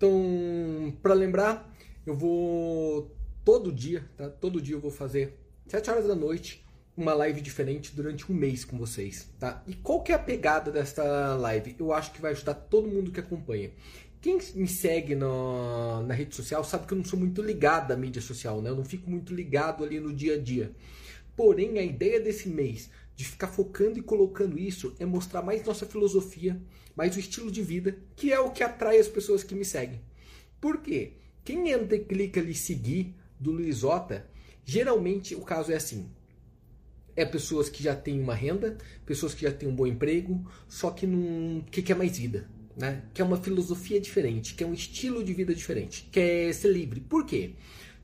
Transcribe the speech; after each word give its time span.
Então, 0.00 0.96
para 1.02 1.12
lembrar, 1.12 1.70
eu 2.06 2.16
vou 2.16 3.14
todo 3.44 3.70
dia, 3.70 4.02
tá? 4.16 4.30
Todo 4.30 4.58
dia 4.58 4.74
eu 4.74 4.80
vou 4.80 4.90
fazer 4.90 5.38
7 5.66 5.90
horas 5.90 6.06
da 6.06 6.14
noite 6.14 6.64
uma 6.96 7.12
live 7.12 7.42
diferente 7.42 7.94
durante 7.94 8.32
um 8.32 8.34
mês 8.34 8.64
com 8.64 8.78
vocês, 8.78 9.28
tá? 9.38 9.62
E 9.66 9.74
qual 9.74 10.02
que 10.02 10.10
é 10.10 10.14
a 10.14 10.18
pegada 10.18 10.72
desta 10.72 11.34
live? 11.36 11.76
Eu 11.78 11.92
acho 11.92 12.12
que 12.12 12.20
vai 12.20 12.30
ajudar 12.30 12.54
todo 12.54 12.88
mundo 12.88 13.12
que 13.12 13.20
acompanha. 13.20 13.72
Quem 14.22 14.38
me 14.54 14.66
segue 14.66 15.14
na, 15.14 16.02
na 16.06 16.14
rede 16.14 16.34
social 16.34 16.64
sabe 16.64 16.86
que 16.86 16.94
eu 16.94 16.98
não 16.98 17.04
sou 17.04 17.18
muito 17.18 17.42
ligado 17.42 17.92
à 17.92 17.96
mídia 17.96 18.22
social, 18.22 18.62
né? 18.62 18.70
Eu 18.70 18.76
não 18.76 18.84
fico 18.86 19.10
muito 19.10 19.34
ligado 19.34 19.84
ali 19.84 20.00
no 20.00 20.14
dia 20.14 20.36
a 20.36 20.38
dia. 20.38 20.72
Porém, 21.36 21.78
a 21.78 21.82
ideia 21.82 22.18
desse 22.18 22.48
mês 22.48 22.90
de 23.16 23.24
ficar 23.24 23.48
focando 23.48 23.98
e 23.98 24.02
colocando 24.02 24.58
isso 24.58 24.94
é 24.98 25.04
mostrar 25.04 25.42
mais 25.42 25.64
nossa 25.64 25.86
filosofia, 25.86 26.60
mais 26.96 27.16
o 27.16 27.20
estilo 27.20 27.50
de 27.50 27.62
vida, 27.62 27.98
que 28.16 28.32
é 28.32 28.40
o 28.40 28.50
que 28.50 28.62
atrai 28.62 28.98
as 28.98 29.08
pessoas 29.08 29.44
que 29.44 29.54
me 29.54 29.64
seguem. 29.64 30.00
Por 30.60 30.78
quê? 30.78 31.14
Quem 31.44 31.70
entra 31.70 31.96
e 31.96 32.04
clica 32.04 32.40
ali 32.40 32.54
seguir 32.54 33.14
do 33.38 33.50
Luizota, 33.50 34.26
geralmente 34.64 35.34
o 35.34 35.42
caso 35.42 35.72
é 35.72 35.76
assim 35.76 36.10
é 37.16 37.24
pessoas 37.24 37.68
que 37.68 37.82
já 37.82 37.94
têm 37.94 38.20
uma 38.20 38.34
renda, 38.34 38.76
pessoas 39.04 39.34
que 39.34 39.42
já 39.42 39.52
têm 39.52 39.68
um 39.68 39.74
bom 39.74 39.86
emprego, 39.86 40.44
só 40.68 40.90
que 40.90 41.06
não 41.06 41.60
que 41.70 41.82
quer 41.82 41.96
mais 41.96 42.16
vida, 42.16 42.48
né? 42.76 43.02
Que 43.12 43.20
é 43.20 43.24
uma 43.24 43.36
filosofia 43.36 44.00
diferente, 44.00 44.54
que 44.54 44.64
é 44.64 44.66
um 44.66 44.74
estilo 44.74 45.22
de 45.22 45.32
vida 45.34 45.54
diferente, 45.54 46.08
quer 46.10 46.52
ser 46.54 46.72
livre. 46.72 47.00
Por 47.00 47.26
quê? 47.26 47.54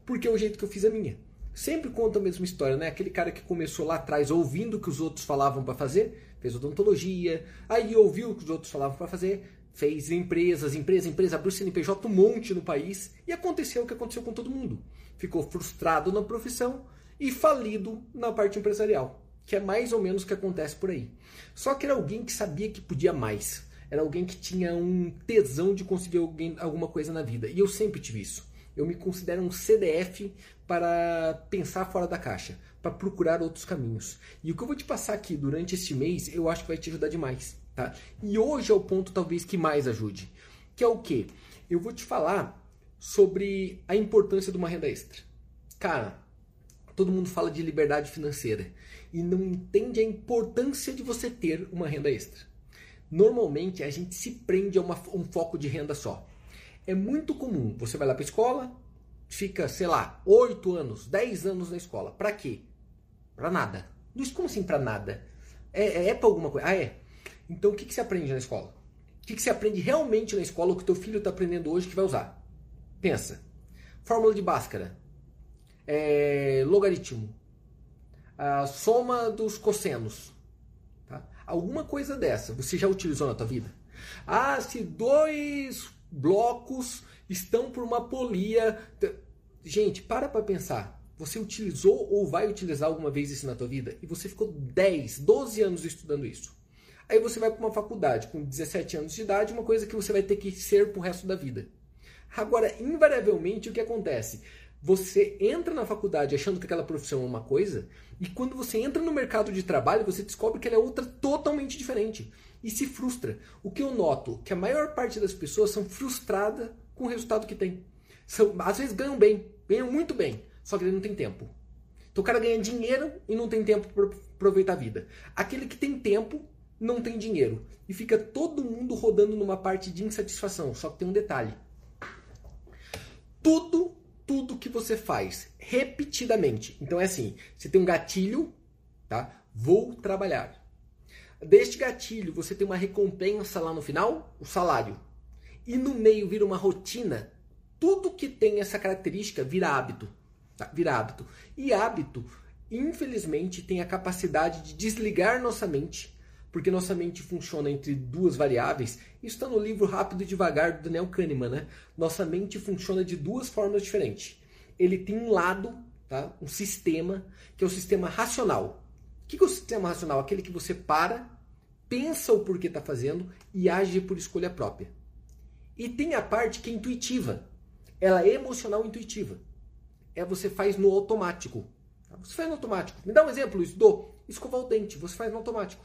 Porque 0.05 0.29
é 0.29 0.31
o 0.31 0.39
jeito 0.39 0.59
que 0.59 0.65
eu 0.65 0.69
fiz 0.69 0.85
a 0.85 0.91
minha. 0.91 1.17
Sempre 1.57 1.89
conta 1.91 2.19
a 2.19 2.23
mesma 2.23 2.45
história, 2.45 2.77
né? 2.77 2.87
Aquele 2.87 3.09
cara 3.09 3.33
que 3.33 3.41
começou 3.41 3.87
lá 3.87 3.95
atrás 3.95 4.31
ouvindo 4.31 4.77
o 4.77 4.81
que 4.81 4.91
os 4.91 5.01
outros 5.01 5.25
falavam 5.25 5.65
para 5.65 5.75
fazer, 5.75 6.37
fez 6.39 6.55
odontologia, 6.55 7.47
aí 7.67 7.97
ouviu 7.97 8.31
o 8.31 8.35
que 8.35 8.45
os 8.45 8.51
outros 8.51 8.71
falavam 8.71 8.99
para 8.99 9.07
fazer, 9.07 9.51
fez 9.73 10.11
empresas, 10.11 10.75
empresa, 10.75 11.09
empresa, 11.09 11.37
abriu 11.37 11.51
CNPJ 11.51 12.07
um 12.07 12.11
monte 12.11 12.53
no 12.53 12.61
país 12.61 13.15
e 13.27 13.33
aconteceu 13.33 13.85
o 13.85 13.87
que 13.87 13.95
aconteceu 13.95 14.23
com 14.23 14.35
todo 14.35 14.51
mundo. 14.51 14.79
Ficou 15.17 15.43
frustrado 15.51 16.13
na 16.13 16.21
profissão, 16.21 16.85
e 17.19 17.31
falido 17.33 18.03
na 18.15 18.33
parte 18.33 18.59
empresarial, 18.59 19.23
que 19.45 19.57
é 19.57 19.61
mais 19.61 19.93
ou 19.93 20.01
menos 20.01 20.23
o 20.23 20.27
que 20.27 20.35
acontece 20.35 20.77
por 20.77 20.91
aí. 20.91 21.11
Só 21.55 21.75
que 21.75 21.87
era 21.87 21.95
alguém 21.95 22.25
que 22.25 22.33
sabia 22.33 22.69
que 22.69 22.81
podia 22.81 23.13
mais. 23.13 23.65
Era 23.91 24.03
alguém 24.03 24.25
que 24.25 24.37
tinha 24.37 24.75
um 24.75 25.11
tesão 25.27 25.75
de 25.75 25.85
conseguir 25.85 26.19
alguém, 26.19 26.57
alguma 26.59 26.89
coisa 26.89 27.13
na 27.13 27.23
vida. 27.23 27.49
E 27.49 27.59
eu 27.59 27.69
sempre 27.69 28.01
tive 28.01 28.21
isso. 28.21 28.47
Eu 28.77 28.85
me 28.87 28.95
considero 28.95 29.43
um 29.43 29.51
CDF 29.51 30.33
para 30.67 31.47
pensar 31.49 31.87
fora 31.87 32.07
da 32.07 32.19
caixa, 32.19 32.59
para 32.83 32.91
procurar 32.91 33.41
outros 33.41 33.65
caminhos. 33.65 34.19
E 34.45 34.53
o 34.53 34.57
que 34.57 34.63
eu 34.63 34.67
vou 34.67 34.77
te 34.77 34.85
passar 34.85 35.15
aqui 35.15 35.37
durante 35.37 35.75
este 35.75 35.95
mês, 35.95 36.33
eu 36.35 36.49
acho 36.49 36.63
que 36.63 36.69
vai 36.69 36.77
te 36.77 36.91
ajudar 36.91 37.09
demais, 37.09 37.57
tá? 37.75 37.95
E 38.23 38.39
hoje 38.39 38.71
é 38.71 38.75
o 38.75 38.81
ponto 38.81 39.13
talvez 39.13 39.45
que 39.45 39.57
mais 39.57 39.89
ajude, 39.89 40.31
que 40.75 40.85
é 40.85 40.87
o 40.87 40.99
que? 40.99 41.27
Eu 41.71 41.81
vou 41.81 41.93
te 41.93 42.05
falar 42.05 42.63
sobre 42.99 43.83
a 43.89 43.97
importância 43.97 44.53
de 44.53 44.59
uma 44.59 44.69
renda 44.69 44.89
extra. 44.89 45.23
Cara, 45.79 46.19
todo 46.95 47.13
mundo 47.13 47.29
fala 47.29 47.51
de 47.51 47.63
liberdade 47.63 48.11
financeira 48.11 48.73
e 49.13 49.23
não 49.23 49.45
entende 49.45 50.01
a 50.01 50.03
importância 50.03 50.93
de 50.93 51.03
você 51.03 51.31
ter 51.31 51.69
uma 51.71 51.87
renda 51.87 52.11
extra. 52.11 52.41
Normalmente 53.11 53.83
a 53.83 53.91
gente 53.91 54.15
se 54.15 54.31
prende 54.31 54.79
a 54.79 54.83
uma, 54.83 55.01
um 55.15 55.25
foco 55.25 55.57
de 55.57 55.69
renda 55.69 55.95
só. 55.95 56.27
É 56.87 56.95
muito 56.95 57.35
comum, 57.35 57.75
você 57.77 57.97
vai 57.97 58.07
lá 58.07 58.15
para 58.15 58.23
a 58.23 58.25
escola, 58.25 58.73
fica, 59.29 59.69
sei 59.69 59.87
lá, 59.87 60.23
8 60.25 60.77
anos, 60.77 61.07
10 61.07 61.47
anos 61.47 61.71
na 61.71 61.77
escola. 61.77 62.13
Para 62.13 62.33
quê? 62.33 62.61
Para 63.35 63.51
nada. 63.51 63.89
Mas 64.15 64.31
como 64.31 64.47
assim 64.47 64.63
para 64.63 64.79
nada? 64.79 65.25
É, 65.73 65.85
é, 65.85 66.09
é 66.11 66.15
para 66.15 66.29
alguma 66.29 66.51
coisa? 66.51 66.69
Ah, 66.69 66.75
é. 66.77 67.01
Então 67.51 67.73
o 67.73 67.75
que, 67.75 67.85
que 67.85 67.93
você 67.93 68.01
aprende 68.01 68.33
na 68.33 68.39
escola? 68.39 68.75
O 69.23 69.27
que, 69.27 69.35
que 69.35 69.43
você 69.43 69.51
aprende 69.51 69.81
realmente 69.81 70.37
na 70.37 70.43
escola, 70.43 70.73
o 70.73 70.77
que 70.77 70.85
teu 70.85 70.95
filho 70.95 71.19
está 71.19 71.31
aprendendo 71.31 71.71
hoje 71.71 71.89
que 71.89 71.97
vai 71.97 72.05
usar? 72.05 72.41
Pensa. 73.01 73.43
Fórmula 74.05 74.33
de 74.33 74.41
Bhaskara 74.41 74.97
é, 75.87 76.65
logaritmo, 76.67 77.35
a 78.37 78.67
soma 78.67 79.31
dos 79.31 79.57
cossenos, 79.57 80.33
tá? 81.09 81.23
alguma 81.47 81.85
coisa 81.85 82.17
dessa 82.17 82.53
você 82.53 82.77
já 82.77 82.89
utilizou 82.89 83.29
na 83.29 83.35
tua 83.35 83.47
vida? 83.47 83.73
Ah, 84.27 84.61
se 84.61 84.83
dois 84.83 85.89
blocos 86.17 87.05
estão 87.29 87.71
por 87.71 87.85
uma 87.85 88.09
polia, 88.09 88.79
gente, 89.63 90.03
para 90.03 90.29
para 90.29 90.43
pensar. 90.43 90.97
Você 91.19 91.39
utilizou 91.39 92.11
ou 92.11 92.27
vai 92.27 92.49
utilizar 92.49 92.89
alguma 92.89 93.11
vez 93.11 93.31
isso 93.31 93.47
na 93.47 93.55
tua 93.55 93.69
vida? 93.69 93.97
E 94.03 94.07
você 94.07 94.29
ficou 94.29 94.53
10, 94.53 95.21
12 95.21 95.63
anos 95.63 95.85
estudando 95.85 96.27
isso. 96.27 96.57
Aí 97.09 97.21
você 97.21 97.39
vai 97.39 97.51
para 97.51 97.61
uma 97.61 97.73
faculdade 97.73 98.29
com 98.29 98.43
17 98.43 98.97
anos 98.97 99.15
de 99.15 99.23
idade, 99.23 99.53
uma 99.53 99.63
coisa 99.63 99.87
que 99.87 99.95
você 99.95 100.13
vai 100.13 100.23
ter 100.23 100.37
que 100.37 100.51
ser 100.51 100.93
pro 100.93 101.01
resto 101.01 101.27
da 101.27 101.37
vida. 101.37 101.69
Agora, 102.37 102.75
invariavelmente, 102.83 103.69
o 103.69 103.73
que 103.73 103.81
acontece? 103.81 104.43
Você 104.83 105.37
entra 105.41 105.73
na 105.73 105.87
faculdade 105.87 106.35
achando 106.35 106.61
que 106.61 106.67
aquela 106.67 106.85
profissão 106.85 107.23
é 107.23 107.27
uma 107.27 107.43
coisa, 107.43 107.89
e 108.21 108.29
quando 108.29 108.57
você 108.57 108.79
entra 108.79 109.03
no 109.03 109.13
mercado 109.13 109.53
de 109.53 109.63
trabalho, 109.63 110.05
você 110.05 110.23
descobre 110.23 110.61
que 110.61 110.69
ela 110.69 110.77
é 110.77 110.81
outra 110.81 111.07
totalmente 111.07 111.79
diferente. 111.79 112.33
E 112.67 112.71
se 112.73 112.85
frustra. 112.85 113.39
O 113.63 113.71
que 113.71 113.81
eu 113.81 113.95
noto 113.95 114.39
que 114.45 114.53
a 114.53 114.57
maior 114.57 114.93
parte 114.93 115.21
das 115.21 115.33
pessoas 115.33 115.71
são 115.71 115.85
frustradas 115.85 116.69
com 116.97 117.05
o 117.05 117.09
resultado 117.09 117.47
que 117.47 117.55
tem. 117.55 117.87
São, 118.27 118.57
às 118.59 118.79
vezes 118.79 118.93
ganham 118.93 119.17
bem, 119.17 119.47
ganham 119.69 119.89
muito 119.89 120.13
bem, 120.13 120.43
só 120.65 120.77
que 120.77 120.83
ele 120.83 120.91
não 120.91 121.01
tem 121.01 121.15
tempo. 121.15 121.49
Então 122.11 122.23
o 122.23 122.25
cara 122.27 122.41
ganha 122.41 122.59
dinheiro 122.59 123.13
e 123.29 123.37
não 123.37 123.49
tem 123.49 123.63
tempo 123.63 123.87
para 123.95 124.07
aproveitar 124.07 124.73
a 124.73 124.77
vida. 124.77 125.07
Aquele 125.37 125.67
que 125.67 125.77
tem 125.77 125.97
tempo 125.97 126.45
não 126.81 127.01
tem 127.01 127.17
dinheiro. 127.17 127.65
E 127.89 127.95
fica 127.95 128.19
todo 128.19 128.65
mundo 128.65 128.97
rodando 128.97 129.37
numa 129.37 129.57
parte 129.57 129.93
de 129.93 130.03
insatisfação. 130.03 130.75
Só 130.75 130.91
que 130.91 130.99
tem 130.99 131.07
um 131.07 131.13
detalhe. 131.13 131.55
Tudo 133.41 133.95
tudo 134.27 134.59
que 134.59 134.69
você 134.69 134.97
faz 134.97 135.47
repetidamente. 135.57 136.77
Então 136.81 137.01
é 137.01 137.05
assim, 137.05 137.37
você 137.57 137.69
tem 137.69 137.81
um 137.81 137.85
gatilho, 137.85 138.53
tá? 139.09 139.41
Vou 139.55 139.95
trabalhar. 139.95 140.66
Deste 141.47 141.79
gatilho, 141.79 142.33
você 142.33 142.55
tem 142.55 142.67
uma 142.67 142.77
recompensa 142.77 143.61
lá 143.61 143.73
no 143.73 143.81
final, 143.81 144.35
o 144.41 144.45
salário. 144.45 144.99
E 145.65 145.77
no 145.77 145.95
meio 145.95 146.29
vira 146.29 146.45
uma 146.45 146.57
rotina. 146.57 147.33
Tudo 147.79 148.11
que 148.11 148.29
tem 148.29 148.61
essa 148.61 148.81
característica 148.81 149.45
vira 149.45 149.69
hábito. 149.69 150.09
Tá? 150.57 150.69
Vira 150.75 150.97
hábito. 150.97 151.25
E 151.57 151.73
hábito, 151.73 152.25
infelizmente, 152.69 153.63
tem 153.63 153.81
a 153.81 153.87
capacidade 153.87 154.63
de 154.63 154.75
desligar 154.75 155.41
nossa 155.41 155.67
mente 155.67 156.17
porque 156.51 156.71
nossa 156.71 156.95
mente 156.95 157.21
funciona 157.21 157.71
entre 157.71 157.95
duas 157.95 158.35
variáveis. 158.35 158.99
Isso 159.23 159.37
está 159.37 159.47
no 159.47 159.59
livro 159.59 159.85
Rápido 159.85 160.23
e 160.23 160.25
Devagar 160.25 160.79
do 160.79 160.85
Daniel 160.85 161.07
Kahneman, 161.09 161.51
né? 161.51 161.67
Nossa 161.95 162.25
mente 162.25 162.59
funciona 162.59 163.05
de 163.05 163.15
duas 163.15 163.51
formas 163.51 163.83
diferentes. 163.83 164.41
Ele 164.79 164.97
tem 164.97 165.19
um 165.19 165.31
lado, 165.31 165.77
tá? 166.09 166.33
um 166.41 166.47
sistema, 166.47 167.23
que 167.59 167.63
é 167.63 167.67
o 167.67 167.69
sistema 167.69 168.09
racional. 168.09 168.83
O 169.25 169.27
que 169.29 169.37
é 169.37 169.45
o 169.45 169.49
sistema 169.51 169.91
racional? 169.91 170.19
Aquele 170.19 170.41
que 170.41 170.51
você 170.51 170.73
para, 170.73 171.29
pensa 171.89 172.33
o 172.33 172.41
porquê 172.41 172.67
está 172.67 172.81
fazendo 172.81 173.31
e 173.53 173.69
age 173.69 174.01
por 174.01 174.17
escolha 174.17 174.51
própria. 174.51 174.91
E 175.77 175.89
tem 175.89 176.15
a 176.15 176.23
parte 176.23 176.61
que 176.61 176.71
é 176.71 176.73
intuitiva. 176.73 177.45
Ela 178.01 178.27
é 178.27 178.35
emocional 178.35 178.85
intuitiva. 178.85 179.39
É 180.15 180.25
você 180.25 180.49
faz 180.49 180.77
no 180.77 180.91
automático. 180.91 181.67
Tá? 182.09 182.17
Você 182.17 182.35
faz 182.35 182.49
no 182.49 182.55
automático. 182.55 183.01
Me 183.05 183.13
dá 183.13 183.25
um 183.25 183.29
exemplo, 183.29 183.65
do 183.65 184.15
escovar 184.29 184.61
o 184.61 184.69
dente. 184.69 184.99
Você 184.99 185.15
faz 185.15 185.31
no 185.31 185.39
automático. 185.39 185.85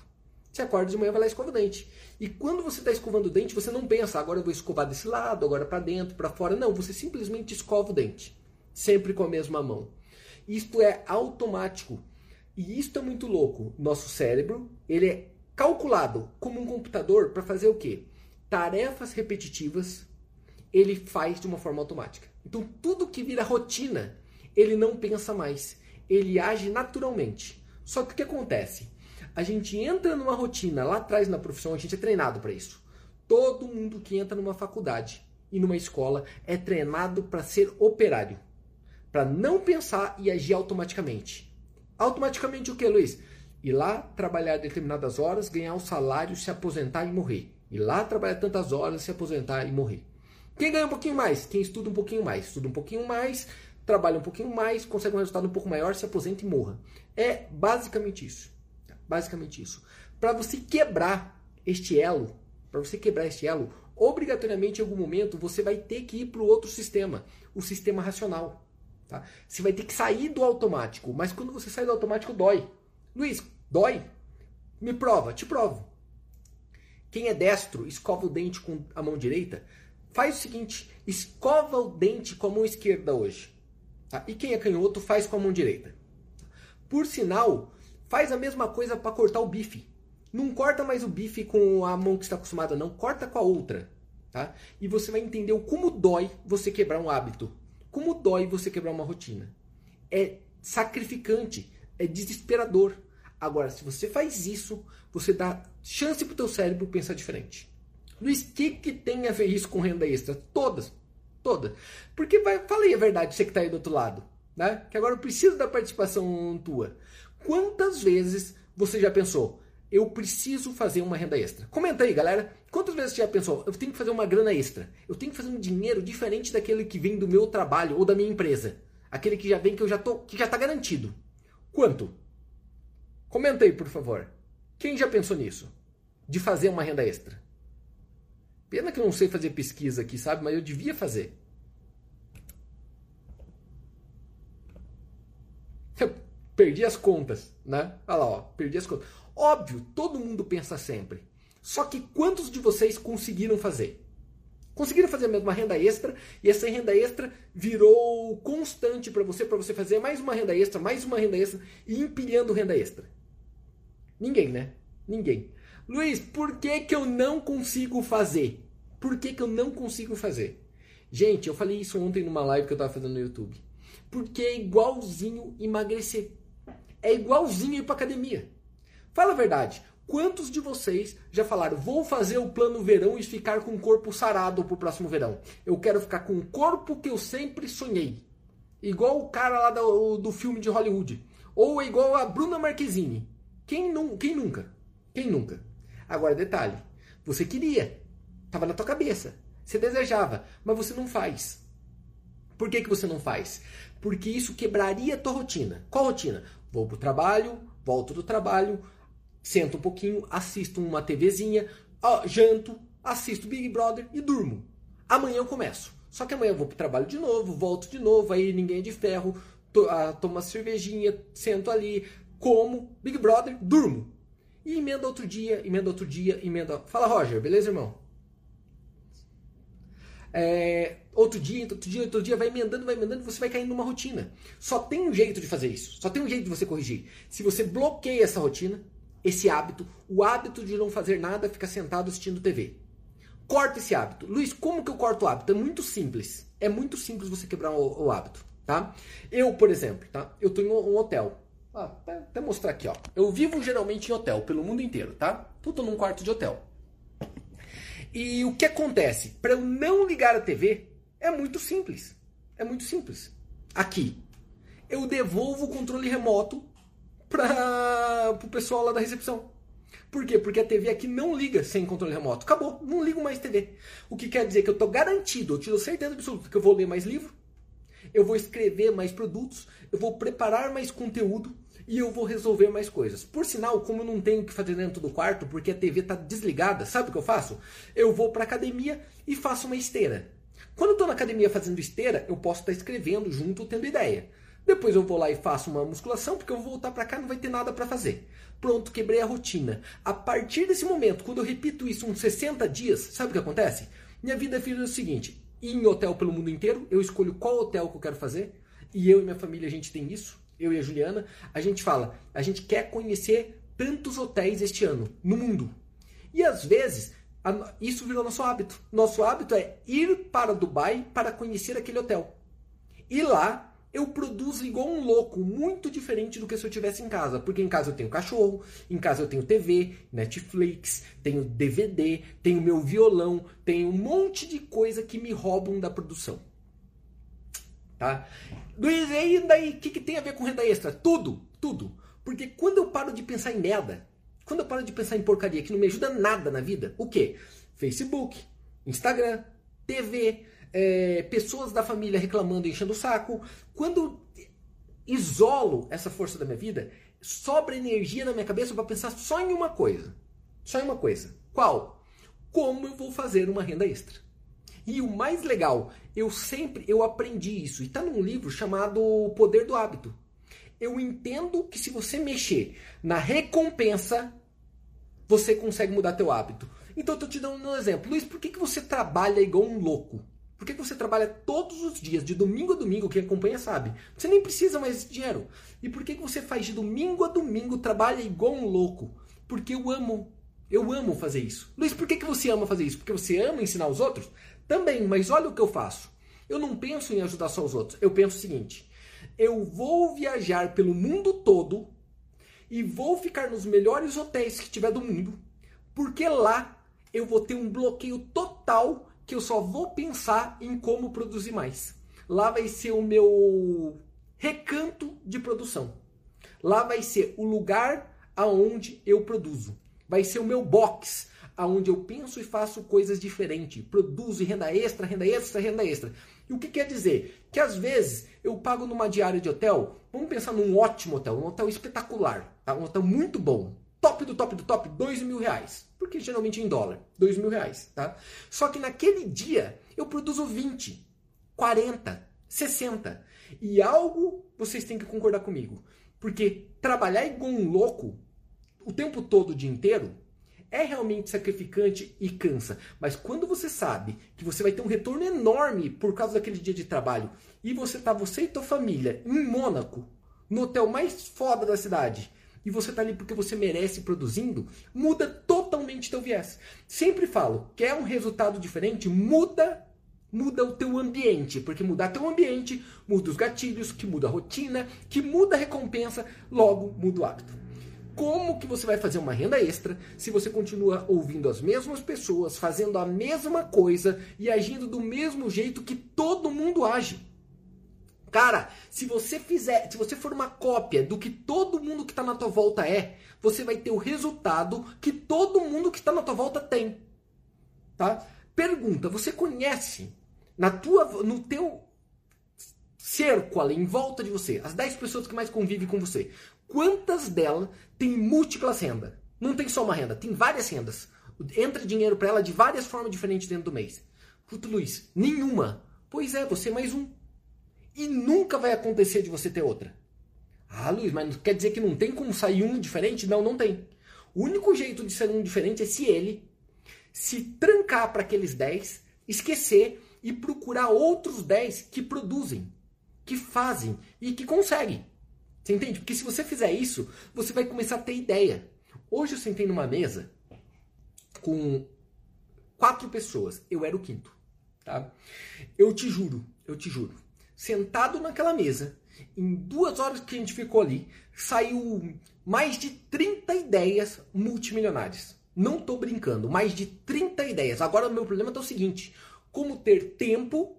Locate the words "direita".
79.17-79.63, 85.51-85.93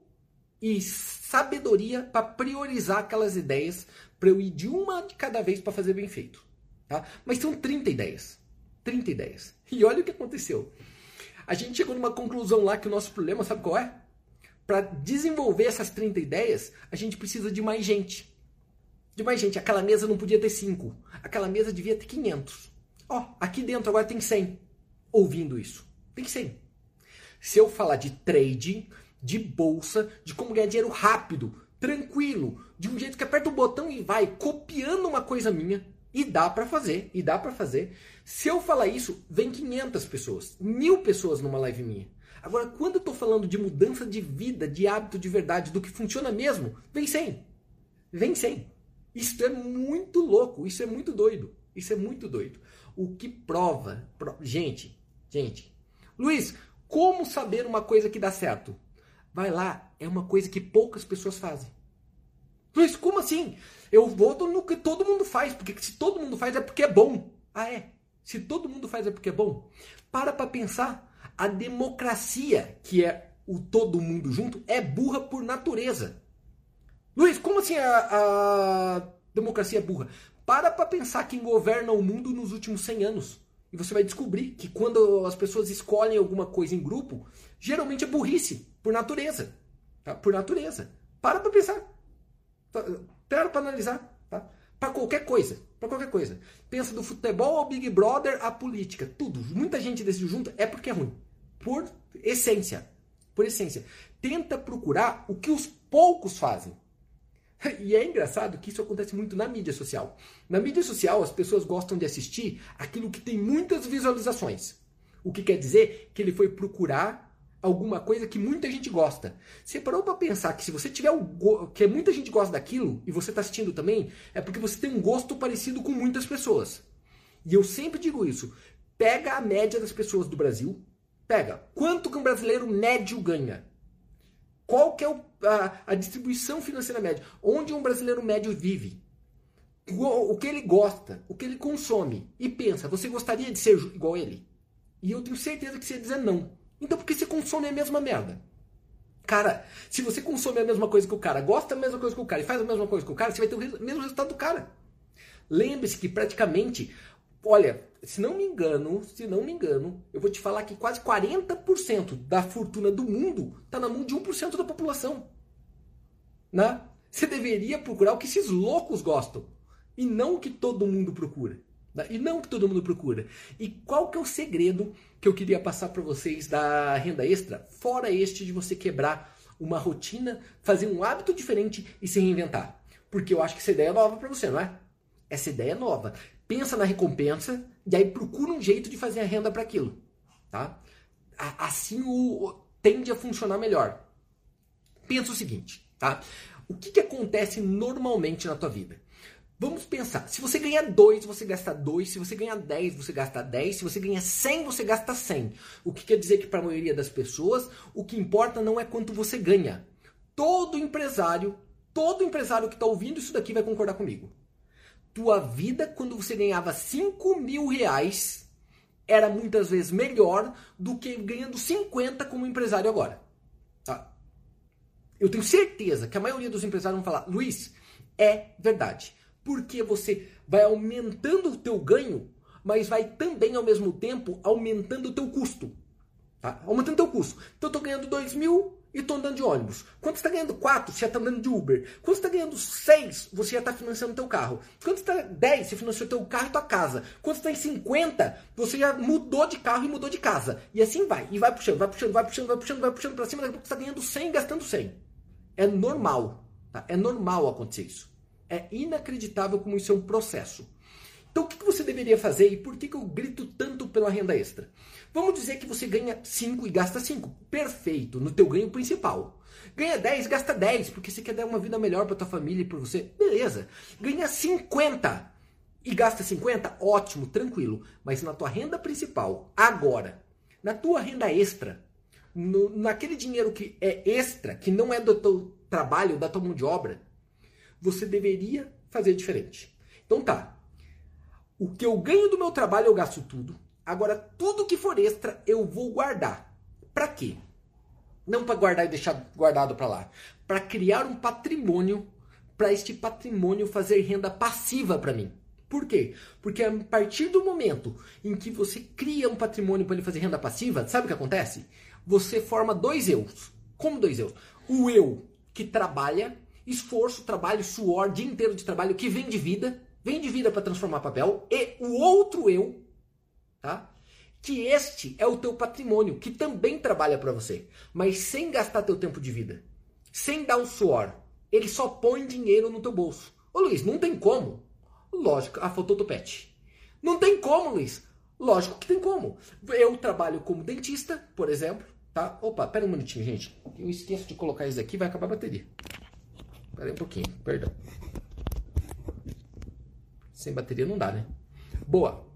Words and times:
e 0.61 0.81
sabedoria 0.81 2.03
para 2.03 2.27
priorizar 2.27 2.99
aquelas 2.99 3.37
ideias 3.37 3.87
para 4.19 4.31
eu 4.31 4.41
ir 4.41 4.51
de 4.51 4.67
uma 4.67 5.03
de 5.03 5.15
cada 5.15 5.41
vez 5.41 5.61
para 5.61 5.73
fazer 5.73 5.95
bem 5.95 6.09
feito. 6.09 6.45
Tá? 6.89 7.07
Mas 7.25 7.39
são 7.39 7.55
30 7.55 7.91
ideias. 7.91 8.41
30 8.83 9.09
ideias. 9.09 9.55
E 9.71 9.85
olha 9.85 10.01
o 10.01 10.05
que 10.05 10.11
aconteceu. 10.11 10.73
A 11.47 11.55
gente 11.55 11.77
chegou 11.77 11.95
numa 11.95 12.11
conclusão 12.11 12.65
lá 12.65 12.77
que 12.77 12.89
o 12.89 12.91
nosso 12.91 13.13
problema, 13.13 13.45
sabe 13.45 13.63
qual 13.63 13.79
é? 13.79 14.02
Para 14.67 14.81
desenvolver 14.81 15.65
essas 15.65 15.91
30 15.91 16.21
ideias, 16.21 16.73
a 16.91 16.97
gente 16.97 17.17
precisa 17.17 17.51
de 17.51 17.61
mais 17.61 17.85
gente. 17.85 18.33
De 19.15 19.23
mais 19.23 19.41
gente. 19.41 19.59
Aquela 19.59 19.83
mesa 19.83 20.07
não 20.07 20.17
podia 20.17 20.41
ter 20.41 20.51
5. 20.51 20.95
Aquela 21.23 21.49
mesa 21.49 21.73
devia 21.73 21.97
ter 21.97 22.07
500. 22.07 22.73
Ó, 23.09 23.35
aqui 23.41 23.63
dentro 23.63 23.91
agora 23.91 24.07
tem 24.07 24.21
100 24.21 24.59
ouvindo 25.13 25.59
isso. 25.59 25.87
Tem 26.15 26.25
100. 26.25 26.59
Se 27.41 27.59
eu 27.59 27.69
falar 27.69 27.97
de 27.97 28.11
trade, 28.11 28.89
de 29.23 29.39
bolsa, 29.39 30.11
de 30.25 30.35
como 30.35 30.55
ganhar 30.55 30.67
dinheiro 30.67 30.89
rápido, 30.89 31.55
tranquilo, 31.79 32.65
de 32.79 32.89
um 32.89 32.99
jeito 32.99 33.19
que 33.19 33.25
aperta 33.25 33.49
o 33.49 33.53
botão 33.53 33.91
e 33.91 34.03
vai 34.03 34.27
copiando 34.27 35.07
uma 35.07 35.21
coisa 35.21 35.51
minha. 35.51 35.85
E 36.15 36.25
dá 36.25 36.49
para 36.51 36.67
fazer, 36.67 37.11
e 37.15 37.23
dá 37.23 37.39
para 37.39 37.53
fazer. 37.53 37.97
Se 38.25 38.49
eu 38.49 38.61
falar 38.61 38.87
isso, 38.87 39.25
vem 39.31 39.51
500 39.51 40.05
pessoas, 40.05 40.57
mil 40.61 40.99
pessoas 40.99 41.41
numa 41.41 41.59
live 41.59 41.83
minha. 41.83 42.09
Agora, 42.43 42.67
quando 42.67 42.97
eu 42.97 43.01
tô 43.01 43.15
falando 43.15 43.47
de 43.47 43.57
mudança 43.57 44.05
de 44.05 44.21
vida, 44.21 44.67
de 44.67 44.87
hábito 44.87 45.19
de 45.19 45.29
verdade, 45.29 45.71
do 45.71 45.81
que 45.81 45.89
funciona 45.89 46.33
mesmo, 46.33 46.77
vem 46.93 47.07
100. 47.07 47.47
Vem 48.13 48.35
100. 48.35 48.71
Isso 49.15 49.45
é 49.45 49.49
muito 49.49 50.21
louco, 50.21 50.67
isso 50.67 50.83
é 50.83 50.87
muito 50.87 51.13
doido. 51.13 51.55
Isso 51.75 51.93
é 51.93 51.97
muito 51.97 52.29
doido. 52.29 52.59
O 52.97 53.15
que 53.15 53.29
prova, 53.29 54.09
pro... 54.19 54.37
gente, 54.41 55.01
gente. 55.31 55.73
Luiz, 56.19 56.55
como 56.89 57.25
saber 57.25 57.65
uma 57.65 57.81
coisa 57.81 58.11
que 58.11 58.19
dá 58.19 58.31
certo? 58.33 58.75
Vai 59.33 59.51
lá, 59.51 59.95
é 59.99 60.07
uma 60.07 60.27
coisa 60.27 60.49
que 60.49 60.61
poucas 60.61 61.05
pessoas 61.05 61.39
fazem. 61.39 61.71
Mas 62.75 62.97
como 62.97 63.19
assim? 63.19 63.57
Eu 63.91 64.09
vou 64.09 64.37
no 64.49 64.63
que 64.63 64.77
todo 64.77 65.05
mundo 65.05 65.25
faz, 65.25 65.55
porque 65.55 65.75
se 65.81 65.93
todo 65.93 66.21
mundo 66.21 66.37
faz 66.37 66.57
é 66.57 66.61
porque 66.61 66.83
é 66.83 66.93
bom. 66.93 67.31
Ah, 67.55 67.71
é? 67.71 67.93
Se 68.25 68.41
todo 68.41 68.69
mundo 68.69 68.89
faz 68.89 69.07
é 69.07 69.11
porque 69.11 69.29
é 69.29 69.33
bom? 69.33 69.71
Para 70.11 70.33
para 70.33 70.47
pensar. 70.47 71.12
A 71.37 71.49
democracia, 71.49 72.79
que 72.83 73.05
é 73.05 73.33
o 73.47 73.59
todo 73.59 74.01
mundo 74.01 74.33
junto, 74.33 74.63
é 74.67 74.81
burra 74.81 75.21
por 75.21 75.43
natureza. 75.43 76.23
Luiz, 77.17 77.39
como 77.39 77.59
assim 77.59 77.77
a, 77.77 77.99
a 78.11 79.09
democracia 79.35 79.79
é 79.79 79.83
burra? 79.83 80.09
Para 80.47 80.71
para 80.71 80.87
pensar 80.87 81.29
quem 81.29 81.41
governa 81.41 81.93
o 81.93 82.03
mundo 82.03 82.31
nos 82.31 82.53
últimos 82.53 82.83
100 82.83 83.05
anos. 83.05 83.41
E 83.73 83.77
você 83.77 83.95
vai 83.95 84.05
descobrir 84.05 84.51
que 84.51 84.69
quando 84.69 85.25
as 85.25 85.35
pessoas 85.35 85.71
escolhem 85.71 86.19
alguma 86.19 86.47
coisa 86.47 86.75
em 86.75 86.83
grupo, 86.83 87.27
geralmente 87.59 88.05
é 88.05 88.07
burrice, 88.07 88.69
por 88.83 88.93
natureza. 88.93 89.57
Tá? 90.05 90.15
Por 90.15 90.33
natureza. 90.33 90.91
Para 91.21 91.41
para 91.41 91.51
pensar. 91.51 91.81
Tá, 92.71 92.85
para 93.29 93.49
para 93.49 93.61
analisar. 93.61 94.19
Tá? 94.29 94.47
Para 94.79 94.91
qualquer 94.91 95.25
coisa. 95.25 95.59
Para 95.79 95.89
qualquer 95.89 96.11
coisa. 96.11 96.39
Pensa 96.69 96.95
do 96.95 97.03
futebol 97.03 97.59
ao 97.59 97.69
Big 97.69 97.89
Brother 97.89 98.45
à 98.45 98.51
política. 98.51 99.07
Tudo. 99.07 99.41
Muita 99.55 99.81
gente 99.81 100.05
decidiu 100.05 100.29
junto 100.29 100.53
é 100.57 100.67
porque 100.67 100.91
é 100.91 100.93
ruim. 100.93 101.17
Por 101.63 101.89
essência. 102.23 102.87
Por 103.35 103.47
essência. 103.47 103.85
Tenta 104.21 104.59
procurar 104.59 105.25
o 105.29 105.35
que 105.35 105.51
os 105.51 105.67
poucos 105.67 106.39
fazem. 106.39 106.77
E 107.81 107.95
é 107.95 108.05
engraçado 108.05 108.59
que 108.59 108.71
isso 108.71 108.83
acontece 108.83 109.15
muito 109.15 109.37
na 109.37 109.47
mídia 109.47 109.73
social. 109.73 110.17
Na 110.49 110.61
mídia 110.61 110.83
social, 110.83 111.23
as 111.23 111.31
pessoas 111.31 111.65
gostam 111.65 111.97
de 111.97 112.05
assistir 112.05 112.61
aquilo 112.77 113.11
que 113.11 113.21
tem 113.21 113.39
muitas 113.39 113.87
visualizações. 113.87 114.75
O 115.23 115.33
que 115.33 115.43
quer 115.43 115.57
dizer 115.57 116.11
que 116.13 116.21
ele 116.21 116.33
foi 116.33 116.49
procurar 116.49 117.33
alguma 117.63 118.01
coisa 118.01 118.27
que 118.27 118.39
muita 118.39 118.69
gente 118.69 118.91
gosta. 118.91 119.37
Você 119.65 119.81
parou 119.81 120.03
para 120.03 120.15
pensar 120.15 120.53
que 120.55 120.65
se 120.65 120.73
você 120.73 120.91
tiver 120.91 121.13
o 121.13 121.69
que 121.69 121.87
muita 121.87 122.13
gente 122.13 122.31
gosta 122.31 122.53
daquilo 122.53 123.01
e 123.07 123.13
você 123.13 123.31
está 123.31 123.41
assistindo 123.41 123.73
também, 123.73 124.11
é 124.35 124.41
porque 124.41 124.59
você 124.59 124.77
tem 124.77 124.93
um 124.93 125.01
gosto 125.01 125.37
parecido 125.37 125.81
com 125.81 125.93
muitas 125.93 126.27
pessoas. 126.27 126.83
E 127.47 127.55
eu 127.55 127.63
sempre 127.63 128.01
digo 128.01 128.27
isso. 128.27 128.53
Pega 128.99 129.35
a 129.35 129.41
média 129.41 129.79
das 129.79 129.93
pessoas 129.93 130.27
do 130.27 130.37
Brasil, 130.37 130.85
pega 131.33 131.63
quanto 131.75 132.11
que 132.11 132.19
um 132.19 132.23
brasileiro 132.23 132.67
médio 132.67 133.19
ganha. 133.19 133.65
Qual 134.67 134.95
que 134.95 135.03
é 135.03 135.09
o, 135.09 135.19
a, 135.43 135.79
a, 135.87 135.95
distribuição 135.95 136.61
financeira 136.61 137.01
média? 137.01 137.25
Onde 137.43 137.73
um 137.73 137.81
brasileiro 137.81 138.23
médio 138.23 138.55
vive? 138.55 139.03
O, 139.91 140.33
o 140.33 140.37
que 140.37 140.47
ele 140.47 140.61
gosta, 140.61 141.25
o 141.27 141.35
que 141.35 141.47
ele 141.47 141.57
consome. 141.57 142.31
E 142.39 142.51
pensa, 142.51 142.87
você 142.87 143.09
gostaria 143.09 143.51
de 143.51 143.59
ser 143.59 143.79
igual 143.95 144.15
ele? 144.15 144.47
E 145.03 145.11
eu 145.11 145.23
tenho 145.23 145.35
certeza 145.35 145.79
que 145.79 145.87
você 145.87 145.95
ia 145.95 146.01
dizer 146.01 146.19
não. 146.19 146.53
Então 146.79 146.99
por 146.99 147.07
que 147.07 147.15
você 147.15 147.25
consome 147.25 147.67
a 147.67 147.73
mesma 147.73 147.99
merda? 147.99 148.39
Cara, 149.27 149.65
se 149.89 150.03
você 150.03 150.21
consome 150.21 150.61
a 150.61 150.65
mesma 150.65 150.87
coisa 150.87 151.09
que 151.09 151.15
o 151.15 151.19
cara, 151.19 151.41
gosta 151.41 151.75
da 151.75 151.81
mesma 151.81 151.99
coisa 151.99 152.15
que 152.15 152.21
o 152.21 152.27
cara 152.27 152.43
e 152.43 152.45
faz 152.45 152.61
a 152.61 152.65
mesma 152.65 152.87
coisa 152.87 153.07
que 153.07 153.13
o 153.13 153.15
cara, 153.15 153.33
você 153.33 153.39
vai 153.39 153.49
ter 153.49 153.55
o 153.55 153.83
mesmo 153.83 154.03
resultado 154.03 154.29
do 154.29 154.35
cara. 154.35 154.71
Lembre-se 155.49 155.97
que 155.97 156.11
praticamente, 156.11 156.95
olha, 157.43 157.83
se 158.05 158.21
não 158.21 158.37
me 158.37 158.45
engano, 158.45 159.03
se 159.05 159.27
não 159.27 159.45
me 159.45 159.53
engano, 159.53 160.03
eu 160.13 160.21
vou 160.21 160.31
te 160.31 160.41
falar 160.41 160.65
que 160.65 160.75
quase 160.75 161.01
40% 161.01 162.17
da 162.27 162.43
fortuna 162.43 162.91
do 162.91 163.05
mundo 163.05 163.63
está 163.65 163.79
na 163.79 163.89
mão 163.89 164.05
de 164.05 164.15
1% 164.15 164.57
da 164.57 164.65
população. 164.65 165.29
Né? 166.53 166.81
Você 167.11 167.27
deveria 167.27 167.79
procurar 167.79 168.13
o 168.15 168.19
que 168.19 168.27
esses 168.27 168.49
loucos 168.49 169.03
gostam 169.03 169.47
e 169.97 170.05
não 170.05 170.35
o 170.35 170.41
que 170.41 170.51
todo 170.51 170.87
mundo 170.87 171.13
procura. 171.13 171.61
Né? 171.95 172.07
E 172.11 172.19
não 172.19 172.39
o 172.39 172.43
que 172.43 172.49
todo 172.49 172.69
mundo 172.69 172.83
procura. 172.83 173.27
E 173.59 173.69
qual 173.69 174.11
que 174.11 174.19
é 174.19 174.21
o 174.21 174.27
segredo 174.27 174.93
que 175.21 175.29
eu 175.29 175.35
queria 175.35 175.61
passar 175.61 175.91
para 175.91 176.03
vocês 176.03 176.49
da 176.49 176.97
renda 176.97 177.25
extra, 177.25 177.67
fora 177.71 178.11
este 178.11 178.45
de 178.45 178.53
você 178.53 178.75
quebrar 178.75 179.39
uma 179.61 179.79
rotina, 179.79 180.41
fazer 180.63 180.89
um 180.89 181.05
hábito 181.05 181.33
diferente 181.33 181.87
e 182.03 182.09
se 182.09 182.19
reinventar? 182.19 182.83
Porque 183.11 183.33
eu 183.33 183.43
acho 183.43 183.55
que 183.55 183.61
essa 183.61 183.71
ideia 183.71 183.91
é 183.91 183.93
nova 183.93 184.17
para 184.17 184.29
você, 184.29 184.51
não 184.51 184.59
é? 184.59 184.77
Essa 185.29 185.51
ideia 185.51 185.73
é 185.73 185.75
nova. 185.75 186.15
Pensa 186.53 186.77
na 186.77 186.85
recompensa 186.85 187.65
e 187.87 187.97
aí 187.97 188.11
procura 188.11 188.53
um 188.53 188.61
jeito 188.61 188.91
de 188.91 188.99
fazer 188.99 189.21
a 189.21 189.25
renda 189.25 189.51
para 189.51 189.63
aquilo, 189.63 190.03
tá? 190.51 190.79
Assim 191.57 192.03
o 192.05 192.61
tende 192.83 193.11
a 193.11 193.17
funcionar 193.17 193.57
melhor. 193.57 194.07
Pensa 195.09 195.33
o 195.33 195.35
seguinte, 195.35 195.91
tá? 195.99 196.21
O 196.69 196.75
que, 196.75 196.91
que 196.91 197.01
acontece 197.01 197.59
normalmente 197.59 198.47
na 198.47 198.55
tua 198.55 198.69
vida? 198.69 199.01
Vamos 199.59 199.87
pensar, 199.87 200.29
se 200.29 200.43
você 200.43 200.59
ganha 200.59 200.83
2, 200.83 201.25
você 201.25 201.47
gasta 201.47 201.73
2, 201.73 202.11
se 202.11 202.19
você 202.19 202.37
ganha 202.37 202.55
10, 202.55 202.97
você 202.97 203.15
gasta 203.15 203.43
10, 203.43 203.77
se 203.77 203.85
você 203.85 203.99
ganha 203.99 204.21
100, 204.21 204.65
você 204.65 204.85
gasta 204.85 205.15
100. 205.15 205.55
O 205.83 205.91
que 205.91 206.05
quer 206.05 206.19
dizer 206.19 206.37
que 206.37 206.47
para 206.47 206.61
a 206.61 206.65
maioria 206.65 206.93
das 206.93 207.09
pessoas, 207.09 207.71
o 207.95 208.05
que 208.05 208.21
importa 208.21 208.61
não 208.61 208.79
é 208.79 208.85
quanto 208.85 209.15
você 209.15 209.39
ganha. 209.39 209.89
Todo 210.37 210.77
empresário, 210.77 211.59
todo 211.95 212.23
empresário 212.23 212.69
que 212.69 212.75
está 212.75 212.85
ouvindo 212.85 213.19
isso 213.19 213.33
daqui 213.33 213.55
vai 213.55 213.63
concordar 213.63 213.95
comigo. 213.95 214.31
Tua 215.15 215.39
vida, 215.39 215.87
quando 215.87 216.17
você 216.17 216.35
ganhava 216.35 216.73
5 216.73 217.39
mil 217.39 217.67
reais, 217.69 218.49
era 219.07 219.29
muitas 219.29 219.71
vezes 219.71 219.91
melhor 219.91 220.55
do 220.79 220.97
que 220.99 221.17
ganhando 221.17 221.59
50 221.59 222.25
como 222.25 222.47
empresário 222.47 222.89
agora. 222.89 223.21
Tá? 223.85 224.11
Eu 225.21 225.29
tenho 225.29 225.43
certeza 225.43 226.09
que 226.09 226.17
a 226.17 226.21
maioria 226.21 226.49
dos 226.49 226.65
empresários 226.65 227.03
vão 227.03 227.05
falar, 227.05 227.29
Luiz, 227.29 227.75
é 228.17 228.51
verdade 228.59 229.15
porque 229.45 229.83
você 229.83 230.29
vai 230.47 230.63
aumentando 230.63 231.51
o 231.51 231.57
teu 231.57 231.79
ganho, 231.79 232.31
mas 232.65 232.89
vai 232.89 233.05
também 233.05 233.57
ao 233.57 233.63
mesmo 233.63 233.93
tempo 233.93 234.39
aumentando 234.43 235.09
o 235.09 235.13
teu 235.13 235.29
custo. 235.31 235.73
Tá? 236.41 236.61
Aumentando 236.67 236.95
o 236.95 236.97
teu 236.97 237.09
custo. 237.09 237.41
Então 237.57 237.69
eu 237.69 237.69
estou 237.69 237.83
ganhando 237.83 238.07
2 238.07 238.35
mil 238.35 238.79
e 238.95 239.01
estou 239.01 239.17
andando 239.17 239.37
de 239.37 239.43
ônibus. 239.43 239.85
Quando 240.01 240.17
você 240.17 240.21
está 240.21 240.29
ganhando 240.29 240.55
4, 240.55 240.93
você 240.93 241.01
já 241.01 241.07
está 241.07 241.19
andando 241.19 241.41
de 241.41 241.49
Uber. 241.49 241.89
Quando 242.03 242.17
você 242.17 242.21
está 242.21 242.29
ganhando 242.29 242.57
6, 242.57 243.29
você 243.33 243.51
já 243.53 243.59
está 243.61 243.73
financiando 243.73 244.13
o 244.13 244.17
teu 244.17 244.27
carro. 244.27 244.61
Quando 244.83 244.97
você 244.99 245.03
está 245.03 245.23
10, 245.23 245.67
você 245.67 245.77
financiou 245.77 246.09
teu 246.09 246.25
carro 246.27 246.49
e 246.49 246.51
tua 246.51 246.63
casa. 246.63 247.03
Quando 247.23 247.37
você 247.37 247.49
está 247.49 247.51
em 247.51 247.75
50, 247.75 248.39
você 248.57 248.79
já 248.79 248.93
mudou 248.93 249.47
de 249.47 249.59
carro 249.59 249.85
e 249.85 249.89
mudou 249.89 250.11
de 250.11 250.19
casa. 250.19 250.63
E 250.75 250.83
assim 250.83 251.07
vai. 251.07 251.27
E 251.31 251.39
vai 251.39 251.55
puxando, 251.55 251.79
vai 251.79 251.89
puxando, 251.89 252.13
vai 252.13 252.25
puxando, 252.25 252.47
vai 252.47 252.57
puxando, 252.57 252.81
vai 252.81 252.91
puxando 252.91 253.15
para 253.15 253.27
cima. 253.27 253.43
Daqui 253.43 253.51
a 253.51 253.53
pouco 253.53 253.69
você 253.69 253.75
está 253.75 253.85
ganhando 253.85 254.03
100 254.03 254.29
e 254.29 254.33
gastando 254.33 254.65
100. 254.65 254.95
É 255.57 255.67
normal. 255.67 256.45
Tá? 256.73 256.85
É 256.89 256.97
normal 256.97 257.49
acontecer 257.49 257.83
isso. 257.83 258.11
É 258.49 258.67
inacreditável 258.71 259.59
como 259.59 259.77
isso 259.77 259.93
é 259.93 259.95
um 259.95 260.03
processo. 260.03 260.67
Então, 261.31 261.45
o 261.45 261.49
que 261.49 261.65
você 261.65 261.83
deveria 261.83 262.19
fazer 262.19 262.53
e 262.53 262.59
por 262.59 262.77
que 262.77 262.95
eu 262.95 263.01
grito 263.01 263.47
tanto 263.47 263.89
pela 263.89 264.11
renda 264.11 264.37
extra? 264.37 264.69
Vamos 265.13 265.35
dizer 265.35 265.59
que 265.59 265.67
você 265.67 265.87
ganha 265.87 266.19
5 266.23 266.67
e 266.67 266.71
gasta 266.71 266.99
5. 266.99 267.29
Perfeito, 267.51 268.19
no 268.19 268.31
teu 268.31 268.47
ganho 268.47 268.71
principal. 268.71 269.39
Ganha 269.77 269.99
10, 269.99 270.27
gasta 270.27 270.55
10, 270.55 270.91
porque 270.91 271.11
você 271.11 271.21
quer 271.21 271.35
dar 271.35 271.47
uma 271.47 271.59
vida 271.59 271.79
melhor 271.79 272.07
para 272.07 272.17
tua 272.17 272.27
família 272.27 272.63
e 272.63 272.65
para 272.65 272.79
você. 272.79 273.11
Beleza. 273.19 273.69
Ganha 274.01 274.27
50 274.27 275.33
e 275.85 275.95
gasta 275.95 276.23
50, 276.23 276.79
ótimo, 276.81 277.27
tranquilo. 277.27 277.85
Mas 278.03 278.23
na 278.23 278.33
tua 278.33 278.49
renda 278.49 278.79
principal, 278.79 279.53
agora, 279.57 280.23
na 280.63 280.73
tua 280.73 281.01
renda 281.01 281.31
extra, 281.31 281.85
no, 282.35 282.71
naquele 282.71 283.17
dinheiro 283.17 283.53
que 283.53 283.77
é 283.81 284.09
extra, 284.09 284.55
que 284.55 284.71
não 284.71 284.93
é 284.93 285.01
do 285.01 285.15
teu 285.15 285.55
trabalho, 285.69 286.19
da 286.19 286.29
tua 286.29 286.43
mão 286.43 286.55
de 286.55 286.65
obra, 286.65 287.03
você 287.81 288.07
deveria 288.07 288.73
fazer 288.91 289.15
diferente. 289.15 289.77
Então 290.07 290.21
tá. 290.23 290.57
O 291.59 291.71
que 291.71 291.85
eu 291.85 291.97
ganho 291.99 292.29
do 292.29 292.39
meu 292.39 292.51
trabalho 292.51 292.87
eu 292.87 292.95
gasto 292.95 293.23
tudo. 293.23 293.59
Agora 293.85 294.17
tudo 294.39 294.67
que 294.67 294.77
for 294.77 294.99
extra 294.99 295.43
eu 295.47 295.65
vou 295.67 295.91
guardar. 295.91 296.55
Para 296.95 297.09
quê? 297.09 297.37
Não 298.27 298.45
para 298.45 298.55
guardar 298.55 298.85
e 298.85 298.89
deixar 298.89 299.31
guardado 299.35 299.75
para 299.75 299.87
lá, 299.87 300.11
para 300.47 300.61
criar 300.61 301.05
um 301.07 301.17
patrimônio, 301.17 302.07
para 302.57 302.73
este 302.73 302.95
patrimônio 302.95 303.67
fazer 303.67 304.01
renda 304.03 304.31
passiva 304.31 304.99
para 304.99 305.13
mim. 305.13 305.33
Por 305.69 305.87
quê? 305.87 306.15
Porque 306.41 306.63
a 306.63 306.71
partir 306.85 307.29
do 307.29 307.45
momento 307.45 307.97
em 308.23 308.35
que 308.37 308.51
você 308.51 308.81
cria 308.81 309.29
um 309.29 309.35
patrimônio 309.35 309.87
para 309.87 309.97
ele 309.97 310.05
fazer 310.05 310.21
renda 310.21 310.39
passiva, 310.39 310.87
sabe 310.87 311.05
o 311.05 311.09
que 311.09 311.15
acontece? 311.15 311.67
Você 312.07 312.41
forma 312.41 312.75
dois 312.75 313.09
eus. 313.09 313.51
Como 313.77 313.99
dois 313.99 314.19
eus? 314.19 314.33
O 314.69 314.91
eu 314.91 315.27
que 315.53 315.65
trabalha 315.65 316.37
esforço, 316.67 317.25
trabalho, 317.25 317.65
suor, 317.65 318.11
dia 318.11 318.27
inteiro 318.27 318.55
de 318.55 318.65
trabalho 318.65 318.95
que 318.95 319.09
vem 319.09 319.29
de 319.29 319.39
vida, 319.39 319.83
vem 320.05 320.21
de 320.21 320.29
vida 320.29 320.51
para 320.51 320.63
transformar 320.63 321.01
papel, 321.01 321.47
e 321.51 321.77
o 321.81 321.95
outro 321.95 322.49
eu, 322.49 322.82
tá? 323.63 323.89
Que 324.43 324.67
este 324.67 325.15
é 325.19 325.27
o 325.27 325.37
teu 325.37 325.55
patrimônio, 325.55 326.19
que 326.19 326.33
também 326.33 326.79
trabalha 326.79 327.17
para 327.17 327.33
você, 327.33 327.69
mas 327.95 328.19
sem 328.19 328.51
gastar 328.51 328.83
teu 328.83 328.99
tempo 328.99 329.21
de 329.21 329.31
vida, 329.31 329.63
sem 330.13 330.45
dar 330.45 330.57
o 330.57 330.67
suor. 330.67 331.15
Ele 331.51 331.69
só 331.69 331.89
põe 331.89 332.27
dinheiro 332.27 332.69
no 332.69 332.81
teu 332.81 332.91
bolso. 332.91 333.33
Ô 333.55 333.61
Luiz, 333.61 333.85
não 333.85 333.99
tem 333.99 334.19
como. 334.19 334.65
Lógico, 335.13 335.61
a 335.61 335.71
foto 335.71 335.95
do 335.95 336.05
pet. 336.05 336.53
Não 337.01 337.19
tem 337.19 337.41
como, 337.41 337.71
Luiz. 337.71 338.03
Lógico 338.39 338.79
que 338.79 338.89
tem 338.89 338.99
como. 338.99 339.39
Eu 339.69 339.97
trabalho 339.97 340.41
como 340.41 340.65
dentista, 340.65 341.23
por 341.37 341.49
exemplo, 341.49 341.87
tá? 342.13 342.39
Opa, 342.43 342.67
pera 342.67 342.85
um 342.85 342.89
minutinho, 342.89 343.25
gente. 343.25 343.57
Eu 343.79 343.89
esqueço 343.89 344.27
de 344.27 344.35
colocar 344.35 344.67
isso 344.67 344.81
aqui, 344.81 344.97
vai 344.97 345.07
acabar 345.07 345.27
a 345.27 345.31
bateria. 345.31 345.65
Espera 346.71 346.87
aí 346.87 346.93
um 346.93 346.97
pouquinho, 346.97 347.29
perdão. 347.45 347.71
Sem 350.33 350.53
bateria 350.53 350.87
não 350.87 350.99
dá, 350.99 351.13
né? 351.13 351.25
Boa. 351.87 352.32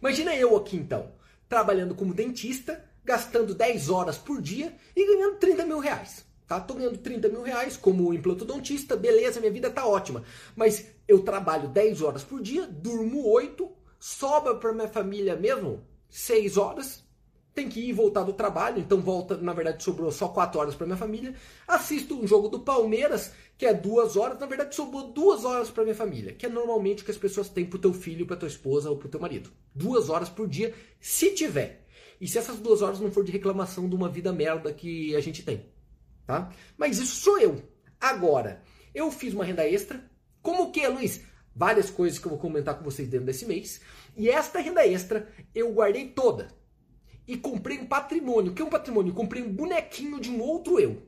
Imagina 0.00 0.34
eu 0.34 0.56
aqui 0.56 0.76
então, 0.76 1.12
trabalhando 1.48 1.94
como 1.94 2.14
dentista, 2.14 2.84
gastando 3.04 3.54
10 3.54 3.88
horas 3.88 4.18
por 4.18 4.42
dia 4.42 4.74
e 4.94 5.06
ganhando 5.06 5.38
30 5.38 5.64
mil 5.64 5.78
reais. 5.78 6.24
Tá? 6.46 6.60
Tô 6.60 6.74
ganhando 6.74 6.98
30 6.98 7.28
mil 7.28 7.42
reais 7.42 7.76
como 7.76 8.12
implantodontista, 8.12 8.96
beleza, 8.96 9.40
minha 9.40 9.52
vida 9.52 9.70
tá 9.70 9.86
ótima. 9.86 10.22
Mas 10.54 10.86
eu 11.08 11.22
trabalho 11.22 11.68
10 11.68 12.02
horas 12.02 12.22
por 12.22 12.40
dia, 12.40 12.66
durmo 12.66 13.26
8, 13.28 13.68
sobra 13.98 14.54
para 14.54 14.72
minha 14.72 14.88
família 14.88 15.36
mesmo 15.36 15.84
6 16.08 16.56
horas, 16.56 17.04
tem 17.56 17.70
que 17.70 17.80
ir 17.80 17.92
voltar 17.94 18.22
do 18.22 18.34
trabalho, 18.34 18.78
então 18.78 19.00
volta, 19.00 19.34
na 19.38 19.54
verdade 19.54 19.82
sobrou 19.82 20.12
só 20.12 20.28
quatro 20.28 20.60
horas 20.60 20.74
para 20.74 20.86
minha 20.86 20.98
família. 20.98 21.34
Assisto 21.66 22.14
um 22.14 22.26
jogo 22.26 22.48
do 22.48 22.60
Palmeiras, 22.60 23.32
que 23.56 23.64
é 23.64 23.72
duas 23.72 24.14
horas, 24.14 24.38
na 24.38 24.44
verdade 24.44 24.74
sobrou 24.74 25.10
duas 25.10 25.42
horas 25.42 25.70
para 25.70 25.82
minha 25.82 25.94
família, 25.94 26.34
que 26.34 26.44
é 26.44 26.50
normalmente 26.50 27.02
o 27.02 27.04
que 27.06 27.10
as 27.10 27.16
pessoas 27.16 27.48
têm 27.48 27.64
pro 27.64 27.78
teu 27.78 27.94
filho, 27.94 28.26
pra 28.26 28.36
tua 28.36 28.46
esposa 28.46 28.90
ou 28.90 28.98
pro 28.98 29.08
teu 29.08 29.18
marido. 29.18 29.50
Duas 29.74 30.10
horas 30.10 30.28
por 30.28 30.46
dia, 30.46 30.74
se 31.00 31.30
tiver. 31.30 31.86
E 32.20 32.28
se 32.28 32.36
essas 32.36 32.58
duas 32.58 32.82
horas 32.82 33.00
não 33.00 33.10
for 33.10 33.24
de 33.24 33.32
reclamação 33.32 33.88
de 33.88 33.96
uma 33.96 34.08
vida 34.08 34.32
merda 34.34 34.70
que 34.70 35.16
a 35.16 35.20
gente 35.20 35.42
tem, 35.42 35.64
tá? 36.26 36.52
Mas 36.76 36.98
isso 36.98 37.16
sou 37.16 37.38
eu. 37.38 37.62
Agora, 37.98 38.62
eu 38.94 39.10
fiz 39.10 39.32
uma 39.32 39.44
renda 39.44 39.66
extra, 39.66 40.04
como 40.42 40.70
que, 40.70 40.86
Luiz? 40.86 41.22
Várias 41.54 41.88
coisas 41.88 42.18
que 42.18 42.26
eu 42.26 42.30
vou 42.30 42.38
comentar 42.38 42.76
com 42.76 42.84
vocês 42.84 43.08
dentro 43.08 43.24
desse 43.26 43.46
mês. 43.46 43.80
E 44.14 44.28
esta 44.28 44.60
renda 44.60 44.86
extra 44.86 45.26
eu 45.54 45.72
guardei 45.72 46.08
toda 46.08 46.54
e 47.26 47.36
comprei 47.36 47.78
um 47.78 47.86
patrimônio. 47.86 48.52
O 48.52 48.54
que 48.54 48.62
é 48.62 48.64
um 48.64 48.70
patrimônio? 48.70 49.12
comprei 49.12 49.42
um 49.42 49.52
bonequinho 49.52 50.20
de 50.20 50.30
um 50.30 50.40
outro 50.40 50.78
eu. 50.78 51.02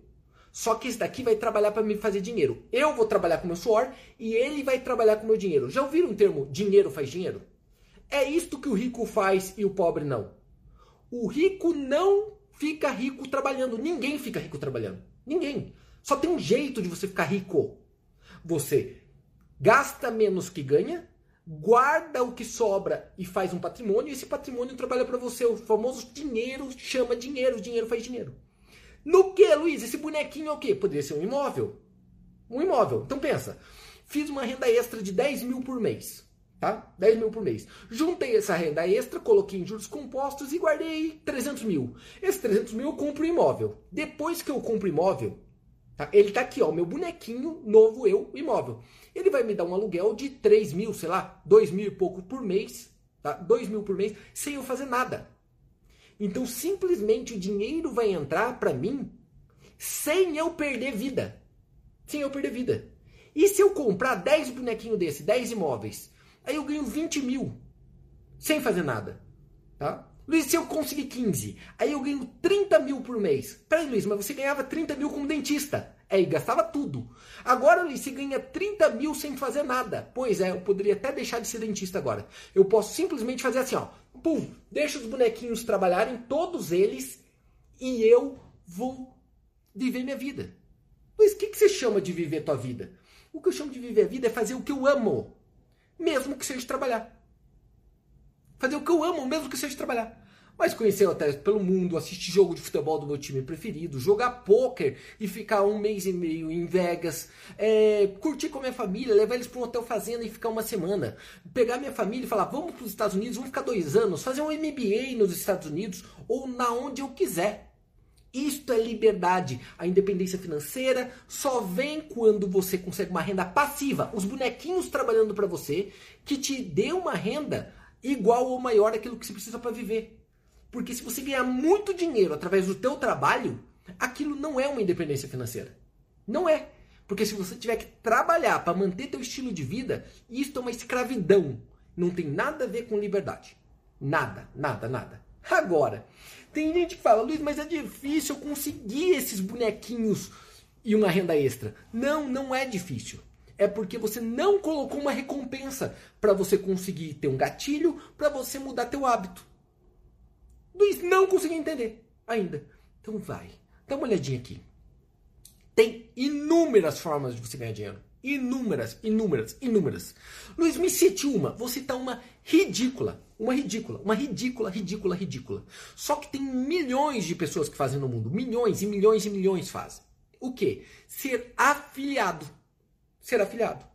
Só 0.51 0.75
que 0.75 0.89
esse 0.89 0.99
daqui 0.99 1.23
vai 1.23 1.37
trabalhar 1.37 1.71
para 1.71 1.83
me 1.83 1.97
fazer 1.97 2.21
dinheiro. 2.21 2.65
Eu 2.73 2.95
vou 2.95 3.07
trabalhar 3.07 3.39
com 3.39 3.47
meu 3.47 3.57
suor 3.57 3.93
e 4.19 4.35
ele 4.35 4.63
vai 4.63 4.81
trabalhar 4.81 5.17
com 5.17 5.27
meu 5.27 5.37
dinheiro. 5.37 5.71
Já 5.71 5.83
ouviram 5.83 6.11
o 6.11 6.15
termo 6.15 6.47
dinheiro 6.47 6.91
faz 6.91 7.11
dinheiro? 7.11 7.43
É 8.11 8.25
isto 8.25 8.59
que 8.59 8.69
o 8.69 8.75
rico 8.75 9.05
faz 9.07 9.55
e 9.57 9.65
o 9.65 9.71
pobre 9.71 10.05
não. 10.05 10.33
O 11.11 11.27
rico 11.27 11.73
não 11.73 12.33
fica 12.53 12.91
rico 12.91 13.29
trabalhando. 13.29 13.79
Ninguém 13.79 14.19
fica 14.19 14.41
rico 14.41 14.59
trabalhando. 14.59 15.03
Ninguém. 15.25 15.75
Só 16.03 16.17
tem 16.17 16.31
um 16.31 16.39
jeito 16.39 16.83
de 16.83 16.89
você 16.89 17.07
ficar 17.07 17.25
rico. 17.25 17.79
Você 18.45 19.03
gasta 19.61 20.11
menos 20.11 20.49
que 20.49 20.63
ganha, 20.63 21.09
guarda 21.49 22.23
o 22.23 22.33
que 22.33 22.45
sobra 22.45 23.11
e 23.17 23.25
faz 23.25 23.55
um 23.55 23.59
patrimônio, 23.59 24.11
e 24.11 24.13
esse 24.13 24.27
patrimônio 24.27 24.77
trabalha 24.77 25.07
para 25.07 25.17
você. 25.17 25.47
O 25.47 25.57
famoso 25.57 26.13
dinheiro 26.13 26.69
chama 26.77 27.17
dinheiro, 27.17 27.61
dinheiro 27.61 27.87
faz 27.87 28.03
dinheiro. 28.03 28.35
No 29.03 29.33
que, 29.33 29.55
Luiz? 29.55 29.83
Esse 29.83 29.97
bonequinho 29.97 30.49
é 30.49 30.53
o 30.53 30.59
quê? 30.59 30.75
Poderia 30.75 31.03
ser 31.03 31.15
um 31.15 31.23
imóvel. 31.23 31.81
Um 32.51 32.61
imóvel. 32.61 33.05
Então 33.07 33.19
pensa, 33.19 33.59
fiz 34.05 34.29
uma 34.29 34.43
renda 34.43 34.69
extra 34.69 35.03
de 35.03 35.11
10 35.11 35.45
mil 35.45 35.63
por 35.63 35.81
mês. 35.81 36.29
Tá? 36.61 36.93
10 36.99 37.19
mil 37.19 37.31
por 37.31 37.43
mês. 37.43 37.67
Juntei 37.89 38.37
essa 38.37 38.55
renda 38.55 38.87
extra, 38.87 39.21
coloquei 39.21 39.61
em 39.61 39.67
juros 39.67 39.87
compostos 39.87 40.53
e 40.53 40.59
guardei 40.59 41.23
300 41.25 41.63
mil. 41.63 41.95
Esses 42.21 42.41
300 42.43 42.75
mil 42.75 42.89
eu 42.89 42.97
compro 42.97 43.23
um 43.23 43.27
imóvel. 43.27 43.79
Depois 43.91 44.43
que 44.43 44.51
eu 44.51 44.61
compro 44.61 44.89
imóvel, 44.89 45.39
tá? 45.97 46.11
ele 46.13 46.33
tá 46.33 46.43
aqui, 46.43 46.61
ó, 46.61 46.73
meu 46.73 46.85
bonequinho 46.85 47.63
novo 47.65 48.07
eu, 48.07 48.31
imóvel. 48.35 48.81
Ele 49.19 49.31
vai 49.31 49.43
me 49.43 49.53
dar 49.53 49.65
um 49.65 49.75
aluguel 49.75 50.15
de 50.15 50.29
3 50.31 50.73
mil, 50.73 50.95
sei 50.95 51.09
lá, 51.09 51.43
2 51.45 51.73
mil 51.73 51.89
e 51.89 51.91
pouco 51.91 52.23
por 52.23 52.41
mês, 52.41 52.89
tá? 53.21 53.33
2 53.33 53.69
mil 53.69 53.83
por 53.83 53.97
mês, 53.97 54.17
sem 54.33 54.55
eu 54.55 54.63
fazer 54.63 54.87
nada. 54.87 55.29
Então 56.21 56.47
simplesmente 56.47 57.35
o 57.35 57.39
dinheiro 57.39 57.91
vai 57.91 58.13
entrar 58.13 58.61
para 58.61 58.73
mim 58.73 59.11
sem 59.77 60.37
eu 60.37 60.53
perder 60.53 60.93
vida. 60.93 61.43
Sem 62.07 62.21
eu 62.21 62.31
perder 62.31 62.53
vida. 62.53 62.93
E 63.35 63.49
se 63.49 63.61
eu 63.61 63.71
comprar 63.71 64.15
10 64.15 64.51
bonequinhos 64.51 64.99
desse, 65.01 65.25
10 65.25 65.51
imóveis, 65.51 66.13
aí 66.45 66.55
eu 66.55 66.65
ganho 66.65 66.85
20 66.85 67.21
mil 67.21 67.61
sem 68.39 68.61
fazer 68.61 68.85
nada. 68.85 69.21
Tá? 69.81 70.09
Luiz, 70.29 70.47
se 70.47 70.55
eu 70.55 70.65
conseguir 70.67 71.07
15, 71.07 71.57
aí 71.77 71.91
eu 71.91 72.01
ganho 72.01 72.25
30 72.41 72.79
mil 72.79 73.01
por 73.01 73.21
mês. 73.21 73.55
Peraí, 73.69 73.89
Luiz, 73.89 74.07
mas 74.07 74.25
você 74.25 74.33
ganhava 74.33 74.63
30 74.63 74.95
mil 74.95 75.11
como 75.11 75.27
dentista. 75.27 75.98
É, 76.11 76.19
e 76.19 76.25
gastava 76.25 76.63
tudo. 76.63 77.09
Agora, 77.45 77.83
Luiz, 77.83 78.01
você 78.01 78.11
ganha 78.11 78.41
30 78.41 78.91
mil 78.91 79.15
sem 79.15 79.37
fazer 79.37 79.63
nada. 79.63 80.11
Pois 80.15 80.41
é, 80.41 80.51
eu 80.51 80.61
poderia 80.63 80.95
até 80.95 81.13
deixar 81.13 81.39
de 81.39 81.47
ser 81.47 81.59
dentista 81.59 81.99
agora. 81.99 82.27
Eu 82.55 82.65
posso 82.65 82.95
simplesmente 82.95 83.43
fazer 83.43 83.59
assim, 83.59 83.77
ó. 83.77 83.89
Pum, 84.23 84.51
deixa 84.71 84.99
os 84.99 85.07
bonequinhos 85.07 85.63
trabalharem, 85.63 86.19
todos 86.29 86.73
eles, 86.73 87.23
e 87.79 88.03
eu 88.03 88.39
vou 88.67 89.15
viver 89.75 90.03
minha 90.03 90.17
vida. 90.17 90.57
Mas 91.17 91.33
o 91.33 91.37
que, 91.37 91.49
que 91.49 91.59
você 91.59 91.69
chama 91.69 92.01
de 92.01 92.13
viver 92.13 92.43
tua 92.43 92.57
vida? 92.57 92.93
O 93.33 93.41
que 93.41 93.49
eu 93.49 93.53
chamo 93.53 93.71
de 93.71 93.79
viver 93.79 94.05
a 94.05 94.09
vida 94.09 94.27
é 94.27 94.31
fazer 94.31 94.55
o 94.55 94.63
que 94.63 94.73
eu 94.73 94.87
amo, 94.87 95.37
mesmo 95.99 96.37
que 96.37 96.47
seja 96.47 96.67
trabalhar. 96.67 97.15
Fazer 98.59 98.77
o 98.77 98.81
que 98.83 98.91
eu 98.91 99.05
amo, 99.05 99.27
mesmo 99.27 99.49
que 99.49 99.57
seja 99.57 99.77
trabalhar. 99.77 100.18
Mas 100.59 100.75
conhecer 100.75 101.07
hotéis 101.07 101.37
pelo 101.37 101.63
mundo, 101.63 101.97
assistir 101.97 102.33
jogo 102.33 102.53
de 102.53 102.61
futebol 102.61 102.99
do 102.99 103.07
meu 103.07 103.17
time 103.17 103.41
preferido, 103.41 104.01
jogar 104.01 104.43
pôquer 104.43 104.99
e 105.21 105.29
ficar 105.29 105.63
um 105.63 105.79
mês 105.79 106.05
e 106.05 106.13
meio 106.13 106.51
em 106.51 106.67
Vegas, 106.67 107.29
é, 107.57 108.09
curtir 108.19 108.49
com 108.49 108.59
a 108.59 108.63
minha 108.63 108.73
família, 108.73 109.15
levar 109.15 109.37
eles 109.37 109.47
para 109.47 109.61
um 109.61 109.63
hotel 109.63 109.85
fazenda 109.85 110.25
e 110.25 110.29
ficar 110.29 110.49
uma 110.49 110.65
semana, 110.65 111.17
pegar 111.55 111.79
minha 111.79 111.93
família 111.93 112.25
e 112.25 112.29
falar, 112.29 112.47
vamos 112.47 112.73
para 112.75 112.83
os 112.83 112.91
Estados 112.91 113.15
Unidos, 113.15 113.37
vamos 113.37 113.51
ficar 113.51 113.63
dois 113.63 113.95
anos, 113.95 114.25
fazer 114.25 114.43
um 114.43 114.51
MBA 114.51 115.17
nos 115.17 115.31
Estados 115.31 115.69
Unidos 115.69 116.03
ou 116.27 116.49
na 116.49 116.73
onde 116.73 117.03
eu 117.03 117.09
quiser. 117.11 117.73
Isto 118.35 118.73
é 118.73 118.83
liberdade. 118.83 119.61
A 119.79 119.87
independência 119.87 120.39
financeira 120.39 121.13
só 121.29 121.61
vem 121.61 122.01
quando 122.01 122.49
você 122.49 122.77
consegue 122.77 123.13
uma 123.13 123.23
renda 123.23 123.45
passiva, 123.45 124.11
os 124.13 124.25
bonequinhos 124.25 124.89
trabalhando 124.89 125.35
para 125.35 125.47
você, 125.47 125.93
que 126.25 126.37
te 126.37 126.61
dê 126.61 126.93
uma 126.93 127.15
renda 127.15 127.73
igual 128.03 128.47
ou 128.47 128.59
maior 128.59 128.91
daquilo 128.91 129.17
que 129.17 129.25
você 129.25 129.33
precisa 129.33 129.59
para 129.59 129.71
viver. 129.71 130.18
Porque 130.71 130.95
se 130.95 131.03
você 131.03 131.21
ganhar 131.23 131.45
muito 131.45 131.95
dinheiro 131.95 132.35
através 132.35 132.67
do 132.67 132.75
teu 132.75 132.97
trabalho, 132.97 133.59
aquilo 133.99 134.37
não 134.37 134.61
é 134.61 134.69
uma 134.69 134.83
independência 134.83 135.29
financeira. 135.29 135.77
Não 136.27 136.49
é. 136.49 136.69
Porque 137.07 137.25
se 137.25 137.35
você 137.35 137.55
tiver 137.57 137.77
que 137.77 137.87
trabalhar 138.03 138.63
para 138.63 138.77
manter 138.77 139.07
teu 139.07 139.21
estilo 139.21 139.53
de 139.53 139.63
vida, 139.65 140.05
isso 140.29 140.57
é 140.59 140.61
uma 140.61 140.71
escravidão. 140.71 141.59
Não 141.97 142.11
tem 142.11 142.27
nada 142.27 142.65
a 142.65 142.69
ver 142.69 142.83
com 142.83 142.99
liberdade. 142.99 143.57
Nada, 143.99 144.49
nada, 144.55 144.89
nada. 144.89 145.23
Agora, 145.51 146.07
tem 146.53 146.73
gente 146.73 146.97
que 146.97 147.03
fala, 147.03 147.23
Luiz, 147.23 147.41
mas 147.41 147.59
é 147.59 147.65
difícil 147.65 148.37
conseguir 148.37 149.13
esses 149.13 149.41
bonequinhos 149.41 150.31
e 150.85 150.95
uma 150.95 151.09
renda 151.09 151.35
extra. 151.35 151.75
Não, 151.93 152.29
não 152.29 152.55
é 152.55 152.67
difícil. 152.67 153.21
É 153.57 153.67
porque 153.67 153.99
você 153.99 154.21
não 154.21 154.61
colocou 154.61 155.01
uma 155.01 155.11
recompensa 155.11 155.97
para 156.21 156.33
você 156.35 156.59
conseguir 156.59 157.15
ter 157.15 157.27
um 157.27 157.37
gatilho 157.37 157.99
para 158.17 158.29
você 158.29 158.59
mudar 158.59 158.87
teu 158.87 159.07
hábito. 159.07 159.48
Luiz, 160.79 161.03
não 161.03 161.27
consegui 161.27 161.55
entender 161.55 162.05
ainda. 162.27 162.65
Então 163.01 163.19
vai, 163.19 163.51
dá 163.87 163.97
uma 163.97 164.07
olhadinha 164.07 164.39
aqui. 164.39 164.61
Tem 165.75 166.11
inúmeras 166.17 166.99
formas 167.01 167.35
de 167.35 167.41
você 167.41 167.57
ganhar 167.57 167.73
dinheiro. 167.73 167.99
Inúmeras, 168.23 168.99
inúmeras, 169.03 169.57
inúmeras. 169.61 170.15
Luiz, 170.57 170.77
me 170.77 170.91
cite 170.91 171.27
uma. 171.27 171.51
Vou 171.51 171.69
citar 171.69 171.97
uma 171.97 172.23
ridícula. 172.43 173.23
Uma 173.39 173.55
ridícula, 173.55 174.01
uma 174.01 174.15
ridícula, 174.15 174.71
ridícula, 174.71 175.15
ridícula. 175.15 175.65
Só 175.95 176.17
que 176.17 176.29
tem 176.29 176.43
milhões 176.43 177.25
de 177.25 177.35
pessoas 177.37 177.69
que 177.69 177.77
fazem 177.77 178.01
no 178.01 178.09
mundo. 178.09 178.29
Milhões 178.29 178.83
e 178.83 178.87
milhões 178.87 179.25
e 179.25 179.31
milhões 179.31 179.69
fazem. 179.69 180.03
O 180.41 180.53
quê? 180.53 180.85
Ser 181.07 181.53
afiliado. 181.57 182.45
Ser 183.21 183.41
afiliado. 183.41 183.87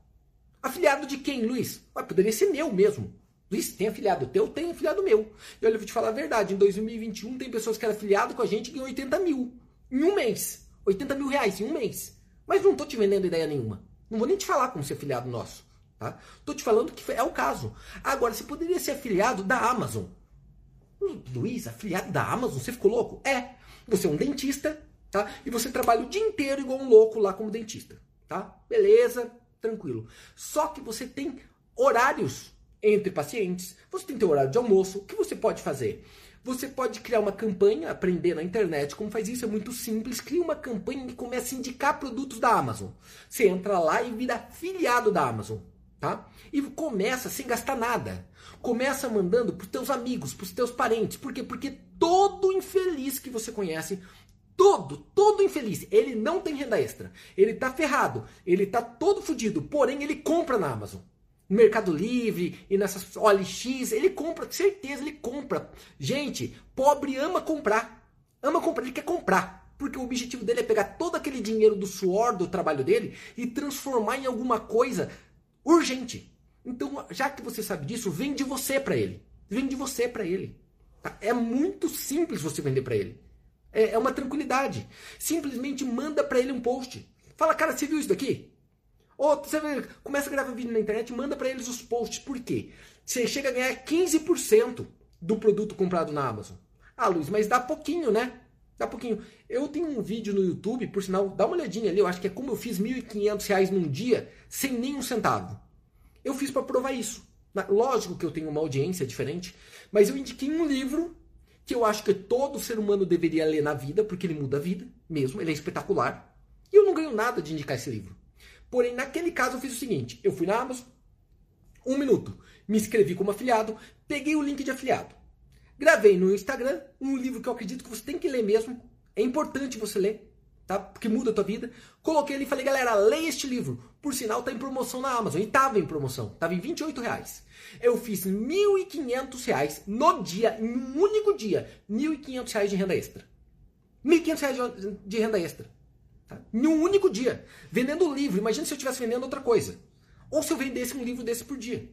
Afiliado 0.62 1.06
de 1.06 1.18
quem, 1.18 1.46
Luiz? 1.46 1.82
Poderia 1.94 2.32
ser 2.32 2.46
meu 2.46 2.72
mesmo. 2.72 3.14
Luiz, 3.54 3.72
tem 3.72 3.88
afiliado 3.88 4.26
teu? 4.26 4.48
Tem 4.48 4.72
afiliado 4.72 5.04
meu. 5.04 5.32
E 5.62 5.66
olha, 5.68 5.76
eu 5.76 5.78
vou 5.78 5.86
te 5.86 5.94
falar 5.94 6.08
a 6.08 6.12
verdade. 6.12 6.56
Em 6.56 6.58
2021 6.58 7.38
tem 7.38 7.52
pessoas 7.52 7.78
que 7.78 7.86
eram 7.86 7.94
afiliado 7.96 8.34
com 8.34 8.42
a 8.42 8.48
gente 8.48 8.76
em 8.76 8.82
80 8.82 9.20
mil. 9.20 9.54
Em 9.92 10.04
um 10.04 10.16
mês. 10.16 10.68
80 10.84 11.14
mil 11.14 11.28
reais 11.28 11.62
em 11.62 11.66
um 11.66 11.74
mês. 11.74 12.18
Mas 12.48 12.64
não 12.64 12.76
tô 12.76 12.84
te 12.84 12.98
vendendo 12.98 13.28
ideia 13.28 13.46
nenhuma. 13.46 13.84
Não 14.10 14.18
vou 14.18 14.28
nem 14.28 14.36
te 14.36 14.48
falar 14.48 14.70
como 14.70 14.84
ser 14.84 14.96
afiliado 14.96 15.30
nosso. 15.30 15.64
Tá? 16.00 16.18
Tô 16.44 16.56
te 16.56 16.64
falando 16.64 16.92
que 16.92 17.12
é 17.12 17.22
o 17.22 17.30
caso. 17.30 17.76
Agora, 18.04 18.34
você 18.34 18.44
poderia 18.44 18.80
ser 18.80 18.92
afiliado 18.92 19.44
da 19.44 19.60
Amazon. 19.70 20.06
Luiz, 21.36 21.68
afiliado 21.68 22.12
da 22.12 22.26
Amazon? 22.26 22.58
Você 22.58 22.72
ficou 22.72 22.90
louco? 22.90 23.22
É. 23.24 23.52
Você 23.88 24.08
é 24.08 24.10
um 24.10 24.16
dentista, 24.16 24.82
tá? 25.12 25.30
E 25.46 25.52
você 25.52 25.70
trabalha 25.70 26.02
o 26.02 26.10
dia 26.10 26.22
inteiro 26.22 26.62
igual 26.62 26.80
um 26.80 26.90
louco 26.90 27.20
lá 27.20 27.34
como 27.34 27.52
dentista, 27.52 28.02
tá? 28.28 28.58
Beleza, 28.68 29.32
tranquilo. 29.62 30.08
Só 30.36 30.70
que 30.70 30.82
você 30.82 31.06
tem 31.06 31.38
horários 31.76 32.52
entre 32.84 33.10
pacientes, 33.10 33.78
você 33.90 34.08
tem 34.08 34.18
ter 34.18 34.26
horário 34.26 34.52
de 34.52 34.58
almoço. 34.58 35.00
O 35.00 35.06
que 35.06 35.16
você 35.16 35.36
pode 35.36 35.62
fazer? 35.62 36.06
Você 36.44 36.68
pode 36.68 37.00
criar 37.00 37.22
uma 37.22 37.32
campanha, 37.32 37.90
aprender 37.90 38.36
na 38.36 38.44
internet 38.44 38.94
como 38.98 39.10
faz 39.10 39.30
isso, 39.30 39.46
é 39.46 39.48
muito 39.48 39.72
simples. 39.72 40.20
Cria 40.20 40.42
uma 40.42 40.56
campanha 40.56 41.08
e 41.08 41.14
comece 41.14 41.56
a 41.56 41.58
indicar 41.58 41.98
produtos 41.98 42.38
da 42.38 42.50
Amazon. 42.50 42.90
Você 43.30 43.48
entra 43.48 43.80
lá 43.80 44.04
e 44.04 44.12
vira 44.12 44.36
afiliado 44.36 45.10
da 45.10 45.26
Amazon, 45.26 45.60
tá? 46.02 46.30
E 46.52 46.62
começa 46.62 47.30
sem 47.30 47.48
gastar 47.48 47.78
nada. 47.78 48.28
Começa 48.62 49.08
mandando 49.08 49.54
para 49.54 49.64
os 49.64 49.72
teus 49.72 49.90
amigos, 49.90 50.34
para 50.34 50.44
os 50.44 50.52
teus 50.52 50.70
parentes. 50.70 51.16
Por 51.16 51.32
quê? 51.32 51.42
Porque 51.42 51.78
todo 51.98 52.52
infeliz 52.52 53.18
que 53.20 53.30
você 53.30 53.50
conhece 53.50 54.00
todo, 54.58 54.98
todo 55.16 55.42
infeliz, 55.42 55.88
ele 55.90 56.14
não 56.14 56.42
tem 56.42 56.56
renda 56.56 56.80
extra. 56.80 57.14
Ele 57.38 57.54
tá 57.54 57.72
ferrado, 57.72 58.26
ele 58.46 58.66
tá 58.66 58.82
todo 58.82 59.22
fodido, 59.22 59.62
porém 59.62 60.04
ele 60.04 60.18
compra 60.18 60.58
na 60.58 60.70
Amazon 60.70 61.00
Mercado 61.54 61.92
Livre 61.92 62.66
e 62.70 62.78
nessas 62.78 63.16
OLX, 63.16 63.92
ele 63.92 64.10
compra, 64.10 64.52
certeza 64.52 65.02
ele 65.02 65.14
compra. 65.14 65.72
Gente, 66.00 66.56
pobre 66.76 67.18
ama 67.18 67.42
comprar. 67.42 68.02
Ama 68.42 68.62
comprar, 68.62 68.84
ele 68.84 68.92
quer 68.92 69.04
comprar. 69.04 69.74
Porque 69.78 69.98
o 69.98 70.04
objetivo 70.04 70.46
dele 70.46 70.62
é 70.62 70.64
pegar 70.64 70.84
todo 70.84 71.16
aquele 71.16 71.42
dinheiro 71.42 71.76
do 71.76 71.88
suor 71.88 72.36
do 72.36 72.48
trabalho 72.48 72.84
dele 72.84 73.18
e 73.36 73.48
transformar 73.48 74.18
em 74.18 74.26
alguma 74.26 74.60
coisa 74.60 75.12
urgente. 75.64 76.32
Então, 76.66 77.06
já 77.10 77.30
que 77.30 77.42
você 77.42 77.62
sabe 77.62 77.86
disso, 77.86 78.10
vende 78.10 78.44
você 78.44 78.80
para 78.80 78.96
ele. 78.96 79.22
Vende 79.50 79.76
você 79.76 80.08
para 80.08 80.26
ele. 80.26 80.58
Tá? 81.02 81.18
É 81.20 81.34
muito 81.34 81.90
simples 81.90 82.42
você 82.42 82.62
vender 82.62 82.82
para 82.82 82.96
ele. 82.96 83.22
É, 83.72 83.92
é 83.92 83.98
uma 83.98 84.14
tranquilidade. 84.14 84.88
Simplesmente 85.20 85.84
manda 85.84 86.24
para 86.24 86.40
ele 86.40 86.52
um 86.52 86.62
post. 86.62 87.06
Fala, 87.36 87.54
cara, 87.54 87.76
você 87.76 87.86
viu 87.86 88.00
isso 88.00 88.08
daqui? 88.08 88.53
Ou 89.18 89.36
você 89.36 89.60
começa 90.04 90.30
a 90.30 90.32
gravar 90.32 90.52
vídeo 90.54 90.72
na 90.72 90.80
internet 90.80 91.14
manda 91.14 91.36
para 91.36 91.50
eles 91.50 91.68
os 91.68 91.82
posts. 91.82 92.20
Por 92.20 92.40
quê? 92.40 92.70
Você 93.06 93.28
chega 93.28 93.50
a 93.50 93.52
ganhar 93.52 93.84
15% 93.84 94.86
do 95.22 95.38
produto 95.38 95.76
comprado 95.76 96.12
na 96.12 96.28
Amazon. 96.28 96.58
Ah, 96.96 97.08
Luiz, 97.08 97.30
mas 97.30 97.48
dá 97.48 97.60
pouquinho, 97.60 98.12
né? 98.12 98.40
Dá 98.78 98.88
pouquinho. 98.88 99.22
Eu 99.50 99.68
tenho 99.68 99.88
um 99.88 100.02
vídeo 100.02 100.34
no 100.34 100.44
YouTube, 100.44 100.88
por 100.88 101.04
sinal, 101.04 101.30
dá 101.30 101.46
uma 101.46 101.56
olhadinha 101.56 101.90
ali, 101.90 102.00
eu 102.00 102.08
acho 102.08 102.20
que 102.20 102.28
é 102.28 102.30
como 102.30 102.52
eu 102.52 102.56
fiz 102.56 102.78
R$ 102.78 103.02
1.500 103.02 103.72
num 103.72 103.88
dia 103.88 104.32
sem 104.50 104.74
nenhum 104.74 105.02
centavo. 105.02 105.60
Eu 106.24 106.34
fiz 106.34 106.52
para 106.52 106.64
provar 106.64 106.92
isso. 106.92 107.26
Lógico 107.70 108.16
que 108.16 108.26
eu 108.26 108.32
tenho 108.32 108.50
uma 108.50 108.60
audiência 108.60 109.06
diferente, 109.06 109.56
mas 109.92 110.10
eu 110.10 110.18
indiquei 110.18 110.50
um 110.50 110.66
livro 110.66 111.16
que 111.66 111.76
eu 111.76 111.86
acho 111.86 112.04
que 112.04 112.14
todo 112.14 112.60
ser 112.60 112.80
humano 112.80 113.06
deveria 113.06 113.46
ler 113.46 113.62
na 113.62 113.74
vida, 113.74 114.04
porque 114.04 114.28
ele 114.28 114.34
muda 114.34 114.58
a 114.58 114.60
vida 114.60 114.88
mesmo, 115.10 115.40
ele 115.40 115.52
é 115.52 115.54
espetacular. 115.54 116.36
E 116.72 116.76
eu 116.76 116.86
não 116.86 116.94
ganho 116.94 117.14
nada 117.14 117.42
de 117.42 117.54
indicar 117.54 117.78
esse 117.78 117.90
livro. 117.90 118.16
Porém, 118.74 118.96
naquele 118.96 119.32
caso, 119.32 119.58
eu 119.58 119.62
fiz 119.62 119.74
o 119.74 119.78
seguinte: 119.78 120.20
eu 120.24 120.32
fui 120.32 120.48
na 120.48 120.60
Amazon, 120.60 120.88
um 121.86 121.96
minuto, 121.96 122.36
me 122.68 122.76
inscrevi 122.76 123.14
como 123.14 123.30
afiliado, 123.30 123.78
peguei 124.08 124.36
o 124.36 124.42
link 124.42 124.64
de 124.64 124.72
afiliado, 124.72 125.14
gravei 125.78 126.18
no 126.18 126.34
Instagram 126.34 126.82
um 127.00 127.16
livro 127.16 127.40
que 127.40 127.48
eu 127.48 127.54
acredito 127.54 127.84
que 127.84 127.90
você 127.92 128.02
tem 128.02 128.18
que 128.18 128.28
ler 128.28 128.42
mesmo, 128.42 128.82
é 129.16 129.22
importante 129.22 129.78
você 129.78 130.00
ler, 130.00 130.34
tá? 130.66 130.80
Porque 130.80 131.08
muda 131.08 131.30
a 131.30 131.34
tua 131.36 131.44
vida. 131.44 131.70
Coloquei 132.02 132.36
ali 132.36 132.46
e 132.46 132.48
falei, 132.48 132.66
galera, 132.66 132.96
leia 132.96 133.30
este 133.30 133.46
livro. 133.46 133.80
Por 134.02 134.12
sinal, 134.16 134.42
tá 134.42 134.52
em 134.52 134.58
promoção 134.58 135.00
na 135.00 135.12
Amazon. 135.12 135.40
E 135.40 135.46
tava 135.46 135.78
em 135.78 135.86
promoção. 135.86 136.30
Tava 136.40 136.56
em 136.56 136.60
28 136.60 137.00
reais. 137.00 137.44
Eu 137.80 137.96
fiz 137.96 138.26
1.500 138.26 139.46
reais 139.46 139.84
no 139.86 140.24
dia, 140.24 140.58
em 140.60 140.76
um 140.76 141.00
único 141.00 141.38
dia. 141.38 141.70
1.500 141.88 142.52
reais 142.52 142.70
de 142.72 142.76
renda 142.76 142.96
extra. 142.96 143.24
1.500 144.04 144.40
reais 144.40 144.58
de 145.06 145.20
renda 145.20 145.40
extra. 145.40 145.73
Tá? 146.34 146.42
Em 146.54 146.68
um 146.68 146.82
único 146.82 147.10
dia. 147.10 147.46
Vendendo 147.72 148.14
livro. 148.14 148.40
Imagina 148.40 148.66
se 148.66 148.74
eu 148.74 148.76
estivesse 148.76 149.00
vendendo 149.00 149.24
outra 149.24 149.42
coisa. 149.42 149.80
Ou 150.30 150.42
se 150.42 150.52
eu 150.52 150.58
vendesse 150.58 150.96
um 150.98 151.04
livro 151.04 151.24
desse 151.24 151.44
por 151.44 151.58
dia. 151.58 151.90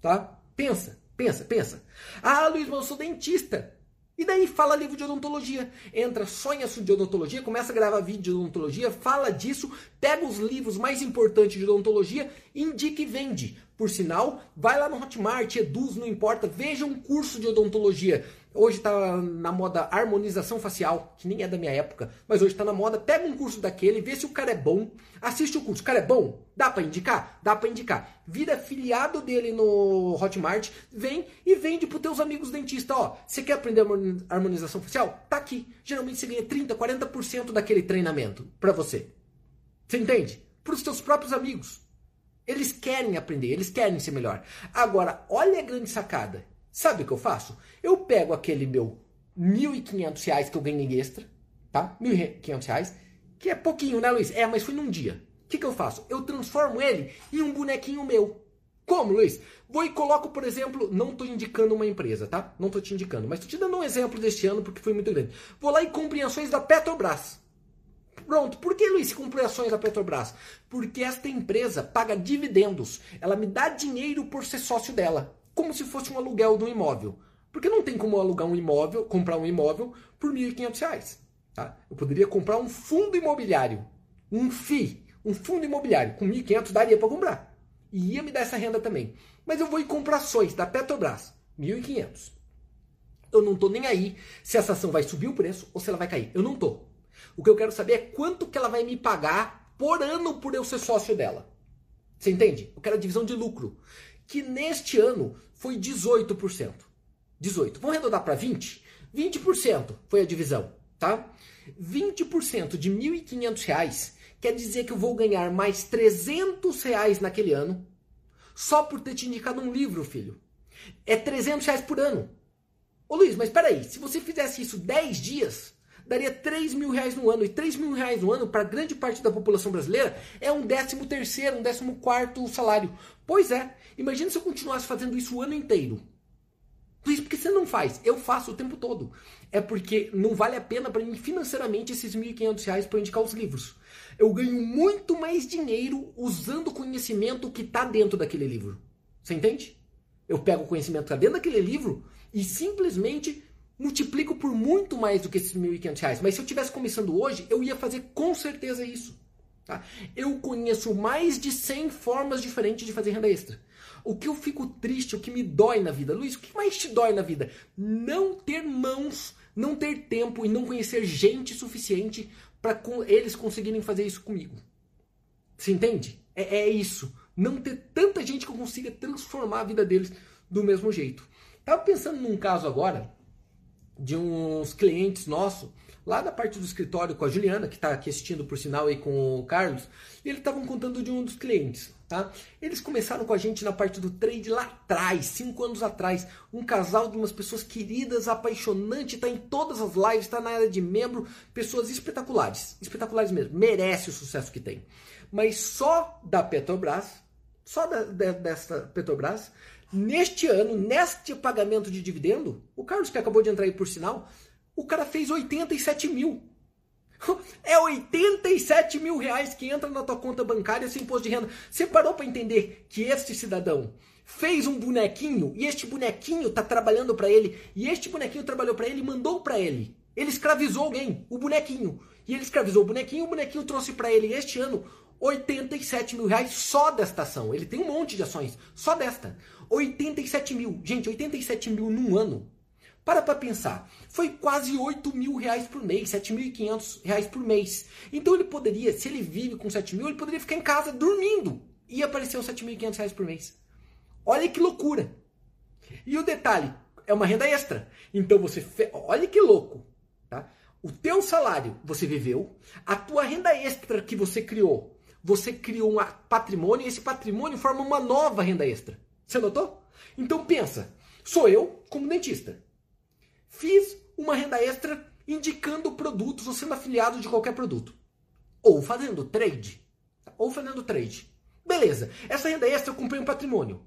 Tá? 0.00 0.38
Pensa, 0.56 0.98
pensa, 1.16 1.44
pensa. 1.44 1.82
Ah, 2.22 2.48
Luiz, 2.48 2.68
mas 2.68 2.80
eu 2.80 2.82
sou 2.84 2.96
dentista. 2.96 3.74
E 4.18 4.24
daí 4.24 4.46
fala 4.46 4.76
livro 4.76 4.96
de 4.96 5.04
odontologia. 5.04 5.70
Entra, 5.92 6.24
sonha 6.24 6.66
de 6.66 6.92
odontologia, 6.92 7.42
começa 7.42 7.70
a 7.70 7.74
gravar 7.74 8.00
vídeo 8.00 8.22
de 8.22 8.30
odontologia, 8.30 8.90
fala 8.90 9.30
disso, 9.30 9.70
pega 10.00 10.24
os 10.24 10.38
livros 10.38 10.78
mais 10.78 11.02
importantes 11.02 11.58
de 11.58 11.64
odontologia, 11.64 12.30
indica 12.54 13.02
e 13.02 13.04
vende. 13.04 13.58
Por 13.76 13.90
sinal, 13.90 14.42
vai 14.56 14.80
lá 14.80 14.88
no 14.88 14.96
Hotmart, 14.96 15.54
Eduz, 15.56 15.96
não 15.96 16.06
importa, 16.06 16.46
veja 16.46 16.86
um 16.86 16.94
curso 16.94 17.38
de 17.38 17.46
odontologia. 17.46 18.24
Hoje 18.56 18.78
está 18.78 19.16
na 19.18 19.52
moda 19.52 19.86
harmonização 19.90 20.58
facial, 20.58 21.14
que 21.18 21.28
nem 21.28 21.42
é 21.42 21.48
da 21.48 21.58
minha 21.58 21.70
época, 21.70 22.10
mas 22.26 22.40
hoje 22.40 22.52
está 22.52 22.64
na 22.64 22.72
moda. 22.72 22.98
Pega 22.98 23.26
um 23.26 23.36
curso 23.36 23.60
daquele, 23.60 24.00
vê 24.00 24.16
se 24.16 24.24
o 24.24 24.30
cara 24.30 24.52
é 24.52 24.54
bom, 24.56 24.90
assiste 25.20 25.58
o 25.58 25.60
curso. 25.60 25.82
O 25.82 25.84
cara 25.84 25.98
é 25.98 26.02
bom? 26.02 26.42
Dá 26.56 26.70
para 26.70 26.82
indicar? 26.82 27.38
Dá 27.42 27.54
para 27.54 27.68
indicar. 27.68 28.22
Vira 28.26 28.56
filiado 28.56 29.20
dele 29.20 29.52
no 29.52 30.16
Hotmart, 30.18 30.70
vem 30.90 31.26
e 31.44 31.54
vende 31.54 31.86
para 31.86 31.98
teus 31.98 32.18
amigos 32.18 32.50
dentistas. 32.50 32.96
Ó, 32.96 33.18
você 33.26 33.42
quer 33.42 33.52
aprender 33.52 33.84
harmonização 34.30 34.80
facial? 34.80 35.26
Tá 35.28 35.36
aqui. 35.36 35.68
Geralmente 35.84 36.18
você 36.18 36.26
ganha 36.26 36.42
30, 36.42 36.74
40% 36.74 37.52
daquele 37.52 37.82
treinamento 37.82 38.50
para 38.58 38.72
você. 38.72 39.10
Você 39.86 39.98
entende? 39.98 40.42
Para 40.64 40.74
os 40.74 40.82
teus 40.82 41.00
próprios 41.00 41.34
amigos. 41.34 41.80
Eles 42.46 42.72
querem 42.72 43.16
aprender, 43.16 43.48
eles 43.48 43.68
querem 43.68 43.98
ser 43.98 44.12
melhor. 44.12 44.42
Agora, 44.72 45.26
olha 45.28 45.58
a 45.58 45.62
grande 45.62 45.90
sacada. 45.90 46.55
Sabe 46.76 47.04
o 47.04 47.06
que 47.06 47.12
eu 47.14 47.16
faço? 47.16 47.56
Eu 47.82 47.96
pego 47.96 48.34
aquele 48.34 48.66
meu 48.66 48.98
1.500 49.34 50.24
reais 50.26 50.50
que 50.50 50.58
eu 50.58 50.60
ganhei 50.60 51.00
extra, 51.00 51.24
tá? 51.72 51.96
1.500 51.98 52.66
reais, 52.66 52.94
que 53.38 53.48
é 53.48 53.54
pouquinho, 53.54 53.98
né, 53.98 54.10
Luiz? 54.10 54.30
É, 54.32 54.46
mas 54.46 54.62
foi 54.62 54.74
num 54.74 54.90
dia. 54.90 55.24
O 55.46 55.48
que, 55.48 55.56
que 55.56 55.64
eu 55.64 55.72
faço? 55.72 56.04
Eu 56.10 56.20
transformo 56.20 56.82
ele 56.82 57.14
em 57.32 57.40
um 57.40 57.50
bonequinho 57.50 58.04
meu. 58.04 58.44
Como, 58.84 59.14
Luiz? 59.14 59.40
Vou 59.66 59.84
e 59.84 59.88
coloco, 59.88 60.28
por 60.28 60.44
exemplo, 60.44 60.90
não 60.92 61.12
estou 61.12 61.26
indicando 61.26 61.74
uma 61.74 61.86
empresa, 61.86 62.26
tá? 62.26 62.54
Não 62.58 62.66
estou 62.66 62.82
te 62.82 62.92
indicando, 62.92 63.26
mas 63.26 63.38
estou 63.38 63.48
te 63.48 63.56
dando 63.56 63.78
um 63.78 63.82
exemplo 63.82 64.20
deste 64.20 64.46
ano 64.46 64.60
porque 64.60 64.82
foi 64.82 64.92
muito 64.92 65.10
grande. 65.10 65.32
Vou 65.58 65.70
lá 65.70 65.82
e 65.82 65.88
compro 65.88 66.26
ações 66.26 66.50
da 66.50 66.60
Petrobras. 66.60 67.40
Pronto. 68.26 68.58
Por 68.58 68.74
que, 68.74 68.86
Luiz, 68.90 69.14
compro 69.14 69.42
ações 69.42 69.70
da 69.70 69.78
Petrobras? 69.78 70.34
Porque 70.68 71.02
esta 71.02 71.26
empresa 71.26 71.82
paga 71.82 72.14
dividendos. 72.14 73.00
Ela 73.18 73.34
me 73.34 73.46
dá 73.46 73.70
dinheiro 73.70 74.26
por 74.26 74.44
ser 74.44 74.58
sócio 74.58 74.92
dela. 74.92 75.34
Como 75.56 75.72
se 75.72 75.84
fosse 75.84 76.12
um 76.12 76.18
aluguel 76.18 76.58
de 76.58 76.64
um 76.64 76.68
imóvel. 76.68 77.18
Porque 77.50 77.70
não 77.70 77.82
tem 77.82 77.96
como 77.96 78.20
alugar 78.20 78.46
um 78.46 78.54
imóvel, 78.54 79.06
comprar 79.06 79.38
um 79.38 79.46
imóvel 79.46 79.94
por 80.20 80.30
R$ 80.30 80.52
1.500. 80.52 81.16
Tá? 81.54 81.78
Eu 81.90 81.96
poderia 81.96 82.26
comprar 82.26 82.58
um 82.58 82.68
fundo 82.68 83.16
imobiliário. 83.16 83.82
Um 84.30 84.50
FI. 84.50 85.02
Um 85.24 85.32
fundo 85.32 85.64
imobiliário. 85.64 86.14
Com 86.16 86.26
R$ 86.26 86.42
1.500 86.42 86.72
daria 86.72 86.98
para 86.98 87.08
comprar. 87.08 87.58
E 87.90 88.12
ia 88.12 88.22
me 88.22 88.30
dar 88.30 88.40
essa 88.40 88.58
renda 88.58 88.78
também. 88.78 89.14
Mas 89.46 89.58
eu 89.58 89.66
vou 89.66 89.80
e 89.80 89.84
compro 89.84 90.14
ações 90.14 90.52
da 90.52 90.66
Petrobras. 90.66 91.32
R$ 91.58 91.66
1.500. 91.66 92.32
Eu 93.32 93.40
não 93.40 93.54
estou 93.54 93.70
nem 93.70 93.86
aí 93.86 94.14
se 94.42 94.58
essa 94.58 94.74
ação 94.74 94.90
vai 94.90 95.04
subir 95.04 95.28
o 95.28 95.34
preço 95.34 95.70
ou 95.72 95.80
se 95.80 95.88
ela 95.88 95.96
vai 95.96 96.06
cair. 96.06 96.30
Eu 96.34 96.42
não 96.42 96.52
estou. 96.52 96.86
O 97.34 97.42
que 97.42 97.48
eu 97.48 97.56
quero 97.56 97.72
saber 97.72 97.94
é 97.94 97.98
quanto 97.98 98.46
que 98.46 98.58
ela 98.58 98.68
vai 98.68 98.84
me 98.84 98.94
pagar 98.94 99.72
por 99.78 100.02
ano 100.02 100.38
por 100.38 100.54
eu 100.54 100.62
ser 100.62 100.78
sócio 100.78 101.16
dela. 101.16 101.50
Você 102.18 102.30
entende? 102.30 102.70
Eu 102.76 102.82
quero 102.82 102.96
a 102.96 102.98
divisão 102.98 103.24
de 103.24 103.34
lucro, 103.34 103.78
que 104.26 104.42
neste 104.42 104.98
ano 104.98 105.36
foi 105.56 105.76
18%. 105.76 106.72
18. 107.40 107.80
Vamos 107.80 107.96
arredondar 107.96 108.24
para 108.24 108.34
20? 108.34 108.82
20% 109.14 109.94
foi 110.08 110.20
a 110.20 110.26
divisão, 110.26 110.72
tá? 110.98 111.30
20% 111.80 112.76
de 112.76 112.90
R$ 112.90 113.20
1.500 113.20 114.12
quer 114.40 114.52
dizer 114.52 114.84
que 114.84 114.92
eu 114.92 114.98
vou 114.98 115.14
ganhar 115.14 115.50
mais 115.50 115.84
300 115.84 116.82
reais 116.82 117.20
naquele 117.20 117.52
ano 117.52 117.86
só 118.54 118.82
por 118.82 119.00
ter 119.00 119.14
te 119.14 119.26
indicado 119.26 119.60
um 119.60 119.72
livro, 119.72 120.04
filho. 120.04 120.40
É 121.04 121.16
300 121.16 121.66
reais 121.66 121.80
por 121.82 121.98
ano. 122.00 122.30
Ô 123.08 123.16
Luiz, 123.16 123.36
mas 123.36 123.50
peraí, 123.50 123.84
se 123.84 123.98
você 123.98 124.20
fizesse 124.20 124.62
isso 124.62 124.78
10 124.78 125.16
dias, 125.18 125.74
daria 126.06 126.30
3 126.30 126.74
mil 126.74 126.90
reais 126.90 127.14
no 127.14 127.30
ano. 127.30 127.44
E 127.44 127.48
3 127.48 127.76
mil 127.76 127.92
reais 127.92 128.22
no 128.22 128.32
ano, 128.32 128.46
para 128.46 128.62
grande 128.64 128.94
parte 128.94 129.22
da 129.22 129.30
população 129.30 129.72
brasileira, 129.72 130.16
é 130.40 130.50
um 130.52 130.66
décimo 130.66 131.06
terceiro, 131.06 131.58
um 131.58 131.62
décimo 131.62 131.96
quarto 131.96 132.46
salário. 132.48 132.92
Pois 133.26 133.50
é, 133.50 133.74
imagina 133.98 134.30
se 134.30 134.38
eu 134.38 134.42
continuasse 134.42 134.86
fazendo 134.86 135.16
isso 135.16 135.36
o 135.36 135.42
ano 135.42 135.54
inteiro. 135.54 136.00
Por 137.02 137.14
que 137.14 137.36
você 137.36 137.50
não 137.50 137.64
faz? 137.64 138.00
Eu 138.04 138.18
faço 138.18 138.50
o 138.50 138.54
tempo 138.54 138.76
todo. 138.76 139.12
É 139.52 139.60
porque 139.60 140.10
não 140.12 140.34
vale 140.34 140.56
a 140.56 140.60
pena 140.60 140.90
para 140.90 141.04
mim 141.04 141.14
financeiramente 141.14 141.92
esses 141.92 142.14
R$ 142.14 142.34
1.500 142.34 142.88
para 142.88 142.98
indicar 142.98 143.22
os 143.22 143.32
livros. 143.32 143.76
Eu 144.18 144.32
ganho 144.32 144.60
muito 144.60 145.16
mais 145.16 145.46
dinheiro 145.46 146.12
usando 146.16 146.68
o 146.68 146.74
conhecimento 146.74 147.48
que 147.50 147.62
está 147.62 147.84
dentro 147.84 148.18
daquele 148.18 148.44
livro. 148.44 148.82
Você 149.22 149.34
entende? 149.34 149.80
Eu 150.28 150.40
pego 150.40 150.64
o 150.64 150.66
conhecimento 150.66 151.04
que 151.04 151.12
está 151.12 151.16
dentro 151.16 151.34
daquele 151.34 151.60
livro 151.60 152.04
e 152.34 152.42
simplesmente 152.42 153.44
multiplico 153.78 154.34
por 154.34 154.52
muito 154.52 154.96
mais 154.96 155.22
do 155.22 155.28
que 155.28 155.38
esses 155.38 155.52
R$ 155.52 155.60
1.500. 155.60 156.20
Mas 156.22 156.34
se 156.34 156.40
eu 156.40 156.46
tivesse 156.46 156.72
começando 156.72 157.18
hoje, 157.20 157.46
eu 157.50 157.62
ia 157.62 157.76
fazer 157.76 158.10
com 158.14 158.34
certeza 158.34 158.84
isso. 158.84 159.18
Tá? 159.64 159.84
Eu 160.14 160.38
conheço 160.38 160.94
mais 160.94 161.38
de 161.38 161.50
100 161.50 161.90
formas 161.90 162.40
diferentes 162.40 162.86
de 162.86 162.92
fazer 162.92 163.10
renda 163.10 163.28
extra. 163.28 163.60
O 164.04 164.16
que 164.16 164.28
eu 164.28 164.34
fico 164.34 164.66
triste, 164.66 165.16
o 165.16 165.20
que 165.20 165.30
me 165.30 165.42
dói 165.42 165.80
na 165.80 165.90
vida, 165.90 166.14
Luiz, 166.14 166.36
o 166.36 166.38
que 166.38 166.54
mais 166.54 166.78
te 166.78 166.88
dói 166.88 167.12
na 167.12 167.22
vida? 167.22 167.50
Não 167.76 168.34
ter 168.34 168.62
mãos, 168.62 169.34
não 169.54 169.74
ter 169.74 170.06
tempo 170.08 170.46
e 170.46 170.48
não 170.48 170.64
conhecer 170.64 171.04
gente 171.04 171.52
suficiente 171.54 172.30
para 172.62 172.80
eles 173.08 173.34
conseguirem 173.34 173.82
fazer 173.82 174.06
isso 174.06 174.22
comigo. 174.22 174.56
Você 175.58 175.72
entende? 175.72 176.24
É, 176.34 176.58
é, 176.58 176.68
isso. 176.68 177.12
Não 177.36 177.60
ter 177.60 177.90
tanta 177.92 178.24
gente 178.24 178.46
que 178.46 178.52
eu 178.52 178.56
consiga 178.56 178.90
transformar 178.90 179.60
a 179.60 179.64
vida 179.64 179.84
deles 179.84 180.12
do 180.50 180.62
mesmo 180.62 180.92
jeito. 180.92 181.26
Tava 181.64 181.82
pensando 181.82 182.20
num 182.20 182.36
caso 182.36 182.66
agora 182.66 183.12
de 183.98 184.16
uns 184.16 184.72
clientes 184.72 185.26
nossos, 185.26 185.68
lá 186.04 186.22
da 186.22 186.30
parte 186.30 186.58
do 186.58 186.64
escritório 186.64 187.14
com 187.14 187.24
a 187.24 187.28
Juliana, 187.28 187.66
que 187.66 187.74
está 187.74 187.90
aqui 187.90 188.08
assistindo 188.08 188.44
por 188.44 188.56
sinal 188.56 188.86
aí 188.86 188.96
com 188.96 189.38
o 189.38 189.44
Carlos, 189.44 189.88
e 190.24 190.28
eles 190.28 190.38
estavam 190.38 190.64
contando 190.64 191.02
de 191.02 191.10
um 191.10 191.24
dos 191.24 191.34
clientes. 191.34 191.94
Tá? 192.08 192.30
Eles 192.62 192.80
começaram 192.80 193.24
com 193.24 193.34
a 193.34 193.36
gente 193.36 193.64
na 193.64 193.72
parte 193.72 194.00
do 194.00 194.10
trade 194.10 194.48
lá 194.48 194.62
atrás, 194.62 195.26
cinco 195.26 195.64
anos 195.64 195.82
atrás. 195.82 196.24
Um 196.52 196.64
casal 196.64 197.10
de 197.10 197.16
umas 197.16 197.32
pessoas 197.32 197.64
queridas, 197.64 198.28
apaixonante, 198.28 199.16
está 199.16 199.28
em 199.28 199.36
todas 199.36 199.80
as 199.80 199.94
lives, 199.94 200.26
está 200.26 200.40
na 200.40 200.50
área 200.50 200.70
de 200.70 200.80
membro, 200.80 201.26
pessoas 201.52 201.90
espetaculares, 201.90 202.76
espetaculares 202.80 203.32
mesmo, 203.32 203.58
merece 203.58 204.10
o 204.10 204.12
sucesso 204.12 204.52
que 204.52 204.60
tem. 204.60 204.84
Mas 205.32 205.56
só 205.56 206.20
da 206.24 206.44
Petrobras, 206.44 207.10
só 207.64 207.88
da, 207.88 208.04
dessa 208.04 208.82
Petrobras, 208.94 209.50
Neste 209.92 210.48
ano, 210.48 210.76
neste 210.76 211.34
pagamento 211.34 211.90
de 211.90 212.02
dividendo, 212.02 212.62
o 212.74 212.84
Carlos 212.84 213.08
que 213.08 213.18
acabou 213.18 213.42
de 213.42 213.50
entrar 213.50 213.64
aí 213.64 213.72
por 213.72 213.86
sinal, 213.86 214.28
o 214.74 214.84
cara 214.84 215.06
fez 215.06 215.30
87 215.30 216.08
mil. 216.08 216.42
É 217.64 217.78
87 217.78 218.98
mil 218.98 219.16
reais 219.16 219.54
que 219.54 219.68
entra 219.68 219.88
na 219.88 220.02
tua 220.02 220.16
conta 220.16 220.44
bancária 220.44 220.88
sem 220.88 221.02
imposto 221.02 221.24
de 221.24 221.34
renda. 221.34 221.48
Você 221.70 221.86
parou 221.86 222.14
para 222.14 222.26
entender 222.26 222.86
que 222.88 223.02
este 223.02 223.34
cidadão 223.34 223.94
fez 224.24 224.66
um 224.66 224.78
bonequinho 224.78 225.52
e 225.56 225.66
este 225.66 225.86
bonequinho 225.86 226.48
está 226.48 226.62
trabalhando 226.62 227.14
para 227.14 227.30
ele 227.30 227.58
e 227.74 227.88
este 227.88 228.08
bonequinho 228.08 228.44
trabalhou 228.44 228.74
para 228.74 228.86
ele 228.86 229.00
e 229.00 229.04
mandou 229.04 229.40
para 229.40 229.58
ele. 229.58 229.96
Ele 230.14 230.30
escravizou 230.30 230.84
alguém, 230.84 231.26
o 231.30 231.38
bonequinho. 231.38 232.00
E 232.26 232.34
ele 232.34 232.42
escravizou 232.42 232.82
o 232.82 232.86
bonequinho, 232.86 233.24
o 233.24 233.28
bonequinho 233.28 233.64
trouxe 233.64 233.92
para 233.92 234.12
ele 234.12 234.32
este 234.32 234.58
ano 234.58 234.84
87 235.20 236.16
mil 236.16 236.26
reais 236.26 236.52
só 236.52 236.90
desta 236.90 237.22
ação. 237.22 237.54
Ele 237.54 237.66
tem 237.66 237.80
um 237.80 237.86
monte 237.86 238.16
de 238.16 238.22
ações, 238.22 238.58
só 238.74 238.94
desta. 238.94 239.36
87 239.68 240.54
mil. 240.54 240.80
Gente, 240.84 241.08
87 241.08 241.70
mil 241.70 241.90
num 241.90 242.16
ano. 242.16 242.50
Para 243.04 243.22
para 243.22 243.36
pensar. 243.36 243.90
Foi 244.08 244.30
quase 244.30 244.76
8 244.76 245.16
mil 245.16 245.36
reais 245.36 245.68
por 245.68 245.82
mês, 245.84 246.10
7.500 246.10 247.00
reais 247.04 247.26
por 247.26 247.40
mês. 247.40 247.86
Então 248.12 248.34
ele 248.34 248.44
poderia, 248.44 248.92
se 248.92 249.08
ele 249.08 249.22
vive 249.22 249.56
com 249.56 249.70
7 249.70 249.94
mil, 249.94 250.08
ele 250.08 250.16
poderia 250.16 250.40
ficar 250.40 250.56
em 250.56 250.60
casa 250.60 250.92
dormindo. 250.92 251.62
E 251.88 252.02
aparecer 252.02 252.36
os 252.36 252.46
7.500 252.48 252.96
reais 252.96 253.12
por 253.12 253.24
mês. 253.24 253.56
Olha 254.24 254.48
que 254.48 254.58
loucura. 254.58 255.16
E 256.04 256.18
o 256.18 256.24
detalhe, 256.24 256.74
é 257.06 257.14
uma 257.14 257.26
renda 257.26 257.48
extra. 257.48 257.88
Então 258.12 258.38
você, 258.38 258.60
fe... 258.60 258.90
olha 258.92 259.26
que 259.26 259.40
louco, 259.40 259.86
tá? 260.28 260.52
O 260.82 260.90
teu 260.90 261.22
salário 261.22 261.76
você 261.84 262.06
viveu, 262.06 262.56
a 262.84 262.96
tua 262.96 263.22
renda 263.22 263.54
extra 263.54 264.02
que 264.02 264.16
você 264.16 264.42
criou, 264.42 264.95
você 265.26 265.52
criou 265.52 265.92
um 265.92 266.04
patrimônio 266.28 266.86
e 266.86 266.88
esse 266.88 267.00
patrimônio 267.00 267.58
forma 267.58 267.80
uma 267.80 267.98
nova 267.98 268.44
renda 268.44 268.64
extra. 268.64 268.96
Você 269.26 269.40
notou? 269.40 269.82
Então 270.16 270.46
pensa, 270.46 270.94
sou 271.24 271.48
eu 271.48 271.82
como 271.90 272.08
dentista. 272.08 272.62
Fiz 273.48 273.96
uma 274.16 274.36
renda 274.36 274.62
extra 274.62 275.12
indicando 275.26 275.90
produtos 275.90 276.46
ou 276.46 276.54
sendo 276.54 276.74
afiliado 276.74 277.18
de 277.18 277.28
qualquer 277.28 277.56
produto. 277.56 277.92
Ou 278.62 278.80
fazendo 278.80 279.24
trade. 279.24 279.84
Ou 280.38 280.52
fazendo 280.52 280.84
trade. 280.84 281.28
Beleza, 281.66 282.08
essa 282.28 282.48
renda 282.48 282.68
extra 282.68 282.92
eu 282.92 282.96
comprei 282.96 283.20
um 283.20 283.24
patrimônio. 283.24 283.84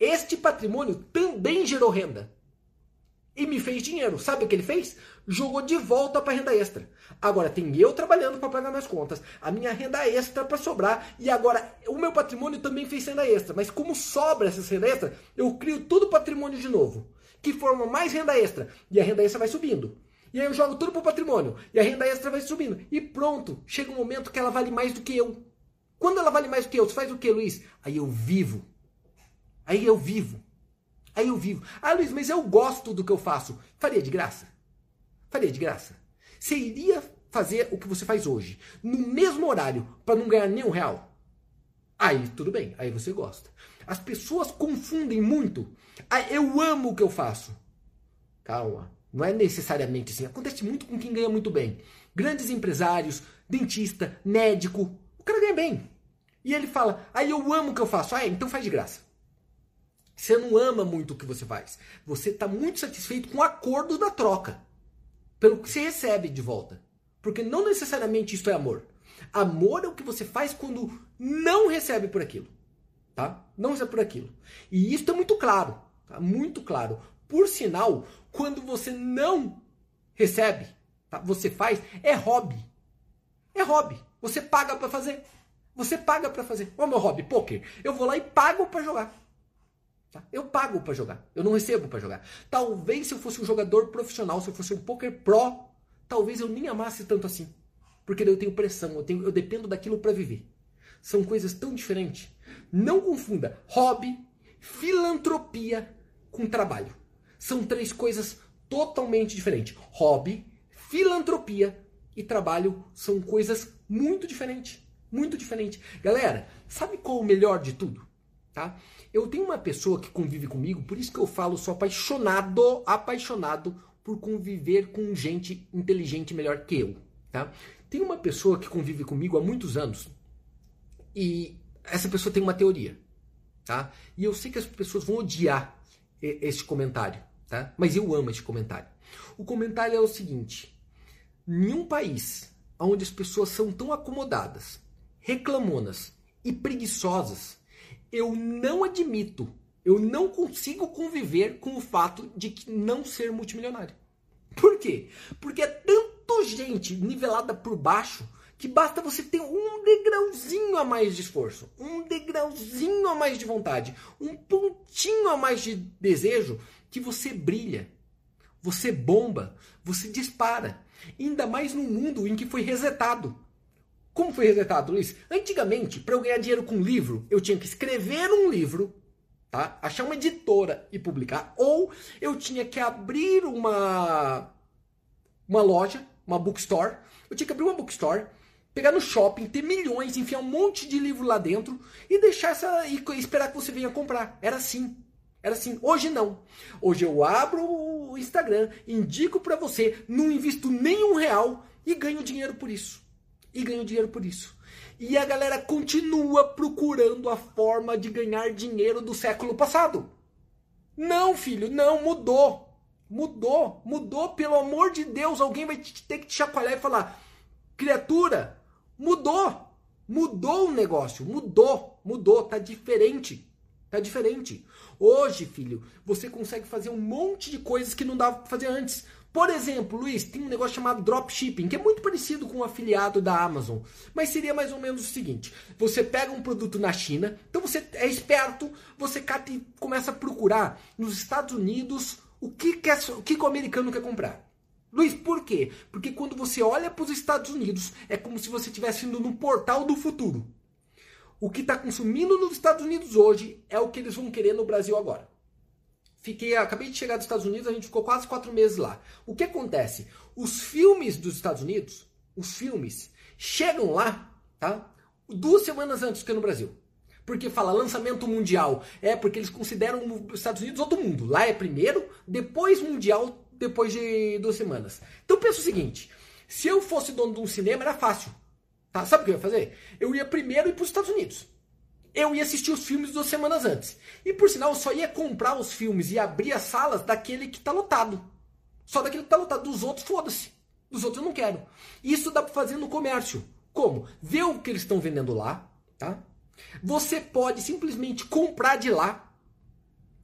Este 0.00 0.38
patrimônio 0.38 0.94
também 1.12 1.66
gerou 1.66 1.90
renda. 1.90 2.34
E 3.36 3.46
me 3.46 3.60
fez 3.60 3.82
dinheiro. 3.82 4.18
Sabe 4.18 4.46
o 4.46 4.48
que 4.48 4.54
ele 4.54 4.62
fez? 4.62 4.96
Jogou 5.28 5.60
de 5.60 5.76
volta 5.76 6.22
para 6.22 6.32
renda 6.32 6.56
extra. 6.56 6.88
Agora 7.20 7.48
tem 7.48 7.74
eu 7.76 7.92
trabalhando 7.92 8.38
para 8.38 8.48
pagar 8.48 8.70
minhas 8.70 8.86
contas, 8.86 9.22
a 9.40 9.50
minha 9.50 9.72
renda 9.72 10.06
extra 10.06 10.44
para 10.44 10.58
sobrar 10.58 11.14
e 11.18 11.30
agora 11.30 11.76
o 11.88 11.98
meu 11.98 12.12
patrimônio 12.12 12.60
também 12.60 12.86
fez 12.86 13.06
renda 13.06 13.26
extra. 13.26 13.54
Mas 13.54 13.70
como 13.70 13.94
sobra 13.94 14.48
essa 14.48 14.62
renda 14.62 14.86
extra, 14.86 15.14
eu 15.36 15.54
crio 15.54 15.80
todo 15.80 16.04
o 16.04 16.10
patrimônio 16.10 16.58
de 16.58 16.68
novo, 16.68 17.10
que 17.40 17.52
forma 17.52 17.86
mais 17.86 18.12
renda 18.12 18.38
extra 18.38 18.68
e 18.90 19.00
a 19.00 19.04
renda 19.04 19.22
extra 19.22 19.38
vai 19.38 19.48
subindo. 19.48 19.98
E 20.32 20.40
aí 20.40 20.46
eu 20.46 20.52
jogo 20.52 20.76
tudo 20.76 20.92
pro 20.92 21.00
patrimônio 21.00 21.56
e 21.72 21.80
a 21.80 21.82
renda 21.82 22.06
extra 22.06 22.30
vai 22.30 22.40
subindo. 22.42 22.84
E 22.90 23.00
pronto, 23.00 23.62
chega 23.66 23.90
um 23.90 23.96
momento 23.96 24.30
que 24.30 24.38
ela 24.38 24.50
vale 24.50 24.70
mais 24.70 24.92
do 24.92 25.00
que 25.00 25.16
eu. 25.16 25.42
Quando 25.98 26.18
ela 26.18 26.30
vale 26.30 26.48
mais 26.48 26.66
do 26.66 26.70
que 26.70 26.78
eu, 26.78 26.86
você 26.86 26.94
faz 26.94 27.10
o 27.10 27.16
que, 27.16 27.30
Luiz? 27.30 27.62
Aí 27.82 27.96
eu 27.96 28.06
vivo. 28.06 28.62
Aí 29.64 29.86
eu 29.86 29.96
vivo. 29.96 30.44
Aí 31.14 31.28
eu 31.28 31.36
vivo. 31.38 31.64
Ah, 31.80 31.94
Luiz, 31.94 32.12
mas 32.12 32.28
eu 32.28 32.42
gosto 32.42 32.92
do 32.92 33.02
que 33.02 33.10
eu 33.10 33.16
faço. 33.16 33.58
Faria 33.78 34.02
de 34.02 34.10
graça? 34.10 34.46
Faria 35.30 35.50
de 35.50 35.58
graça? 35.58 35.96
Você 36.46 36.56
iria 36.56 37.02
fazer 37.28 37.66
o 37.72 37.76
que 37.76 37.88
você 37.88 38.04
faz 38.04 38.24
hoje, 38.24 38.56
no 38.80 38.96
mesmo 38.96 39.48
horário, 39.48 39.84
para 40.04 40.14
não 40.14 40.28
ganhar 40.28 40.46
nenhum 40.46 40.70
real? 40.70 41.12
Aí 41.98 42.28
tudo 42.36 42.52
bem, 42.52 42.72
aí 42.78 42.88
você 42.88 43.12
gosta. 43.12 43.50
As 43.84 43.98
pessoas 43.98 44.52
confundem 44.52 45.20
muito. 45.20 45.66
Ah, 46.08 46.20
eu 46.30 46.60
amo 46.60 46.90
o 46.90 46.94
que 46.94 47.02
eu 47.02 47.10
faço. 47.10 47.50
Calma, 48.44 48.88
não 49.12 49.24
é 49.24 49.32
necessariamente 49.32 50.12
assim. 50.12 50.24
Acontece 50.24 50.64
muito 50.64 50.86
com 50.86 50.96
quem 50.96 51.12
ganha 51.12 51.28
muito 51.28 51.50
bem. 51.50 51.80
Grandes 52.14 52.48
empresários, 52.48 53.24
dentista, 53.50 54.16
médico, 54.24 54.96
o 55.18 55.24
cara 55.24 55.40
ganha 55.40 55.54
bem. 55.54 55.90
E 56.44 56.54
ele 56.54 56.68
fala, 56.68 57.08
aí 57.12 57.26
ah, 57.26 57.30
eu 57.30 57.52
amo 57.52 57.72
o 57.72 57.74
que 57.74 57.80
eu 57.80 57.88
faço. 57.88 58.14
Ah, 58.14 58.22
é, 58.22 58.28
então 58.28 58.48
faz 58.48 58.62
de 58.62 58.70
graça. 58.70 59.00
Você 60.14 60.38
não 60.38 60.56
ama 60.56 60.84
muito 60.84 61.12
o 61.12 61.16
que 61.16 61.26
você 61.26 61.44
faz. 61.44 61.76
Você 62.06 62.30
está 62.30 62.46
muito 62.46 62.78
satisfeito 62.78 63.30
com 63.30 63.38
o 63.38 63.42
acordo 63.42 63.98
da 63.98 64.12
troca. 64.12 64.64
Pelo 65.38 65.58
que 65.58 65.68
você 65.68 65.80
recebe 65.80 66.28
de 66.28 66.40
volta. 66.40 66.80
Porque 67.20 67.42
não 67.42 67.64
necessariamente 67.64 68.34
isso 68.34 68.48
é 68.48 68.52
amor. 68.52 68.84
Amor 69.32 69.84
é 69.84 69.88
o 69.88 69.94
que 69.94 70.02
você 70.02 70.24
faz 70.24 70.52
quando 70.52 70.98
não 71.18 71.68
recebe 71.68 72.08
por 72.08 72.22
aquilo. 72.22 72.46
Tá? 73.14 73.44
Não 73.56 73.70
recebe 73.70 73.90
por 73.90 74.00
aquilo. 74.00 74.30
E 74.70 74.94
isso 74.94 75.10
é 75.10 75.14
muito 75.14 75.36
claro. 75.36 75.80
Tá? 76.06 76.20
Muito 76.20 76.62
claro. 76.62 77.00
Por 77.26 77.48
sinal, 77.48 78.06
quando 78.30 78.62
você 78.62 78.90
não 78.90 79.60
recebe, 80.14 80.66
tá? 81.10 81.18
você 81.18 81.50
faz, 81.50 81.80
é 82.02 82.14
hobby. 82.14 82.64
É 83.54 83.62
hobby. 83.62 83.98
Você 84.20 84.40
paga 84.40 84.76
para 84.76 84.88
fazer. 84.88 85.22
Você 85.74 85.98
paga 85.98 86.30
para 86.30 86.44
fazer. 86.44 86.66
Qual 86.76 86.86
é 86.86 86.88
o 86.88 86.90
meu 86.90 86.98
hobby? 86.98 87.22
Poker. 87.22 87.62
Eu 87.82 87.94
vou 87.94 88.06
lá 88.06 88.16
e 88.16 88.20
pago 88.20 88.66
para 88.66 88.82
jogar. 88.82 89.25
Tá? 90.16 90.28
Eu 90.32 90.44
pago 90.44 90.80
para 90.80 90.94
jogar. 90.94 91.28
Eu 91.34 91.44
não 91.44 91.52
recebo 91.52 91.88
para 91.88 92.00
jogar. 92.00 92.26
Talvez 92.50 93.06
se 93.06 93.14
eu 93.14 93.18
fosse 93.18 93.40
um 93.40 93.44
jogador 93.44 93.88
profissional, 93.88 94.40
se 94.40 94.48
eu 94.48 94.54
fosse 94.54 94.72
um 94.72 94.78
poker 94.78 95.20
pro, 95.22 95.64
talvez 96.08 96.40
eu 96.40 96.48
nem 96.48 96.68
amasse 96.68 97.04
tanto 97.04 97.26
assim. 97.26 97.54
Porque 98.06 98.22
eu 98.22 98.36
tenho 98.38 98.52
pressão, 98.52 98.92
eu, 98.92 99.02
tenho, 99.02 99.22
eu 99.22 99.32
dependo 99.32 99.68
daquilo 99.68 99.98
para 99.98 100.12
viver. 100.12 100.48
São 101.02 101.22
coisas 101.22 101.52
tão 101.52 101.74
diferentes. 101.74 102.28
Não 102.72 103.00
confunda 103.00 103.60
hobby, 103.66 104.18
filantropia 104.58 105.94
com 106.30 106.46
trabalho. 106.46 106.94
São 107.38 107.64
três 107.64 107.92
coisas 107.92 108.38
totalmente 108.68 109.34
diferentes. 109.34 109.76
Hobby, 109.90 110.46
filantropia 110.70 111.78
e 112.16 112.22
trabalho 112.22 112.84
são 112.94 113.20
coisas 113.20 113.74
muito 113.88 114.26
diferentes. 114.26 114.82
Muito 115.12 115.36
diferentes. 115.36 115.80
Galera, 116.02 116.48
sabe 116.66 116.96
qual 116.96 117.18
é 117.18 117.20
o 117.20 117.24
melhor 117.24 117.60
de 117.60 117.74
tudo? 117.74 118.05
Tá? 118.56 118.74
Eu 119.12 119.26
tenho 119.26 119.44
uma 119.44 119.58
pessoa 119.58 120.00
que 120.00 120.08
convive 120.08 120.46
comigo, 120.46 120.82
por 120.82 120.96
isso 120.96 121.12
que 121.12 121.18
eu 121.18 121.26
falo, 121.26 121.58
sou 121.58 121.74
apaixonado, 121.74 122.82
apaixonado 122.86 123.78
por 124.02 124.18
conviver 124.18 124.92
com 124.92 125.14
gente 125.14 125.68
inteligente 125.74 126.32
melhor 126.32 126.64
que 126.64 126.80
eu. 126.80 126.96
Tá? 127.30 127.52
Tem 127.90 128.00
uma 128.00 128.16
pessoa 128.16 128.58
que 128.58 128.66
convive 128.66 129.04
comigo 129.04 129.36
há 129.36 129.42
muitos 129.42 129.76
anos 129.76 130.08
e 131.14 131.60
essa 131.84 132.08
pessoa 132.08 132.32
tem 132.32 132.42
uma 132.42 132.54
teoria. 132.54 132.98
Tá? 133.62 133.92
E 134.16 134.24
eu 134.24 134.32
sei 134.32 134.50
que 134.50 134.58
as 134.58 134.64
pessoas 134.64 135.04
vão 135.04 135.18
odiar 135.18 135.78
esse 136.22 136.64
comentário, 136.64 137.22
tá? 137.46 137.74
Mas 137.76 137.94
eu 137.94 138.14
amo 138.14 138.30
esse 138.30 138.40
comentário. 138.40 138.88
O 139.36 139.44
comentário 139.44 139.96
é 139.96 140.00
o 140.00 140.08
seguinte: 140.08 140.74
nenhum 141.46 141.84
país 141.84 142.54
onde 142.78 143.04
as 143.04 143.10
pessoas 143.10 143.50
são 143.50 143.70
tão 143.70 143.92
acomodadas, 143.92 144.80
reclamonas 145.20 146.14
e 146.42 146.54
preguiçosas, 146.54 147.58
eu 148.12 148.34
não 148.34 148.84
admito, 148.84 149.48
eu 149.84 149.98
não 149.98 150.28
consigo 150.28 150.88
conviver 150.88 151.58
com 151.58 151.76
o 151.76 151.80
fato 151.80 152.30
de 152.36 152.50
que 152.50 152.70
não 152.70 153.04
ser 153.04 153.30
multimilionário. 153.30 153.94
Por 154.54 154.78
quê? 154.78 155.08
Porque 155.40 155.62
é 155.62 155.66
tanto 155.66 156.44
gente 156.44 156.94
nivelada 156.94 157.54
por 157.54 157.76
baixo 157.76 158.26
que 158.58 158.66
basta 158.66 159.02
você 159.02 159.22
ter 159.22 159.40
um 159.40 159.84
degrauzinho 159.84 160.76
a 160.76 160.84
mais 160.84 161.14
de 161.14 161.22
esforço, 161.22 161.70
um 161.78 162.02
degrauzinho 162.02 163.06
a 163.08 163.14
mais 163.14 163.38
de 163.38 163.44
vontade, 163.44 163.94
um 164.20 164.34
pontinho 164.34 165.28
a 165.28 165.36
mais 165.36 165.62
de 165.62 165.76
desejo 166.00 166.58
que 166.90 166.98
você 166.98 167.34
brilha, 167.34 167.90
você 168.62 168.90
bomba, 168.90 169.54
você 169.84 170.08
dispara. 170.08 170.84
Ainda 171.20 171.46
mais 171.46 171.74
num 171.74 171.84
mundo 171.84 172.26
em 172.26 172.34
que 172.34 172.46
foi 172.46 172.62
resetado. 172.62 173.38
Como 174.16 174.32
foi 174.32 174.46
resetado, 174.46 174.92
Luiz? 174.92 175.14
Antigamente, 175.30 176.00
para 176.00 176.14
eu 176.14 176.22
ganhar 176.22 176.38
dinheiro 176.38 176.62
com 176.62 176.80
livro, 176.80 177.26
eu 177.28 177.38
tinha 177.38 177.58
que 177.58 177.66
escrever 177.66 178.30
um 178.30 178.48
livro, 178.48 178.96
tá? 179.50 179.78
achar 179.82 180.04
uma 180.04 180.14
editora 180.14 180.88
e 180.90 180.98
publicar, 180.98 181.52
ou 181.54 181.92
eu 182.18 182.34
tinha 182.34 182.64
que 182.64 182.80
abrir 182.80 183.44
uma, 183.44 184.50
uma 185.46 185.60
loja, 185.60 186.02
uma 186.26 186.38
bookstore. 186.38 186.96
Eu 187.28 187.36
tinha 187.36 187.46
que 187.46 187.52
abrir 187.52 187.64
uma 187.64 187.74
bookstore, 187.74 188.24
pegar 188.72 188.90
no 188.90 189.02
shopping, 189.02 189.50
ter 189.50 189.60
milhões, 189.60 190.16
enfiar 190.16 190.38
um 190.38 190.44
monte 190.44 190.88
de 190.88 190.98
livro 190.98 191.26
lá 191.26 191.36
dentro 191.36 191.78
e 192.08 192.18
deixar 192.18 192.52
essa 192.52 192.86
e 192.86 193.04
esperar 193.18 193.48
que 193.48 193.54
você 193.54 193.70
venha 193.70 193.90
comprar. 193.90 194.38
Era 194.40 194.56
assim. 194.56 194.96
Era 195.42 195.54
assim. 195.54 195.78
Hoje 195.82 196.08
não. 196.08 196.40
Hoje 196.80 197.04
eu 197.04 197.22
abro 197.22 197.62
o 197.62 198.16
Instagram, 198.16 198.70
indico 198.88 199.40
para 199.40 199.56
você, 199.56 200.02
não 200.08 200.32
invisto 200.32 200.70
nenhum 200.70 201.16
real 201.16 201.66
e 201.84 201.94
ganho 201.94 202.22
dinheiro 202.22 202.54
por 202.54 202.70
isso. 202.70 203.04
E 203.56 203.64
ganho 203.64 203.86
dinheiro 203.86 204.08
por 204.08 204.24
isso. 204.24 204.54
E 205.00 205.16
a 205.16 205.24
galera 205.24 205.58
continua 205.58 206.44
procurando 206.44 207.30
a 207.30 207.36
forma 207.36 207.96
de 207.96 208.10
ganhar 208.10 208.52
dinheiro 208.52 209.00
do 209.00 209.14
século 209.14 209.54
passado. 209.54 210.10
Não, 210.94 211.34
filho, 211.34 211.70
não, 211.70 212.02
mudou. 212.02 212.68
Mudou, 213.08 213.80
mudou, 213.84 214.30
pelo 214.30 214.56
amor 214.56 214.90
de 214.90 215.04
Deus. 215.04 215.40
Alguém 215.40 215.64
vai 215.64 215.76
ter 215.76 216.18
que 216.18 216.26
te 216.26 216.34
chacoalhar 216.34 216.74
e 216.74 216.80
falar: 216.80 217.18
criatura, 217.78 218.60
Mudou. 218.98 219.68
Mudou 220.08 220.68
o 220.68 220.72
negócio. 220.72 221.24
Mudou. 221.24 222.00
Mudou. 222.04 222.44
Tá 222.44 222.58
diferente. 222.58 223.50
Tá 223.90 224.00
diferente. 224.00 224.66
Hoje, 224.98 225.44
filho, 225.46 225.82
você 226.04 226.30
consegue 226.30 226.66
fazer 226.66 226.90
um 226.90 226.98
monte 226.98 227.50
de 227.50 227.58
coisas 227.58 227.94
que 227.94 228.04
não 228.04 228.16
dava 228.16 228.38
pra 228.38 228.46
fazer 228.46 228.66
antes. 228.66 229.06
Por 229.36 229.50
exemplo, 229.50 229.98
Luiz, 229.98 230.24
tem 230.24 230.40
um 230.40 230.48
negócio 230.48 230.76
chamado 230.76 231.02
dropshipping, 231.02 231.68
que 231.68 231.76
é 231.76 231.78
muito 231.78 232.00
parecido 232.00 232.46
com 232.46 232.56
o 232.56 232.60
um 232.60 232.64
afiliado 232.64 233.20
da 233.20 233.38
Amazon. 233.38 233.80
Mas 234.14 234.30
seria 234.30 234.54
mais 234.54 234.72
ou 234.72 234.80
menos 234.80 235.02
o 235.02 235.12
seguinte: 235.12 235.52
você 235.78 236.02
pega 236.02 236.32
um 236.32 236.40
produto 236.40 236.78
na 236.78 236.90
China, 236.90 237.38
então 237.50 237.60
você 237.60 237.86
é 237.92 238.06
esperto, 238.06 238.72
você 238.96 239.20
cata 239.20 239.52
e 239.52 239.60
começa 239.78 240.10
a 240.10 240.14
procurar 240.14 240.80
nos 240.96 241.18
Estados 241.18 241.54
Unidos 241.54 242.16
o 242.40 242.50
que, 242.50 242.80
o 243.10 243.22
que 243.22 243.34
o 243.34 243.46
americano 243.46 243.92
quer 243.92 244.00
comprar. 244.00 244.42
Luiz, 244.90 245.12
por 245.12 245.44
quê? 245.44 245.70
Porque 245.92 246.12
quando 246.12 246.34
você 246.34 246.62
olha 246.62 246.90
para 246.90 247.04
os 247.04 247.10
Estados 247.10 247.50
Unidos, 247.50 247.92
é 248.08 248.16
como 248.16 248.38
se 248.38 248.48
você 248.48 248.70
estivesse 248.70 249.04
indo 249.04 249.20
no 249.20 249.34
portal 249.34 249.84
do 249.84 249.96
futuro. 249.96 250.46
O 251.38 251.50
que 251.50 251.60
está 251.60 251.76
consumindo 251.76 252.38
nos 252.38 252.52
Estados 252.52 252.86
Unidos 252.86 253.14
hoje 253.14 253.62
é 253.68 253.78
o 253.78 253.90
que 253.90 254.00
eles 254.00 254.14
vão 254.14 254.30
querer 254.30 254.54
no 254.54 254.64
Brasil 254.64 254.96
agora. 254.96 255.28
Fiquei, 256.26 256.56
acabei 256.56 256.90
de 256.90 256.98
chegar 256.98 257.14
dos 257.14 257.24
Estados 257.24 257.46
Unidos, 257.46 257.68
a 257.68 257.72
gente 257.72 257.86
ficou 257.86 258.02
quase 258.02 258.26
quatro 258.26 258.52
meses 258.52 258.78
lá. 258.78 259.00
O 259.24 259.32
que 259.32 259.44
acontece? 259.44 260.08
Os 260.34 260.60
filmes 260.60 261.16
dos 261.16 261.36
Estados 261.36 261.62
Unidos, 261.62 262.04
os 262.34 262.56
filmes, 262.56 263.12
chegam 263.38 263.92
lá, 263.92 264.36
tá? 264.58 264.92
Duas 265.28 265.62
semanas 265.62 266.02
antes 266.02 266.24
que 266.24 266.32
no 266.32 266.40
Brasil. 266.40 266.76
Porque 267.24 267.48
fala 267.48 267.70
lançamento 267.70 268.26
mundial. 268.26 268.82
É 269.00 269.14
porque 269.14 269.38
eles 269.38 269.48
consideram 269.48 270.26
os 270.28 270.40
Estados 270.40 270.62
Unidos 270.62 270.80
outro 270.80 271.00
mundo. 271.00 271.26
Lá 271.26 271.46
é 271.46 271.52
primeiro, 271.52 272.04
depois 272.26 272.82
mundial, 272.82 273.46
depois 273.52 273.92
de 273.92 274.40
duas 274.40 274.56
semanas. 274.56 275.00
Então 275.24 275.38
pensa 275.38 275.60
o 275.60 275.62
seguinte: 275.62 276.10
se 276.48 276.66
eu 276.66 276.82
fosse 276.82 277.12
dono 277.12 277.34
de 277.34 277.38
um 277.38 277.46
cinema, 277.46 277.84
era 277.84 277.94
fácil. 277.94 278.32
Tá? 278.90 279.06
Sabe 279.06 279.22
o 279.22 279.24
que 279.26 279.30
eu 279.30 279.36
ia 279.36 279.40
fazer? 279.40 279.78
Eu 280.00 280.12
ia 280.12 280.24
primeiro 280.24 280.68
ir 280.70 280.72
para 280.72 280.82
os 280.82 280.88
Estados 280.88 281.10
Unidos. 281.10 281.46
Eu 282.16 282.34
ia 282.34 282.42
assistir 282.42 282.72
os 282.72 282.86
filmes 282.86 283.12
duas 283.12 283.26
semanas 283.26 283.66
antes. 283.66 283.98
E 284.24 284.32
por 284.32 284.48
sinal, 284.48 284.70
eu 284.70 284.74
só 284.74 284.90
ia 284.90 285.06
comprar 285.06 285.54
os 285.54 285.74
filmes 285.74 286.10
e 286.10 286.18
abrir 286.18 286.50
as 286.50 286.62
salas 286.62 287.02
daquele 287.02 287.46
que 287.46 287.58
está 287.58 287.70
lotado. 287.70 288.24
Só 288.86 289.02
daquele 289.02 289.24
que 289.24 289.26
está 289.26 289.36
lotado. 289.36 289.70
Dos 289.70 289.82
outros, 289.82 290.06
foda-se. 290.06 290.50
Dos 290.90 291.04
outros 291.04 291.22
eu 291.22 291.28
não 291.28 291.34
quero. 291.34 291.60
Isso 292.02 292.30
dá 292.30 292.42
para 292.42 292.54
fazer 292.54 292.78
no 292.78 292.88
comércio. 292.88 293.44
Como? 293.70 294.08
Ver 294.22 294.44
o 294.44 294.58
que 294.60 294.70
eles 294.70 294.80
estão 294.80 294.98
vendendo 294.98 295.34
lá, 295.34 295.70
tá? 295.98 296.18
Você 296.82 297.20
pode 297.20 297.60
simplesmente 297.60 298.24
comprar 298.24 298.76
de 298.76 298.90
lá, 298.90 299.30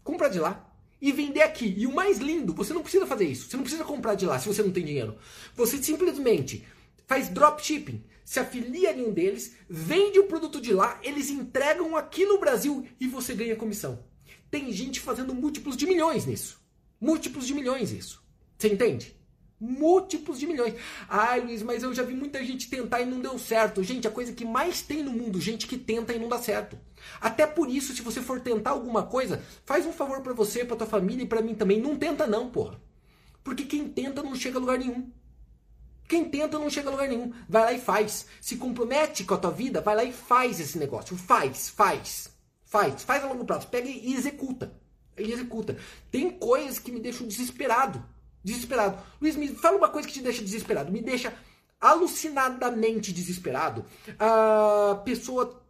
comprar 0.02 0.28
de 0.28 0.38
lá 0.38 0.72
e 0.98 1.12
vender 1.12 1.42
aqui. 1.42 1.74
E 1.76 1.86
o 1.86 1.94
mais 1.94 2.16
lindo, 2.16 2.54
você 2.54 2.72
não 2.72 2.80
precisa 2.80 3.06
fazer 3.06 3.26
isso. 3.26 3.50
Você 3.50 3.56
não 3.56 3.64
precisa 3.64 3.84
comprar 3.84 4.14
de 4.14 4.24
lá 4.24 4.38
se 4.38 4.48
você 4.48 4.62
não 4.62 4.72
tem 4.72 4.82
dinheiro. 4.82 5.18
Você 5.54 5.82
simplesmente 5.82 6.66
faz 7.06 7.28
dropshipping, 7.28 8.02
se 8.32 8.40
afilia 8.40 8.96
em 8.96 9.04
um 9.04 9.12
deles, 9.12 9.56
vende 9.68 10.18
o 10.18 10.24
produto 10.24 10.58
de 10.58 10.72
lá, 10.72 10.98
eles 11.02 11.28
entregam 11.28 11.94
aqui 11.94 12.24
no 12.24 12.38
Brasil 12.38 12.86
e 12.98 13.06
você 13.06 13.34
ganha 13.34 13.54
comissão. 13.54 14.02
Tem 14.50 14.72
gente 14.72 15.00
fazendo 15.00 15.34
múltiplos 15.34 15.76
de 15.76 15.84
milhões 15.84 16.24
nisso. 16.24 16.58
Múltiplos 16.98 17.46
de 17.46 17.52
milhões 17.52 17.92
isso. 17.92 18.24
Você 18.56 18.68
entende? 18.68 19.14
múltiplos 19.60 20.40
de 20.40 20.46
milhões. 20.46 20.74
Ai, 21.08 21.40
Luiz, 21.40 21.62
mas 21.62 21.82
eu 21.82 21.94
já 21.94 22.02
vi 22.02 22.14
muita 22.14 22.42
gente 22.42 22.70
tentar 22.70 23.02
e 23.02 23.06
não 23.06 23.20
deu 23.20 23.38
certo. 23.38 23.84
Gente, 23.84 24.08
a 24.08 24.10
coisa 24.10 24.32
que 24.32 24.46
mais 24.46 24.80
tem 24.80 25.02
no 25.04 25.12
mundo, 25.12 25.38
gente 25.38 25.68
que 25.68 25.76
tenta 25.76 26.14
e 26.14 26.18
não 26.18 26.28
dá 26.28 26.38
certo. 26.38 26.76
Até 27.20 27.46
por 27.46 27.68
isso, 27.68 27.94
se 27.94 28.00
você 28.00 28.20
for 28.22 28.40
tentar 28.40 28.70
alguma 28.70 29.04
coisa, 29.04 29.40
faz 29.64 29.86
um 29.86 29.92
favor 29.92 30.22
para 30.22 30.32
você, 30.32 30.64
para 30.64 30.76
tua 30.76 30.86
família 30.86 31.22
e 31.22 31.28
para 31.28 31.42
mim 31.42 31.54
também. 31.54 31.78
Não 31.78 31.96
tenta 31.96 32.26
não, 32.26 32.50
porra. 32.50 32.80
Porque 33.44 33.64
quem 33.64 33.88
tenta 33.88 34.22
não 34.22 34.34
chega 34.34 34.56
a 34.56 34.60
lugar 34.60 34.78
nenhum. 34.78 35.12
Quem 36.12 36.26
tenta 36.26 36.58
não 36.58 36.68
chega 36.68 36.90
a 36.90 36.92
lugar 36.92 37.08
nenhum. 37.08 37.32
Vai 37.48 37.62
lá 37.62 37.72
e 37.72 37.80
faz. 37.80 38.26
Se 38.38 38.56
compromete 38.56 39.24
com 39.24 39.32
a 39.32 39.38
tua 39.38 39.50
vida, 39.50 39.80
vai 39.80 39.96
lá 39.96 40.04
e 40.04 40.12
faz 40.12 40.60
esse 40.60 40.76
negócio. 40.76 41.16
Faz, 41.16 41.70
faz. 41.70 42.28
Faz, 42.66 43.02
faz 43.02 43.24
a 43.24 43.28
longo 43.28 43.46
prazo. 43.46 43.68
Pega 43.68 43.88
e 43.88 44.12
executa. 44.12 44.78
E 45.16 45.32
executa. 45.32 45.74
Tem 46.10 46.30
coisas 46.30 46.78
que 46.78 46.92
me 46.92 47.00
deixam 47.00 47.26
desesperado. 47.26 48.04
Desesperado. 48.44 48.98
Luiz, 49.22 49.36
me 49.36 49.48
fala 49.54 49.78
uma 49.78 49.88
coisa 49.88 50.06
que 50.06 50.12
te 50.12 50.20
deixa 50.20 50.42
desesperado. 50.42 50.92
Me 50.92 51.00
deixa 51.00 51.32
alucinadamente 51.80 53.10
desesperado. 53.10 53.86
A 54.18 54.96
pessoa. 55.06 55.64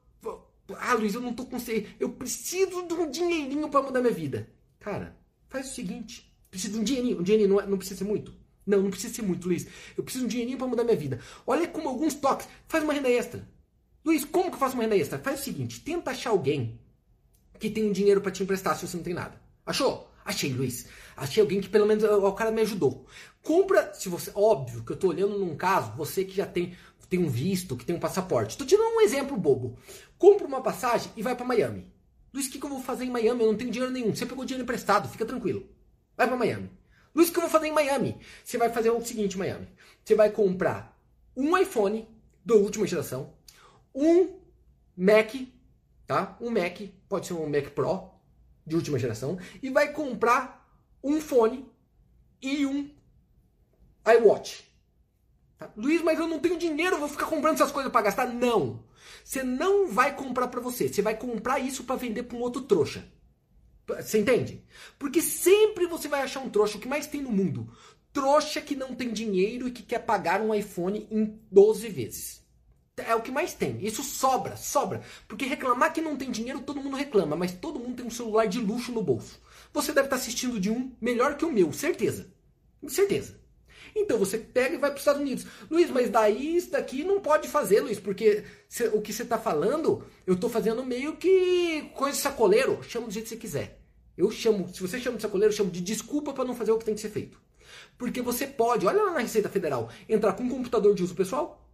Ah, 0.77 0.95
Luiz, 0.95 1.15
eu 1.15 1.21
não 1.21 1.35
tô 1.35 1.47
com. 1.47 1.57
Eu 2.01 2.09
preciso 2.15 2.85
de 2.89 2.95
um 2.95 3.09
dinheirinho 3.09 3.69
para 3.69 3.83
mudar 3.83 4.01
minha 4.01 4.13
vida. 4.13 4.51
Cara, 4.81 5.17
faz 5.49 5.71
o 5.71 5.75
seguinte. 5.75 6.35
Preciso 6.51 6.73
de 6.73 6.79
um 6.81 6.83
dinheirinho. 6.83 7.21
Um 7.21 7.23
dinheirinho 7.23 7.49
não, 7.49 7.61
é, 7.61 7.67
não 7.69 7.79
precisa 7.79 7.99
ser 7.99 8.05
muito. 8.05 8.42
Não, 8.67 8.83
não 8.83 8.91
precisa 8.91 9.15
ser 9.15 9.23
muito, 9.23 9.47
Luiz. 9.47 9.67
Eu 9.97 10.05
preciso 10.05 10.25
de 10.25 10.27
um 10.27 10.31
dinheirinho 10.31 10.59
para 10.59 10.67
mudar 10.67 10.85
minha 10.85 10.97
vida. 10.97 11.21
Olha 11.47 11.67
como 11.67 11.89
alguns 11.89 12.15
toques. 12.15 12.49
Faz 12.69 12.85
uma 12.85 12.93
renda 12.93 13.11
extra. 13.11 13.49
Luiz, 14.05 14.25
como 14.25 14.49
que 14.51 14.55
eu 14.55 14.61
faço 14.61 14.75
uma 14.75 14.83
renda 14.83 14.97
extra? 14.97 15.19
Faz 15.19 15.41
o 15.41 15.45
seguinte: 15.45 15.81
tenta 15.81 16.11
achar 16.11 16.31
alguém 16.31 16.81
que 17.59 17.71
tem 17.71 17.89
um 17.89 17.93
dinheiro 17.93 18.21
para 18.21 18.33
te 18.33 18.43
emprestar 18.43 18.77
se 18.77 18.87
você 18.87 18.97
não 18.97 19.05
tem 19.05 19.15
nada. 19.15 19.41
Achou? 19.65 20.11
Achei, 20.25 20.53
Luiz. 20.53 20.87
Achei 21.17 21.41
alguém 21.41 21.61
que 21.61 21.69
pelo 21.69 21.87
menos 21.87 22.05
o 22.05 22.33
cara 22.33 22.51
me 22.51 22.61
ajudou. 22.61 23.07
Compra, 23.43 23.93
se 23.93 24.09
você, 24.09 24.31
óbvio 24.35 24.85
que 24.85 24.93
eu 24.93 24.97
tô 24.97 25.09
olhando 25.09 25.37
num 25.37 25.57
caso, 25.57 25.93
você 25.97 26.25
que 26.25 26.35
já 26.35 26.47
tem 26.47 26.77
tem 27.13 27.23
um 27.23 27.29
visto, 27.29 27.77
que 27.77 27.85
tem 27.85 27.95
um 27.95 28.01
passaporte. 28.01 28.57
Tô 28.57 28.65
tirando 28.65 28.97
um 28.97 29.01
exemplo 29.03 29.37
bobo. 29.37 29.77
Compra 30.17 30.47
uma 30.47 30.63
passagem 30.63 31.13
e 31.15 31.23
vai 31.23 31.37
para 31.37 31.45
Miami. 31.45 31.87
Luiz, 32.33 32.47
o 32.47 32.51
que, 32.51 32.59
que 32.59 32.65
eu 32.65 32.71
vou 32.71 32.81
fazer 32.81 33.05
em 33.05 33.11
Miami? 33.11 33.43
Eu 33.43 33.49
não 33.49 33.57
tenho 33.57 33.71
dinheiro 33.71 33.93
nenhum. 33.93 34.15
Você 34.15 34.25
pegou 34.25 34.47
dinheiro 34.47 34.63
emprestado, 34.63 35.11
fica 35.11 35.27
tranquilo. 35.27 35.69
Vai 36.17 36.27
para 36.27 36.39
Miami. 36.39 36.71
Luiz, 37.15 37.29
o 37.29 37.33
que 37.33 37.39
eu 37.39 37.43
vou 37.43 37.51
fazer 37.51 37.67
em 37.67 37.73
Miami? 37.73 38.19
Você 38.43 38.57
vai 38.57 38.71
fazer 38.71 38.91
o 38.91 39.05
seguinte, 39.05 39.37
Miami. 39.37 39.69
Você 40.05 40.15
vai 40.15 40.31
comprar 40.31 40.99
um 41.37 41.57
iPhone 41.57 42.09
da 42.45 42.55
última 42.55 42.87
geração, 42.87 43.35
um 43.95 44.41
Mac, 44.97 45.35
tá? 46.07 46.37
Um 46.41 46.51
Mac, 46.51 46.81
pode 47.09 47.27
ser 47.27 47.35
um 47.35 47.49
Mac 47.49 47.71
Pro, 47.71 48.11
de 48.67 48.77
última 48.77 48.99
geração 48.99 49.39
e 49.63 49.71
vai 49.71 49.93
comprar 49.93 50.69
um 51.03 51.21
fone 51.21 51.67
e 52.41 52.65
um 52.65 52.91
iWatch. 54.07 54.65
Tá? 55.59 55.71
Luiz, 55.77 56.03
mas 56.03 56.19
eu 56.19 56.27
não 56.27 56.39
tenho 56.39 56.59
dinheiro, 56.59 56.99
vou 56.99 57.09
ficar 57.09 57.27
comprando 57.27 57.55
essas 57.55 57.73
coisas 57.73 57.91
para 57.91 58.03
gastar? 58.03 58.27
Não. 58.27 58.85
Você 59.25 59.43
não 59.43 59.89
vai 59.89 60.15
comprar 60.15 60.49
para 60.49 60.61
você, 60.61 60.89
você 60.89 61.03
vai 61.03 61.17
comprar 61.17 61.59
isso 61.59 61.85
para 61.85 61.97
vender 61.97 62.25
para 62.25 62.37
um 62.37 62.41
outro 62.41 62.63
trouxa. 62.63 63.05
Você 63.87 64.19
entende? 64.19 64.63
Porque 64.99 65.21
sempre 65.21 65.87
você 65.87 66.09
vai 66.09 66.23
achar 66.23 66.41
um 66.41 66.49
trouxa, 66.49 66.79
o 66.79 66.81
que 66.81 66.89
mais 66.89 67.07
tem 67.07 67.21
no 67.23 67.33
mundo. 67.33 67.69
Trouxa 68.13 68.61
que 68.61 68.77
não 68.77 68.95
tem 68.95 69.13
dinheiro 69.13 69.67
e 69.67 69.73
que 69.73 69.83
quer 69.83 70.01
pagar 70.01 70.41
um 70.41 70.55
iPhone 70.55 71.07
em 71.11 71.39
12 71.51 71.89
vezes. 71.89 72.43
É 72.97 73.15
o 73.15 73.23
que 73.23 73.31
mais 73.31 73.55
tem. 73.55 73.85
Isso 73.85 74.03
sobra, 74.03 74.57
sobra. 74.57 75.01
Porque 75.27 75.47
reclamar 75.47 75.93
que 75.93 76.01
não 76.01 76.17
tem 76.17 76.31
dinheiro, 76.31 76.61
todo 76.61 76.81
mundo 76.81 76.97
reclama, 76.97 77.35
mas 77.35 77.53
todo 77.53 77.81
mundo 77.81 77.97
tem 77.97 78.07
um 78.07 78.11
celular 78.11 78.47
de 78.47 78.61
luxo 78.61 78.93
no 78.93 79.03
bolso. 79.03 79.41
Você 79.73 79.93
deve 79.93 80.07
estar 80.07 80.17
assistindo 80.17 80.61
de 80.61 80.71
um 80.71 80.93
melhor 81.01 81.37
que 81.37 81.45
o 81.45 81.53
meu, 81.53 81.73
certeza. 81.73 82.31
Certeza. 82.87 83.42
Então 83.95 84.19
você 84.19 84.39
pega 84.39 84.75
e 84.75 84.79
vai 84.79 84.91
para 84.91 84.97
os 84.97 85.03
Estados 85.03 85.21
Unidos. 85.21 85.47
Luiz, 85.71 85.91
mas 85.91 86.09
daí 86.09 86.57
isso 86.57 86.71
daqui 86.71 87.05
não 87.05 87.21
pode 87.21 87.49
fazer, 87.49 87.81
Luiz, 87.81 88.01
porque 88.01 88.45
cê, 88.69 88.89
o 88.89 89.01
que 89.01 89.13
você 89.13 89.23
está 89.23 89.39
falando, 89.39 90.05
eu 90.27 90.35
estou 90.35 90.49
fazendo 90.49 90.85
meio 90.85 91.17
que 91.17 91.91
coisa 91.95 92.17
de 92.17 92.23
sacoleiro. 92.23 92.83
Chama 92.83 93.07
do 93.07 93.13
jeito 93.13 93.25
que 93.25 93.31
você 93.31 93.37
quiser. 93.37 93.79
Eu 94.17 94.31
chamo, 94.31 94.69
se 94.73 94.81
você 94.81 94.99
chama 94.99 95.17
de 95.17 95.23
sacoleiro, 95.23 95.53
eu 95.53 95.57
chamo 95.57 95.71
de 95.71 95.81
desculpa 95.81 96.33
para 96.33 96.45
não 96.45 96.55
fazer 96.55 96.73
o 96.73 96.79
que 96.79 96.85
tem 96.85 96.95
que 96.95 97.01
ser 97.01 97.11
feito. 97.11 97.41
Porque 97.97 98.21
você 98.21 98.47
pode, 98.47 98.87
olha 98.87 99.03
lá 99.03 99.13
na 99.13 99.21
Receita 99.21 99.49
Federal, 99.49 99.89
entrar 100.09 100.35
com 100.35 100.43
um 100.43 100.49
computador 100.49 100.95
de 100.95 101.03
uso 101.03 101.15
pessoal, 101.15 101.67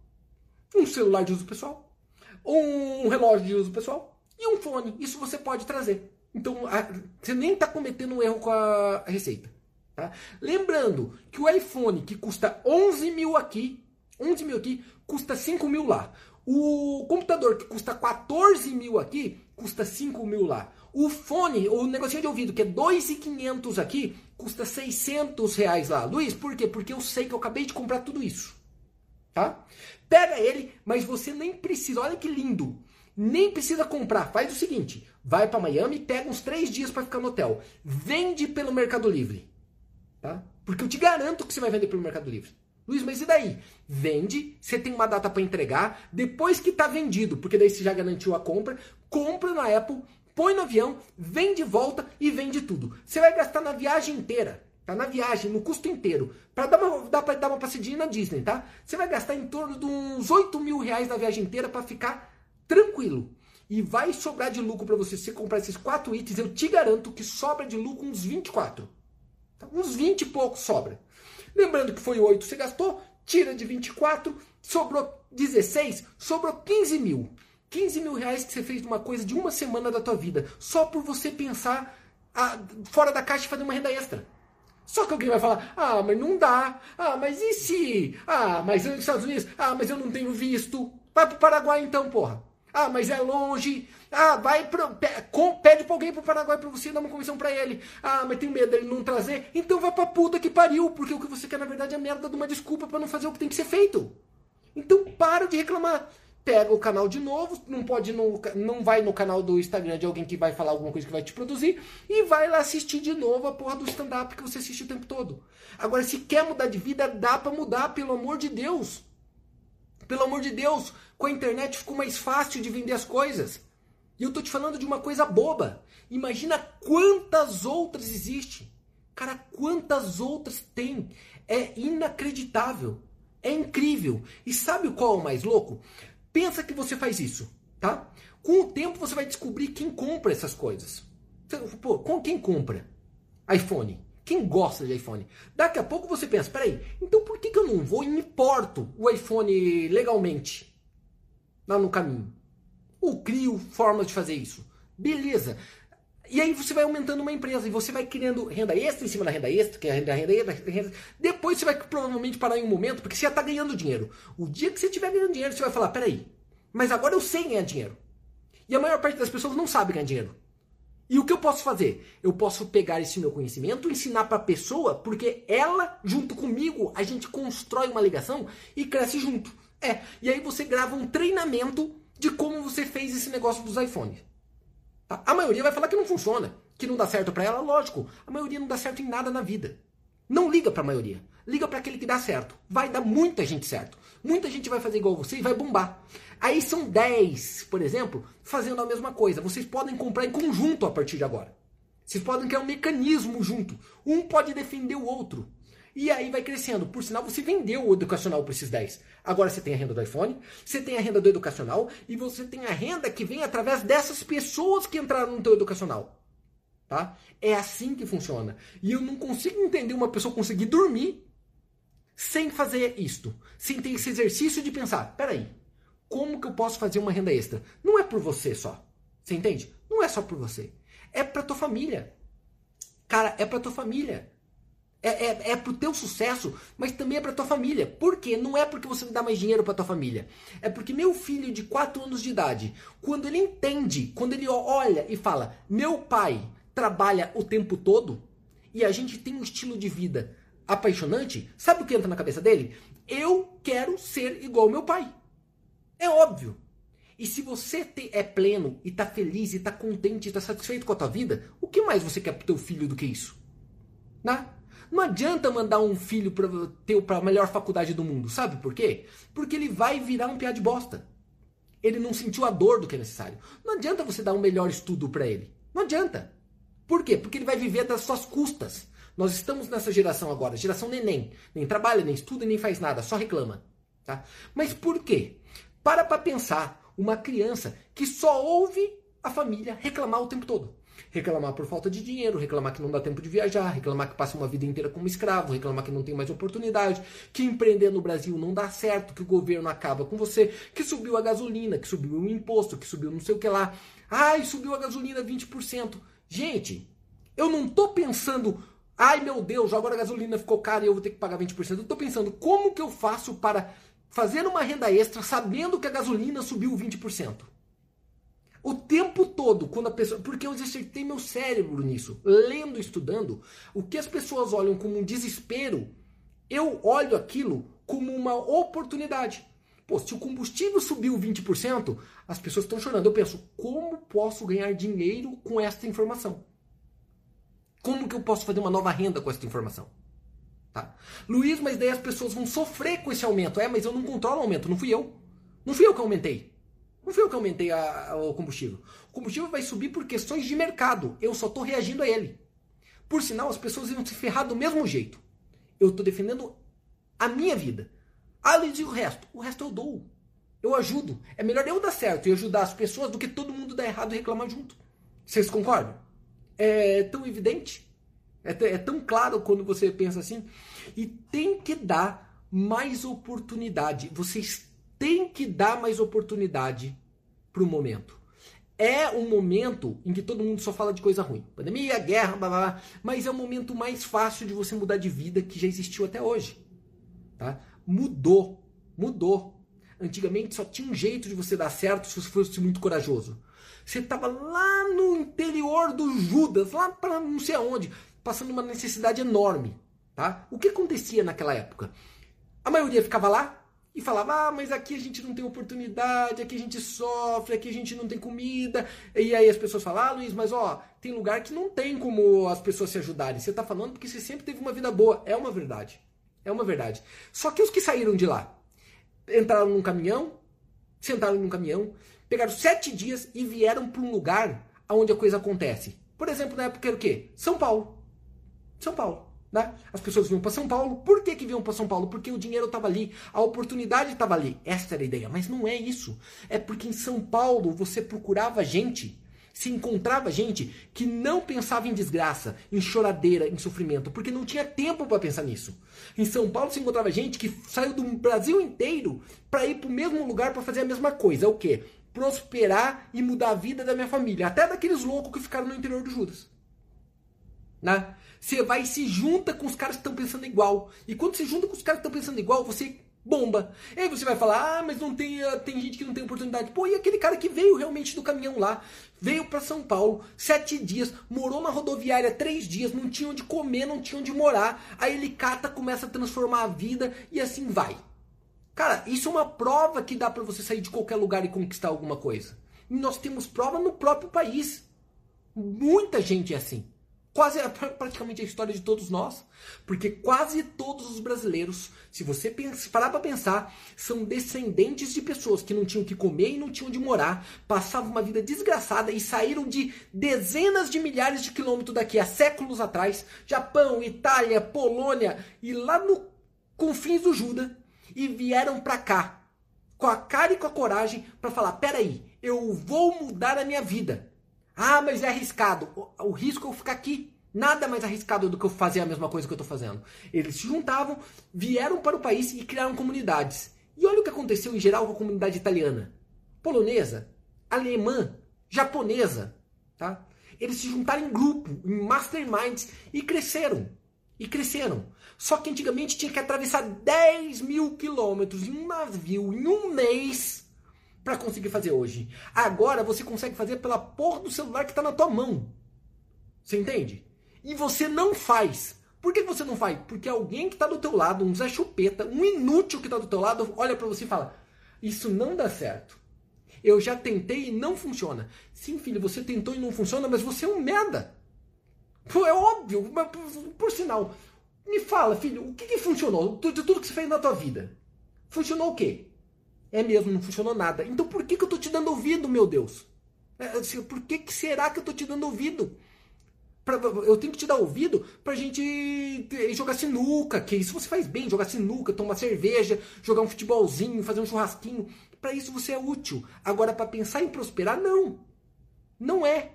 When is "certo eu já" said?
555.69-557.15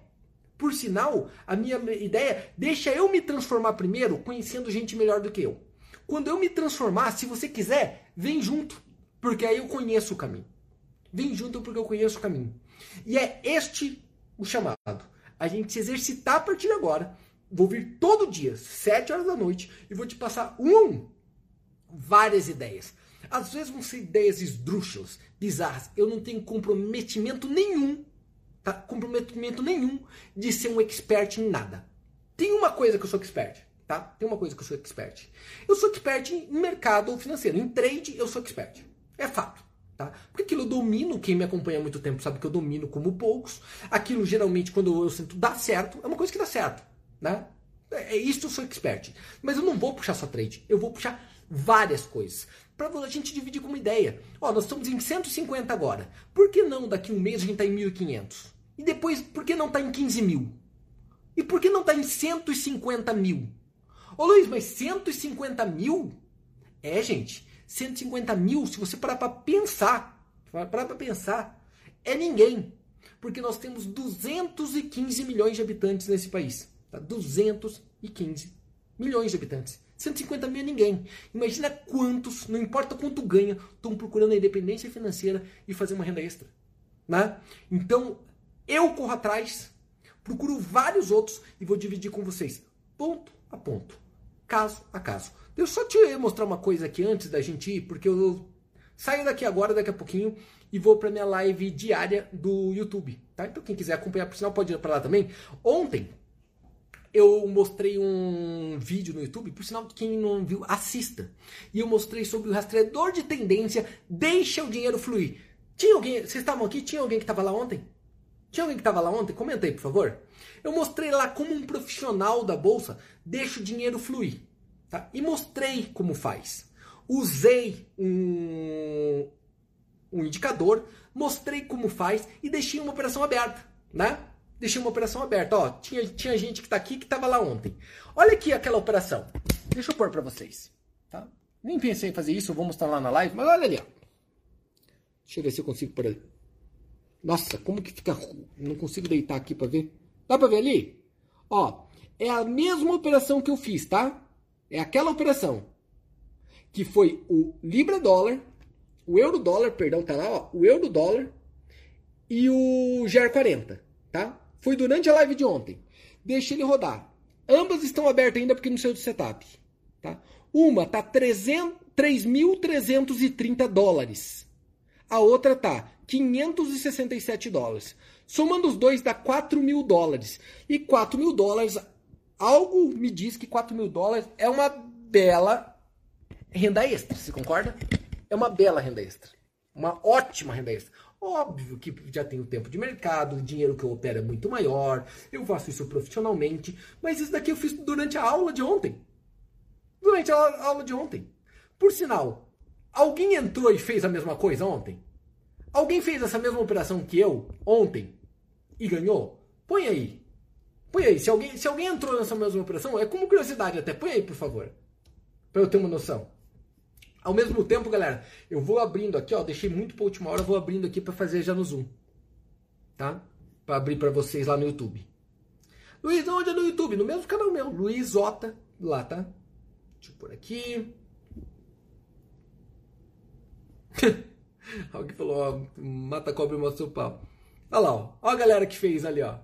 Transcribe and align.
Por 0.56 0.72
sinal, 0.72 1.28
a 1.46 1.54
minha 1.54 1.76
ideia, 1.94 2.52
deixa 2.56 2.90
eu 2.90 3.10
me 3.10 3.20
transformar 3.20 3.74
primeiro, 3.74 4.18
conhecendo 4.18 4.70
gente 4.70 4.96
melhor 4.96 5.20
do 5.20 5.30
que 5.30 5.42
eu. 5.42 5.60
Quando 6.06 6.28
eu 6.28 6.38
me 6.38 6.48
transformar, 6.48 7.12
se 7.12 7.26
você 7.26 7.48
quiser, 7.48 8.10
vem 8.16 8.40
junto 8.40 8.82
porque 9.24 9.46
aí 9.46 9.56
eu 9.56 9.66
conheço 9.66 10.12
o 10.12 10.16
caminho. 10.18 10.44
Vem 11.10 11.34
junto 11.34 11.62
porque 11.62 11.78
eu 11.78 11.86
conheço 11.86 12.18
o 12.18 12.20
caminho. 12.20 12.54
E 13.06 13.16
é 13.16 13.40
este 13.42 14.06
o 14.36 14.44
chamado. 14.44 14.76
A 15.40 15.48
gente 15.48 15.72
se 15.72 15.78
exercitar 15.78 16.34
a 16.36 16.40
partir 16.40 16.66
de 16.66 16.74
agora. 16.74 17.16
Vou 17.50 17.66
vir 17.66 17.96
todo 17.98 18.30
dia, 18.30 18.54
sete 18.54 19.14
horas 19.14 19.24
da 19.24 19.34
noite, 19.34 19.72
e 19.88 19.94
vou 19.94 20.04
te 20.04 20.14
passar 20.14 20.54
um 20.58 20.76
um 20.76 21.08
várias 21.88 22.50
ideias. 22.50 22.92
Às 23.30 23.54
vezes 23.54 23.70
vão 23.70 23.80
ser 23.80 24.00
ideias 24.00 24.42
esdrúxulas, 24.42 25.18
bizarras. 25.40 25.88
Eu 25.96 26.06
não 26.06 26.20
tenho 26.20 26.42
comprometimento 26.42 27.48
nenhum, 27.48 28.04
tá? 28.62 28.74
Comprometimento 28.74 29.62
nenhum 29.62 30.00
de 30.36 30.52
ser 30.52 30.68
um 30.68 30.82
expert 30.82 31.38
em 31.38 31.48
nada. 31.48 31.88
Tem 32.36 32.52
uma 32.52 32.70
coisa 32.70 32.98
que 32.98 33.04
eu 33.04 33.08
sou 33.08 33.18
expert, 33.18 33.56
tá? 33.86 34.00
Tem 34.00 34.28
uma 34.28 34.36
coisa 34.36 34.54
que 34.54 34.60
eu 34.60 34.66
sou 34.66 34.76
expert. 34.76 35.30
Eu 35.66 35.76
sou 35.76 35.88
expert 35.88 36.30
em 36.30 36.46
mercado 36.52 37.16
financeiro. 37.16 37.56
Em 37.56 37.66
trade, 37.66 38.18
eu 38.18 38.28
sou 38.28 38.42
expert. 38.42 38.84
É 39.16 39.28
fato. 39.28 39.62
Tá? 39.96 40.12
Porque 40.30 40.42
aquilo 40.42 40.62
eu 40.62 40.68
domino, 40.68 41.20
quem 41.20 41.36
me 41.36 41.44
acompanha 41.44 41.78
há 41.78 41.82
muito 41.82 42.00
tempo 42.00 42.22
sabe 42.22 42.38
que 42.38 42.46
eu 42.46 42.50
domino 42.50 42.88
como 42.88 43.12
poucos. 43.12 43.60
Aquilo 43.90 44.26
geralmente, 44.26 44.72
quando 44.72 45.04
eu 45.04 45.10
sinto 45.10 45.36
dá 45.36 45.54
certo, 45.54 45.98
é 46.02 46.06
uma 46.06 46.16
coisa 46.16 46.32
que 46.32 46.38
dá 46.38 46.46
certo. 46.46 46.82
Né? 47.20 47.46
É, 47.90 48.14
é 48.14 48.16
isso 48.16 48.46
eu 48.46 48.50
sou 48.50 48.64
expert. 48.64 49.12
Mas 49.40 49.56
eu 49.56 49.62
não 49.62 49.78
vou 49.78 49.94
puxar 49.94 50.14
só 50.14 50.26
trade, 50.26 50.64
eu 50.68 50.78
vou 50.78 50.90
puxar 50.90 51.22
várias 51.48 52.02
coisas. 52.02 52.46
Para 52.76 52.88
a 52.88 53.08
gente 53.08 53.32
dividir 53.32 53.62
com 53.62 53.68
uma 53.68 53.78
ideia. 53.78 54.20
Ó, 54.40 54.50
nós 54.52 54.64
estamos 54.64 54.88
em 54.88 54.98
150 54.98 55.72
agora. 55.72 56.10
Por 56.32 56.50
que 56.50 56.64
não 56.64 56.88
daqui 56.88 57.12
um 57.12 57.20
mês 57.20 57.36
a 57.36 57.46
gente 57.46 57.52
está 57.52 57.64
em 57.64 57.76
1.500? 57.76 58.46
E 58.76 58.82
depois, 58.82 59.20
por 59.22 59.44
que 59.44 59.54
não 59.54 59.68
está 59.68 59.80
em 59.80 59.92
15 59.92 60.22
mil? 60.22 60.52
E 61.36 61.42
por 61.44 61.60
que 61.60 61.70
não 61.70 61.82
está 61.82 61.94
em 61.94 62.02
150 62.02 63.12
mil? 63.14 63.48
Ô 64.16 64.26
Luiz, 64.26 64.48
mas 64.48 64.64
150 64.64 65.64
mil? 65.66 66.12
É, 66.82 67.00
gente. 67.00 67.43
150 67.66 68.34
mil, 68.36 68.66
se 68.66 68.78
você 68.78 68.96
parar 68.96 69.16
para 69.16 69.28
pensar, 69.28 70.24
parar 70.50 70.84
para 70.84 70.94
pensar, 70.94 71.60
é 72.04 72.14
ninguém. 72.14 72.72
Porque 73.20 73.40
nós 73.40 73.58
temos 73.58 73.86
215 73.86 75.24
milhões 75.24 75.56
de 75.56 75.62
habitantes 75.62 76.08
nesse 76.08 76.28
país. 76.28 76.68
Tá? 76.90 76.98
215 76.98 78.52
milhões 78.98 79.30
de 79.30 79.36
habitantes. 79.36 79.80
150 79.96 80.48
mil 80.48 80.60
é 80.60 80.64
ninguém. 80.64 81.06
Imagina 81.32 81.70
quantos, 81.70 82.46
não 82.48 82.60
importa 82.60 82.94
quanto 82.94 83.22
ganha, 83.22 83.56
estão 83.74 83.96
procurando 83.96 84.32
a 84.32 84.36
independência 84.36 84.90
financeira 84.90 85.44
e 85.66 85.74
fazer 85.74 85.94
uma 85.94 86.04
renda 86.04 86.20
extra. 86.20 86.48
Né? 87.08 87.38
Então, 87.70 88.18
eu 88.66 88.94
corro 88.94 89.12
atrás, 89.12 89.70
procuro 90.22 90.58
vários 90.58 91.10
outros 91.10 91.40
e 91.60 91.64
vou 91.64 91.76
dividir 91.76 92.10
com 92.10 92.22
vocês, 92.22 92.62
ponto 92.96 93.32
a 93.50 93.56
ponto, 93.56 93.98
caso 94.46 94.82
a 94.92 94.98
caso. 94.98 95.32
Eu 95.56 95.66
só 95.66 95.84
te 95.84 95.98
mostrar 96.16 96.44
uma 96.44 96.58
coisa 96.58 96.86
aqui 96.86 97.04
antes 97.04 97.30
da 97.30 97.40
gente 97.40 97.70
ir, 97.70 97.82
porque 97.82 98.08
eu 98.08 98.48
saio 98.96 99.24
daqui 99.24 99.44
agora, 99.44 99.72
daqui 99.72 99.90
a 99.90 99.92
pouquinho, 99.92 100.36
e 100.72 100.78
vou 100.78 100.96
para 100.96 101.10
minha 101.10 101.24
live 101.24 101.70
diária 101.70 102.28
do 102.32 102.72
YouTube. 102.72 103.20
Tá? 103.36 103.46
Então 103.46 103.62
quem 103.62 103.76
quiser 103.76 103.94
acompanhar, 103.94 104.26
por 104.26 104.36
sinal, 104.36 104.52
pode 104.52 104.72
ir 104.72 104.78
para 104.78 104.94
lá 104.94 105.00
também. 105.00 105.30
Ontem 105.62 106.10
eu 107.12 107.46
mostrei 107.46 107.96
um 107.96 108.76
vídeo 108.80 109.14
no 109.14 109.22
YouTube, 109.22 109.52
por 109.52 109.64
sinal, 109.64 109.86
quem 109.86 110.18
não 110.18 110.44
viu, 110.44 110.64
assista. 110.66 111.30
E 111.72 111.78
eu 111.78 111.86
mostrei 111.86 112.24
sobre 112.24 112.50
o 112.50 112.52
rastreador 112.52 113.12
de 113.12 113.22
tendência, 113.22 113.86
deixa 114.10 114.64
o 114.64 114.68
dinheiro 114.68 114.98
fluir. 114.98 115.40
Tinha 115.76 115.94
alguém, 115.94 116.14
vocês 116.14 116.34
estavam 116.34 116.66
aqui? 116.66 116.82
Tinha 116.82 117.00
alguém 117.00 117.18
que 117.18 117.24
estava 117.24 117.42
lá 117.42 117.52
ontem? 117.52 117.84
Tinha 118.50 118.64
alguém 118.64 118.76
que 118.76 118.80
estava 118.80 119.00
lá 119.00 119.10
ontem? 119.10 119.32
Comenta 119.32 119.66
aí, 119.66 119.72
por 119.72 119.82
favor. 119.82 120.18
Eu 120.62 120.72
mostrei 120.72 121.12
lá 121.12 121.28
como 121.28 121.54
um 121.54 121.62
profissional 121.62 122.44
da 122.44 122.56
bolsa 122.56 122.98
deixa 123.24 123.60
o 123.60 123.62
dinheiro 123.62 123.98
fluir. 123.98 124.40
Tá? 124.94 125.10
E 125.12 125.20
mostrei 125.20 125.86
como 125.92 126.14
faz. 126.14 126.70
Usei 127.08 127.88
um, 127.98 129.28
um 130.12 130.24
indicador, 130.24 130.88
mostrei 131.12 131.62
como 131.62 131.88
faz 131.88 132.28
e 132.40 132.48
deixei 132.48 132.78
uma 132.78 132.92
operação 132.92 133.24
aberta. 133.24 133.66
Né? 133.92 134.16
deixei 134.60 134.80
uma 134.80 134.90
operação 134.90 135.20
aberta. 135.20 135.58
Ó, 135.58 135.70
tinha, 135.80 136.06
tinha 136.06 136.38
gente 136.38 136.60
que 136.60 136.68
está 136.68 136.76
aqui 136.76 136.96
que 136.96 137.06
estava 137.06 137.26
lá 137.26 137.40
ontem. 137.40 137.76
Olha 138.14 138.34
aqui 138.34 138.52
aquela 138.52 138.78
operação. 138.78 139.26
Deixa 139.66 139.90
eu 139.90 139.96
pôr 139.96 140.10
para 140.10 140.20
vocês. 140.20 140.70
Tá? 141.10 141.26
Nem 141.60 141.80
pensei 141.80 142.10
em 142.10 142.14
fazer 142.14 142.32
isso, 142.32 142.54
vou 142.54 142.64
mostrar 142.64 142.86
lá 142.86 143.00
na 143.00 143.10
live, 143.10 143.34
mas 143.34 143.48
olha 143.48 143.64
ali. 143.64 143.76
Ó. 143.78 143.84
Deixa 145.24 145.40
eu 145.40 145.42
ver 145.42 145.50
se 145.50 145.60
eu 145.60 145.64
consigo 145.64 145.92
por 145.92 146.06
ali. 146.06 146.22
Nossa, 147.20 147.58
como 147.58 147.82
que 147.82 147.90
fica... 147.90 148.16
Não 148.56 148.76
consigo 148.76 149.08
deitar 149.08 149.34
aqui 149.34 149.56
para 149.56 149.66
ver. 149.66 149.92
Dá 150.28 150.38
para 150.38 150.46
ver 150.46 150.58
ali? 150.58 151.04
Ó, 151.50 151.84
é 152.16 152.30
a 152.30 152.44
mesma 152.44 152.94
operação 152.94 153.42
que 153.42 153.50
eu 153.50 153.56
fiz, 153.56 153.86
tá? 153.86 154.20
É 154.74 154.80
aquela 154.80 155.12
operação. 155.12 155.64
Que 156.72 156.84
foi 156.84 157.22
o 157.28 157.54
Libra 157.62 158.00
dólar, 158.00 158.40
o 159.06 159.20
euro 159.20 159.38
dólar, 159.38 159.70
perdão, 159.70 160.02
tá 160.02 160.16
lá, 160.16 160.28
ó. 160.28 160.48
O 160.52 160.66
euro 160.66 160.88
dólar 160.88 161.32
e 162.28 162.50
o 162.50 163.04
GER40, 163.06 163.78
tá? 164.10 164.36
Foi 164.60 164.74
durante 164.74 165.08
a 165.08 165.14
live 165.14 165.36
de 165.36 165.44
ontem. 165.44 165.78
Deixa 166.24 166.54
ele 166.54 166.64
rodar. 166.64 167.08
Ambas 167.48 167.84
estão 167.84 168.08
abertas 168.08 168.42
ainda 168.42 168.56
porque 168.56 168.68
não 168.68 168.76
saiu 168.76 168.94
do 168.94 168.98
setup. 168.98 169.46
Tá? 170.02 170.20
Uma 170.52 170.84
tá 170.84 171.04
3.330 171.04 173.68
dólares. 173.68 174.44
A 175.08 175.20
outra 175.20 175.54
tá 175.54 175.88
567 176.04 177.48
dólares. 177.48 177.94
Somando 178.26 178.66
os 178.66 178.76
dois 178.76 179.02
dá 179.02 179.14
4 179.14 179.62
mil 179.62 179.84
dólares. 179.84 180.40
E 180.68 180.80
4 180.80 181.16
mil 181.16 181.32
dólares, 181.32 181.78
algo 182.38 182.88
me 182.88 183.10
diz 183.10 183.36
que 183.36 183.46
4 183.46 183.76
mil 183.76 183.88
dólares 183.88 184.28
é 184.38 184.48
uma 184.48 184.68
bela 184.68 185.78
renda 186.50 186.86
extra. 186.86 187.16
Você 187.16 187.32
concorda? 187.32 187.74
É 188.30 188.34
uma 188.34 188.48
bela 188.48 188.80
renda 188.80 189.02
extra. 189.02 189.30
Uma 189.74 189.98
ótima 190.06 190.54
renda 190.54 190.72
extra. 190.72 190.92
Óbvio 191.20 191.78
que 191.78 191.94
já 192.12 192.22
tenho 192.22 192.44
tempo 192.44 192.68
de 192.68 192.76
mercado, 192.76 193.36
o 193.36 193.42
dinheiro 193.42 193.74
que 193.74 193.84
eu 193.84 193.92
opero 193.92 194.18
é 194.18 194.22
muito 194.22 194.48
maior, 194.48 195.06
eu 195.32 195.44
faço 195.46 195.70
isso 195.70 195.86
profissionalmente, 195.86 196.78
mas 197.00 197.18
isso 197.18 197.32
daqui 197.32 197.50
eu 197.50 197.56
fiz 197.56 197.72
durante 197.72 198.18
a 198.18 198.22
aula 198.22 198.52
de 198.52 198.62
ontem. 198.62 199.00
Durante 200.02 200.30
a 200.30 200.64
aula 200.64 200.84
de 200.84 200.92
ontem. 200.92 201.32
Por 201.78 201.90
sinal, 201.92 202.48
alguém 202.92 203.34
entrou 203.34 203.70
e 203.72 203.78
fez 203.78 204.04
a 204.04 204.08
mesma 204.08 204.36
coisa 204.36 204.66
ontem? 204.66 205.02
Alguém 205.72 206.00
fez 206.00 206.22
essa 206.22 206.38
mesma 206.38 206.60
operação 206.60 207.04
que 207.04 207.18
eu 207.18 207.48
ontem 207.64 208.14
e 208.78 208.86
ganhou? 208.86 209.42
Põe 209.66 209.88
aí. 209.88 210.23
Põe 210.94 211.06
aí. 211.06 211.18
Se 211.18 211.28
alguém, 211.28 211.56
se 211.56 211.66
alguém 211.66 211.88
entrou 211.88 212.16
nessa 212.16 212.36
mesma 212.36 212.62
operação, 212.62 212.96
é 212.96 213.04
como 213.04 213.26
curiosidade 213.26 213.76
até. 213.76 213.92
Põe 213.92 214.12
aí, 214.12 214.22
por 214.22 214.36
favor. 214.36 214.70
Para 215.52 215.62
eu 215.62 215.66
ter 215.66 215.76
uma 215.76 215.88
noção. 215.88 216.30
Ao 217.20 217.34
mesmo 217.34 217.64
tempo, 217.64 217.90
galera, 217.90 218.24
eu 218.48 218.60
vou 218.60 218.78
abrindo 218.78 219.18
aqui, 219.18 219.34
ó, 219.34 219.42
deixei 219.42 219.68
muito 219.68 219.96
para 219.96 220.04
última 220.04 220.30
hora, 220.30 220.44
vou 220.44 220.56
abrindo 220.56 220.86
aqui 220.86 221.00
para 221.00 221.12
fazer 221.12 221.42
já 221.42 221.52
no 221.52 221.64
Zoom. 221.64 221.84
Tá? 222.96 223.20
Para 223.66 223.74
abrir 223.74 223.96
para 223.96 224.10
vocês 224.10 224.46
lá 224.46 224.56
no 224.56 224.66
YouTube. 224.66 225.04
Luiz, 226.00 226.28
onde 226.28 226.50
é 226.50 226.52
no 226.52 226.62
YouTube? 226.62 226.96
No 226.96 227.04
mesmo 227.04 227.26
canal 227.26 227.50
meu, 227.50 227.70
Luiz 227.70 228.14
Ota, 228.14 228.54
lá, 228.80 229.02
tá? 229.02 229.26
Deixa 229.96 230.12
eu 230.12 230.16
pôr 230.16 230.30
aqui. 230.30 230.94
Alguém 234.92 235.16
falou, 235.16 235.36
ó, 235.36 235.60
mata 235.76 236.32
cobra 236.32 236.56
e 236.56 236.60
mostra 236.60 236.86
o 236.86 236.90
pau. 236.92 237.20
Olha 237.68 237.80
lá, 237.80 237.92
ó. 237.92 238.12
Olha 238.22 238.34
a 238.34 238.38
galera 238.38 238.66
que 238.66 238.78
fez 238.78 239.04
ali, 239.04 239.22
ó. 239.22 239.38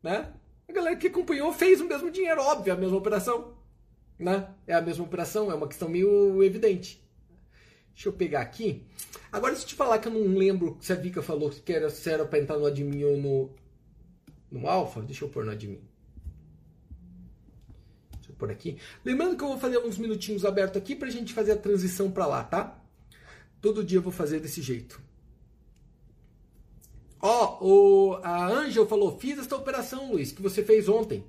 Né? 0.00 0.32
A 0.68 0.72
galera 0.72 0.96
que 0.96 1.06
acompanhou 1.06 1.52
fez 1.52 1.80
o 1.80 1.86
mesmo 1.86 2.10
dinheiro, 2.10 2.40
óbvio, 2.40 2.72
a 2.72 2.76
mesma 2.76 2.96
operação. 2.96 3.54
Né? 4.18 4.48
É 4.66 4.74
a 4.74 4.80
mesma 4.80 5.04
operação, 5.04 5.50
é 5.50 5.54
uma 5.54 5.68
questão 5.68 5.88
meio 5.88 6.42
evidente. 6.42 7.02
Deixa 7.92 8.08
eu 8.08 8.12
pegar 8.12 8.40
aqui. 8.40 8.84
Agora, 9.30 9.54
se 9.54 9.62
eu 9.62 9.68
te 9.68 9.74
falar 9.74 9.98
que 9.98 10.08
eu 10.08 10.12
não 10.12 10.36
lembro 10.36 10.76
se 10.80 10.92
a 10.92 10.96
Vika 10.96 11.22
falou 11.22 11.50
que 11.50 11.72
era, 11.72 11.88
se 11.88 12.10
era 12.10 12.24
para 12.24 12.38
entrar 12.38 12.58
no 12.58 12.66
admin 12.66 13.04
ou 13.04 13.16
no, 13.16 13.50
no 14.50 14.68
alfa, 14.68 15.00
deixa 15.00 15.24
eu 15.24 15.28
pôr 15.28 15.44
no 15.44 15.52
admin. 15.52 15.80
Deixa 18.16 18.32
eu 18.32 18.34
pôr 18.34 18.50
aqui. 18.50 18.76
Lembrando 19.04 19.36
que 19.36 19.44
eu 19.44 19.48
vou 19.48 19.58
fazer 19.58 19.78
uns 19.78 19.98
minutinhos 19.98 20.44
abertos 20.44 20.76
aqui 20.76 20.94
para 20.94 21.08
a 21.08 21.10
gente 21.10 21.32
fazer 21.32 21.52
a 21.52 21.56
transição 21.56 22.10
para 22.10 22.26
lá, 22.26 22.44
tá? 22.44 22.78
Todo 23.60 23.84
dia 23.84 23.98
eu 23.98 24.02
vou 24.02 24.12
fazer 24.12 24.40
desse 24.40 24.60
jeito. 24.60 25.00
Ó, 27.20 27.58
oh, 27.60 28.20
a 28.22 28.46
Angel 28.46 28.86
falou: 28.86 29.18
fiz 29.18 29.38
esta 29.38 29.56
operação, 29.56 30.12
Luiz, 30.12 30.32
que 30.32 30.42
você 30.42 30.62
fez 30.62 30.88
ontem. 30.88 31.24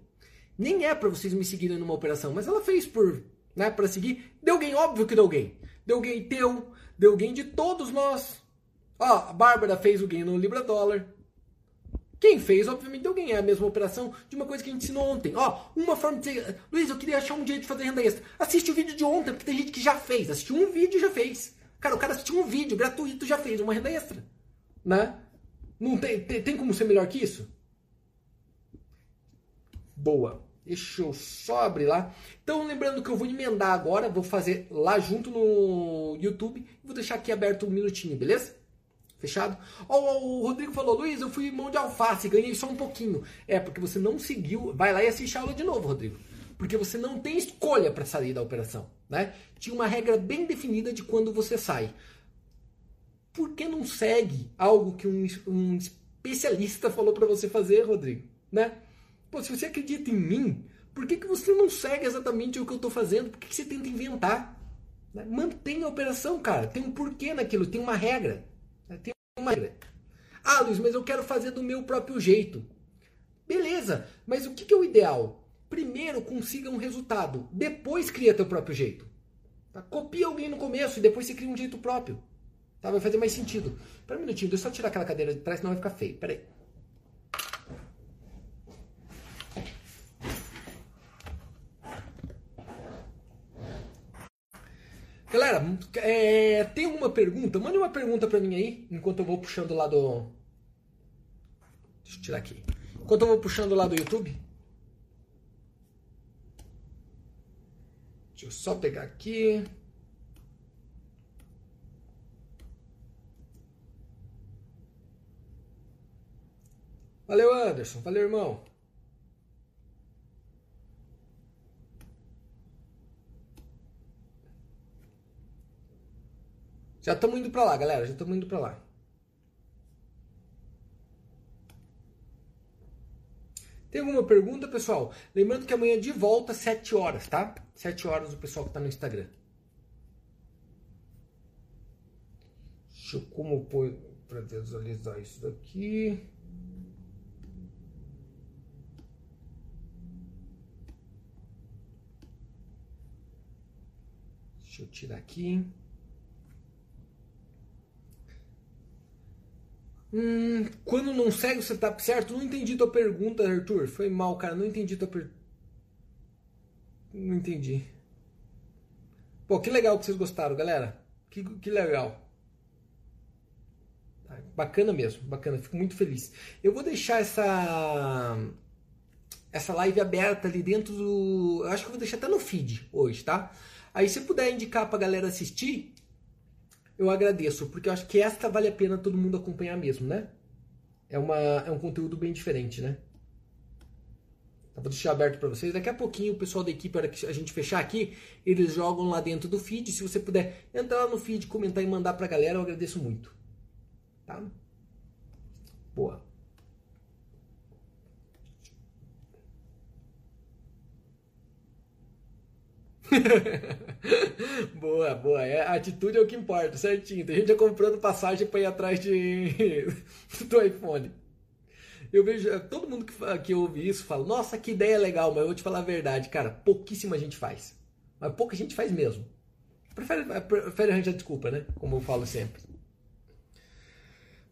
Nem 0.58 0.86
é 0.86 0.96
para 0.96 1.10
vocês 1.10 1.34
me 1.34 1.46
seguirem 1.46 1.78
numa 1.78 1.94
operação, 1.94 2.34
mas 2.34 2.48
ela 2.48 2.62
fez 2.62 2.86
por, 2.86 3.24
né, 3.56 3.70
para 3.70 3.88
seguir. 3.88 4.34
Deu 4.42 4.56
alguém, 4.56 4.74
óbvio 4.74 5.06
que 5.06 5.14
deu 5.14 5.24
alguém 5.24 5.56
deu 5.88 6.02
gain 6.02 6.22
teu, 6.24 6.68
deu 7.00 7.16
gain 7.16 7.34
de 7.34 7.46
todos 7.46 7.92
nós. 7.92 8.42
Ó, 9.00 9.06
a 9.06 9.34
Bárbara 9.34 9.78
fez 9.78 10.02
o 10.02 10.08
gain 10.08 10.26
no 10.26 10.38
Libra 10.38 10.62
Dólar. 10.62 11.08
Quem 12.20 12.40
fez, 12.40 12.68
obviamente, 12.68 13.04
deu 13.04 13.14
gain. 13.14 13.32
É 13.32 13.38
a 13.38 13.42
mesma 13.42 13.66
operação 13.66 14.14
de 14.28 14.36
uma 14.36 14.46
coisa 14.46 14.64
que 14.64 14.70
a 14.70 14.74
gente 14.74 14.84
ensinou 14.84 15.04
ontem. 15.04 15.34
Ó, 15.36 15.62
uma 15.76 15.96
forma 15.96 16.20
de 16.20 16.30
dizer, 16.30 16.60
Luiz, 16.72 16.90
eu 16.90 16.98
queria 16.98 17.20
achar 17.20 17.36
um 17.36 17.48
jeito 17.48 17.62
de 17.62 17.68
fazer 17.68 17.84
renda 17.84 18.04
extra. 18.04 18.24
Assiste 18.38 18.70
o 18.70 18.74
vídeo 18.74 18.96
de 18.96 19.04
ontem, 19.04 19.32
porque 19.32 19.46
tem 19.46 19.58
gente 19.58 19.72
que 19.72 19.82
já 19.82 19.96
fez. 19.96 20.30
Assistiu 20.30 20.56
um 20.58 20.72
vídeo 20.72 20.98
e 20.98 21.02
já 21.02 21.10
fez. 21.10 21.56
Cara, 21.80 21.96
o 21.96 21.98
cara 21.98 22.14
assistiu 22.14 22.40
um 22.40 22.44
vídeo 22.44 22.76
gratuito 22.76 23.26
já 23.26 23.38
fez 23.38 23.62
uma 23.62 23.74
renda 23.74 23.90
extra. 23.90 24.26
Né? 24.84 25.16
Não 25.80 25.98
tem, 25.98 26.20
tem, 26.20 26.42
tem 26.42 26.58
como 26.58 26.74
ser 26.74 26.86
melhor 26.86 27.08
que 27.08 27.24
isso? 27.24 27.48
Boa. 29.96 30.46
Deixa 30.66 31.02
eu 31.02 31.14
só 31.14 31.62
abrir 31.62 31.86
lá. 31.86 32.14
Então, 32.44 32.68
lembrando 32.68 33.02
que 33.02 33.10
eu 33.10 33.16
vou 33.16 33.26
emendar 33.26 33.72
agora, 33.72 34.10
vou 34.10 34.22
fazer 34.22 34.68
lá 34.70 35.00
junto 35.00 35.32
no 35.32 36.18
YouTube. 36.20 36.66
Vou 36.84 36.94
deixar 36.94 37.16
aqui 37.16 37.32
aberto 37.32 37.66
um 37.66 37.70
minutinho, 37.70 38.18
beleza? 38.18 38.58
Fechado? 39.18 39.58
Oh, 39.88 39.96
o 39.96 40.42
Rodrigo 40.48 40.74
falou, 40.74 40.98
Luiz, 40.98 41.22
eu 41.22 41.30
fui 41.30 41.50
mão 41.50 41.72
de 41.72 41.78
alface, 41.78 42.30
ganhei 42.30 42.54
só 42.54 42.68
um 42.68 42.76
pouquinho. 42.76 43.24
É, 43.48 43.60
porque 43.60 43.80
você 43.80 43.98
não 43.98 44.20
seguiu. 44.20 44.74
Vai 44.76 44.92
lá 44.92 45.02
e 45.02 45.08
assiste 45.08 45.38
a 45.38 45.42
aula 45.42 45.54
de 45.54 45.64
novo, 45.64 45.88
Rodrigo. 45.88 46.18
Porque 46.58 46.76
você 46.76 46.98
não 46.98 47.18
tem 47.20 47.38
escolha 47.38 47.90
para 47.90 48.06
sair 48.06 48.34
da 48.34 48.42
operação. 48.42 48.90
Né? 49.10 49.34
Tinha 49.58 49.74
uma 49.74 49.88
regra 49.88 50.18
bem 50.18 50.46
definida 50.46 50.92
de 50.92 51.02
quando 51.02 51.32
você 51.32 51.58
sai. 51.58 51.94
Por 53.38 53.52
que 53.52 53.68
não 53.68 53.86
segue 53.86 54.50
algo 54.58 54.98
que 54.98 55.08
um, 55.08 55.28
um 55.46 55.78
especialista 55.78 56.90
falou 56.90 57.14
para 57.14 57.28
você 57.28 57.48
fazer, 57.48 57.84
Rodrigo? 57.84 58.28
Né? 58.52 58.80
Pô, 59.30 59.44
se 59.44 59.56
você 59.56 59.68
acredita 59.68 60.10
em 60.10 60.16
mim, 60.16 60.66
por 60.92 61.06
que, 61.06 61.18
que 61.18 61.28
você 61.28 61.52
não 61.52 61.70
segue 61.70 62.08
exatamente 62.08 62.60
o 62.60 62.66
que 62.66 62.72
eu 62.72 62.78
estou 62.78 62.90
fazendo? 62.90 63.30
Por 63.30 63.38
que, 63.38 63.50
que 63.50 63.56
você 63.56 63.64
tenta 63.64 63.88
inventar? 63.88 64.60
Né? 65.14 65.24
Mantenha 65.24 65.86
a 65.86 65.90
operação, 65.90 66.40
cara. 66.40 66.66
Tem 66.66 66.82
um 66.82 66.90
porquê 66.90 67.32
naquilo, 67.32 67.68
tem 67.68 67.80
uma 67.80 67.96
regra. 67.96 68.44
Né? 68.90 68.98
Tem 69.04 69.14
uma 69.40 69.52
regra. 69.52 69.78
Ah, 70.44 70.62
Luiz, 70.62 70.80
mas 70.80 70.96
eu 70.96 71.04
quero 71.04 71.22
fazer 71.22 71.52
do 71.52 71.62
meu 71.62 71.84
próprio 71.84 72.20
jeito. 72.20 72.66
Beleza, 73.48 74.08
mas 74.26 74.48
o 74.48 74.56
que, 74.56 74.66
que 74.66 74.74
é 74.74 74.78
o 74.78 74.84
ideal? 74.84 75.48
Primeiro 75.70 76.24
consiga 76.24 76.72
um 76.72 76.78
resultado, 76.78 77.48
depois 77.54 78.10
cria 78.10 78.34
teu 78.34 78.48
próprio 78.48 78.74
jeito. 78.74 79.06
Tá? 79.72 79.84
Copia 79.84 80.26
alguém 80.26 80.50
no 80.50 80.58
começo 80.58 80.98
e 80.98 81.04
depois 81.04 81.28
você 81.28 81.36
cria 81.36 81.48
um 81.48 81.56
jeito 81.56 81.78
próprio. 81.78 82.20
Tá? 82.82 82.92
Vai 82.92 83.00
fazer 83.00 83.18
mais 83.18 83.32
sentido. 83.32 83.78
Espera 84.00 84.20
um 84.20 84.24
minutinho, 84.24 84.50
deixa 84.50 84.68
eu 84.68 84.70
só 84.70 84.76
tirar 84.76 84.90
aquela 84.90 85.06
cadeira 85.06 85.34
de 85.34 85.42
trás, 85.42 85.60
senão 85.60 85.72
vai 85.72 85.78
ficar 85.78 85.92
feio. 85.92 86.18
Peraí. 86.18 86.42
Galera, 95.32 95.78
é, 95.96 96.64
tem 96.64 96.86
alguma 96.86 97.10
pergunta? 97.10 97.60
Mande 97.60 97.78
uma 97.78 97.90
pergunta 97.90 98.28
para 98.28 98.40
mim 98.40 98.56
aí, 98.56 98.88
enquanto 98.90 99.20
eu 99.20 99.26
vou 99.26 99.38
puxando 99.40 99.74
lá 99.76 99.86
do. 99.86 100.32
Deixa 102.04 102.18
eu 102.18 102.22
tirar 102.22 102.38
aqui. 102.38 102.64
Enquanto 102.96 103.22
eu 103.22 103.28
vou 103.28 103.40
puxando 103.40 103.76
lá 103.76 103.88
do 103.88 103.96
YouTube. 103.96 104.36
Deixa 108.32 108.46
eu 108.46 108.52
só 108.52 108.76
pegar 108.76 109.04
aqui. 109.04 109.66
Valeu, 117.28 117.54
Anderson. 117.54 118.00
Valeu, 118.02 118.24
irmão. 118.24 118.64
Já 127.02 127.14
estamos 127.14 127.40
indo 127.40 127.50
para 127.52 127.64
lá, 127.64 127.78
galera. 127.78 128.06
Já 128.06 128.14
estamos 128.14 128.36
indo 128.36 128.48
para 128.48 128.60
lá. 128.60 128.84
Tem 133.90 134.02
alguma 134.02 134.26
pergunta, 134.26 134.68
pessoal? 134.68 135.14
Lembrando 135.34 135.66
que 135.66 135.74
amanhã 135.74 136.00
de 136.00 136.12
volta, 136.12 136.54
7 136.54 136.96
horas, 136.96 137.28
tá? 137.28 137.56
7 137.76 138.08
horas 138.08 138.34
o 138.34 138.38
pessoal 138.38 138.66
que 138.66 138.72
está 138.72 138.80
no 138.80 138.88
Instagram. 138.88 139.28
Deixa 142.90 143.18
eu 143.18 143.22
como 143.28 143.66
pôr 143.66 143.94
para 144.28 144.42
visualizar 144.42 145.18
isso 145.20 145.42
daqui. 145.42 146.30
Deixa 154.78 154.84
eu 154.84 154.88
tirar 154.88 155.18
aqui. 155.18 155.66
Hum, 160.14 160.70
quando 160.86 161.14
não 161.14 161.32
segue 161.32 161.60
o 161.60 161.64
setup 161.64 162.02
certo, 162.02 162.34
não 162.34 162.44
entendi 162.44 162.76
tua 162.76 162.92
pergunta, 162.92 163.48
Arthur. 163.48 163.88
Foi 163.88 164.08
mal, 164.08 164.38
cara. 164.38 164.54
Não 164.54 164.66
entendi 164.66 164.96
tua 164.96 165.08
pergunta. 165.08 165.36
Não 167.12 167.36
entendi. 167.36 167.84
Pô, 169.48 169.60
que 169.60 169.72
legal 169.72 169.98
que 169.98 170.06
vocês 170.06 170.18
gostaram, 170.18 170.56
galera. 170.56 171.02
Que, 171.30 171.44
que 171.44 171.72
legal. 171.72 172.22
Tá, 174.26 174.40
bacana 174.56 174.94
mesmo, 174.94 175.24
bacana. 175.24 175.58
Fico 175.58 175.76
muito 175.76 175.96
feliz. 175.96 176.32
Eu 176.64 176.72
vou 176.72 176.84
deixar 176.84 177.20
essa 177.20 178.38
essa 179.52 179.74
live 179.74 180.00
aberta 180.00 180.48
ali 180.48 180.62
dentro 180.62 180.94
do. 180.94 181.62
Eu 181.64 181.72
acho 181.72 181.84
que 181.84 181.88
eu 181.88 181.94
vou 181.94 182.00
deixar 182.00 182.18
até 182.18 182.28
no 182.28 182.40
feed 182.40 182.88
hoje, 182.94 183.24
tá? 183.24 183.52
Aí 183.98 184.08
se 184.08 184.22
puder 184.22 184.54
indicar 184.54 184.88
pra 184.88 185.00
galera 185.00 185.26
assistir, 185.26 185.96
eu 187.00 187.10
agradeço, 187.10 187.66
porque 187.70 187.90
eu 187.90 187.94
acho 187.94 188.06
que 188.06 188.22
esta 188.22 188.48
vale 188.48 188.68
a 188.68 188.72
pena 188.72 188.96
todo 188.96 189.18
mundo 189.18 189.38
acompanhar 189.38 189.76
mesmo, 189.76 190.06
né? 190.08 190.28
É, 191.10 191.18
uma, 191.18 191.36
é 191.36 191.72
um 191.72 191.80
conteúdo 191.80 192.16
bem 192.16 192.32
diferente, 192.32 192.80
né? 192.80 193.00
Eu 194.76 194.84
vou 194.84 194.92
deixar 194.92 195.14
aberto 195.14 195.40
para 195.40 195.50
vocês. 195.50 195.74
Daqui 195.74 195.90
a 195.90 195.96
pouquinho 195.96 196.34
o 196.34 196.38
pessoal 196.38 196.64
da 196.64 196.70
equipe, 196.70 196.94
para 196.94 197.08
que 197.08 197.26
a 197.26 197.32
gente 197.32 197.52
fechar 197.52 197.80
aqui, 197.80 198.16
eles 198.46 198.72
jogam 198.72 199.10
lá 199.10 199.20
dentro 199.20 199.50
do 199.50 199.58
feed. 199.58 199.92
Se 199.92 200.04
você 200.04 200.20
puder 200.20 200.68
entrar 200.72 201.06
lá 201.06 201.10
no 201.10 201.18
feed, 201.18 201.48
comentar 201.48 201.84
e 201.84 201.88
mandar 201.88 202.14
para 202.14 202.28
a 202.28 202.30
galera, 202.30 202.60
eu 202.60 202.62
agradeço 202.62 203.00
muito. 203.00 203.36
Tá? 204.28 204.44
Boa. 205.96 206.24
boa, 214.80 215.16
boa. 215.16 215.46
É, 215.46 215.62
a 215.62 215.74
atitude 215.74 216.18
é 216.18 216.22
o 216.22 216.28
que 216.28 216.36
importa, 216.36 216.78
certinho. 216.78 217.26
Tem 217.26 217.38
gente 217.38 217.50
já 217.50 217.56
comprando 217.56 218.00
passagem 218.00 218.48
para 218.48 218.60
ir 218.60 218.66
atrás 218.66 219.00
de, 219.00 219.88
do 220.46 220.62
iPhone. 220.62 221.12
Eu 222.12 222.24
vejo, 222.24 222.50
todo 222.70 222.90
mundo 222.90 223.06
que, 223.06 223.14
que 223.40 223.54
ouve 223.54 223.88
isso 223.88 224.06
fala, 224.06 224.26
nossa, 224.26 224.58
que 224.58 224.72
ideia 224.72 224.98
legal, 224.98 225.32
mas 225.32 225.40
eu 225.40 225.48
vou 225.48 225.56
te 225.56 225.62
falar 225.62 225.80
a 225.80 225.84
verdade, 225.84 226.30
cara, 226.30 226.50
pouquíssima 226.50 227.18
gente 227.18 227.36
faz. 227.36 227.76
Mas 228.20 228.34
pouca 228.34 228.56
gente 228.56 228.74
faz 228.74 228.92
mesmo. 228.92 229.26
Prefere, 229.94 230.24
prefere 230.42 230.92
arranjar 230.92 231.14
desculpa, 231.14 231.52
né? 231.52 231.66
Como 231.76 231.98
eu 231.98 232.02
falo 232.02 232.26
sempre. 232.26 232.62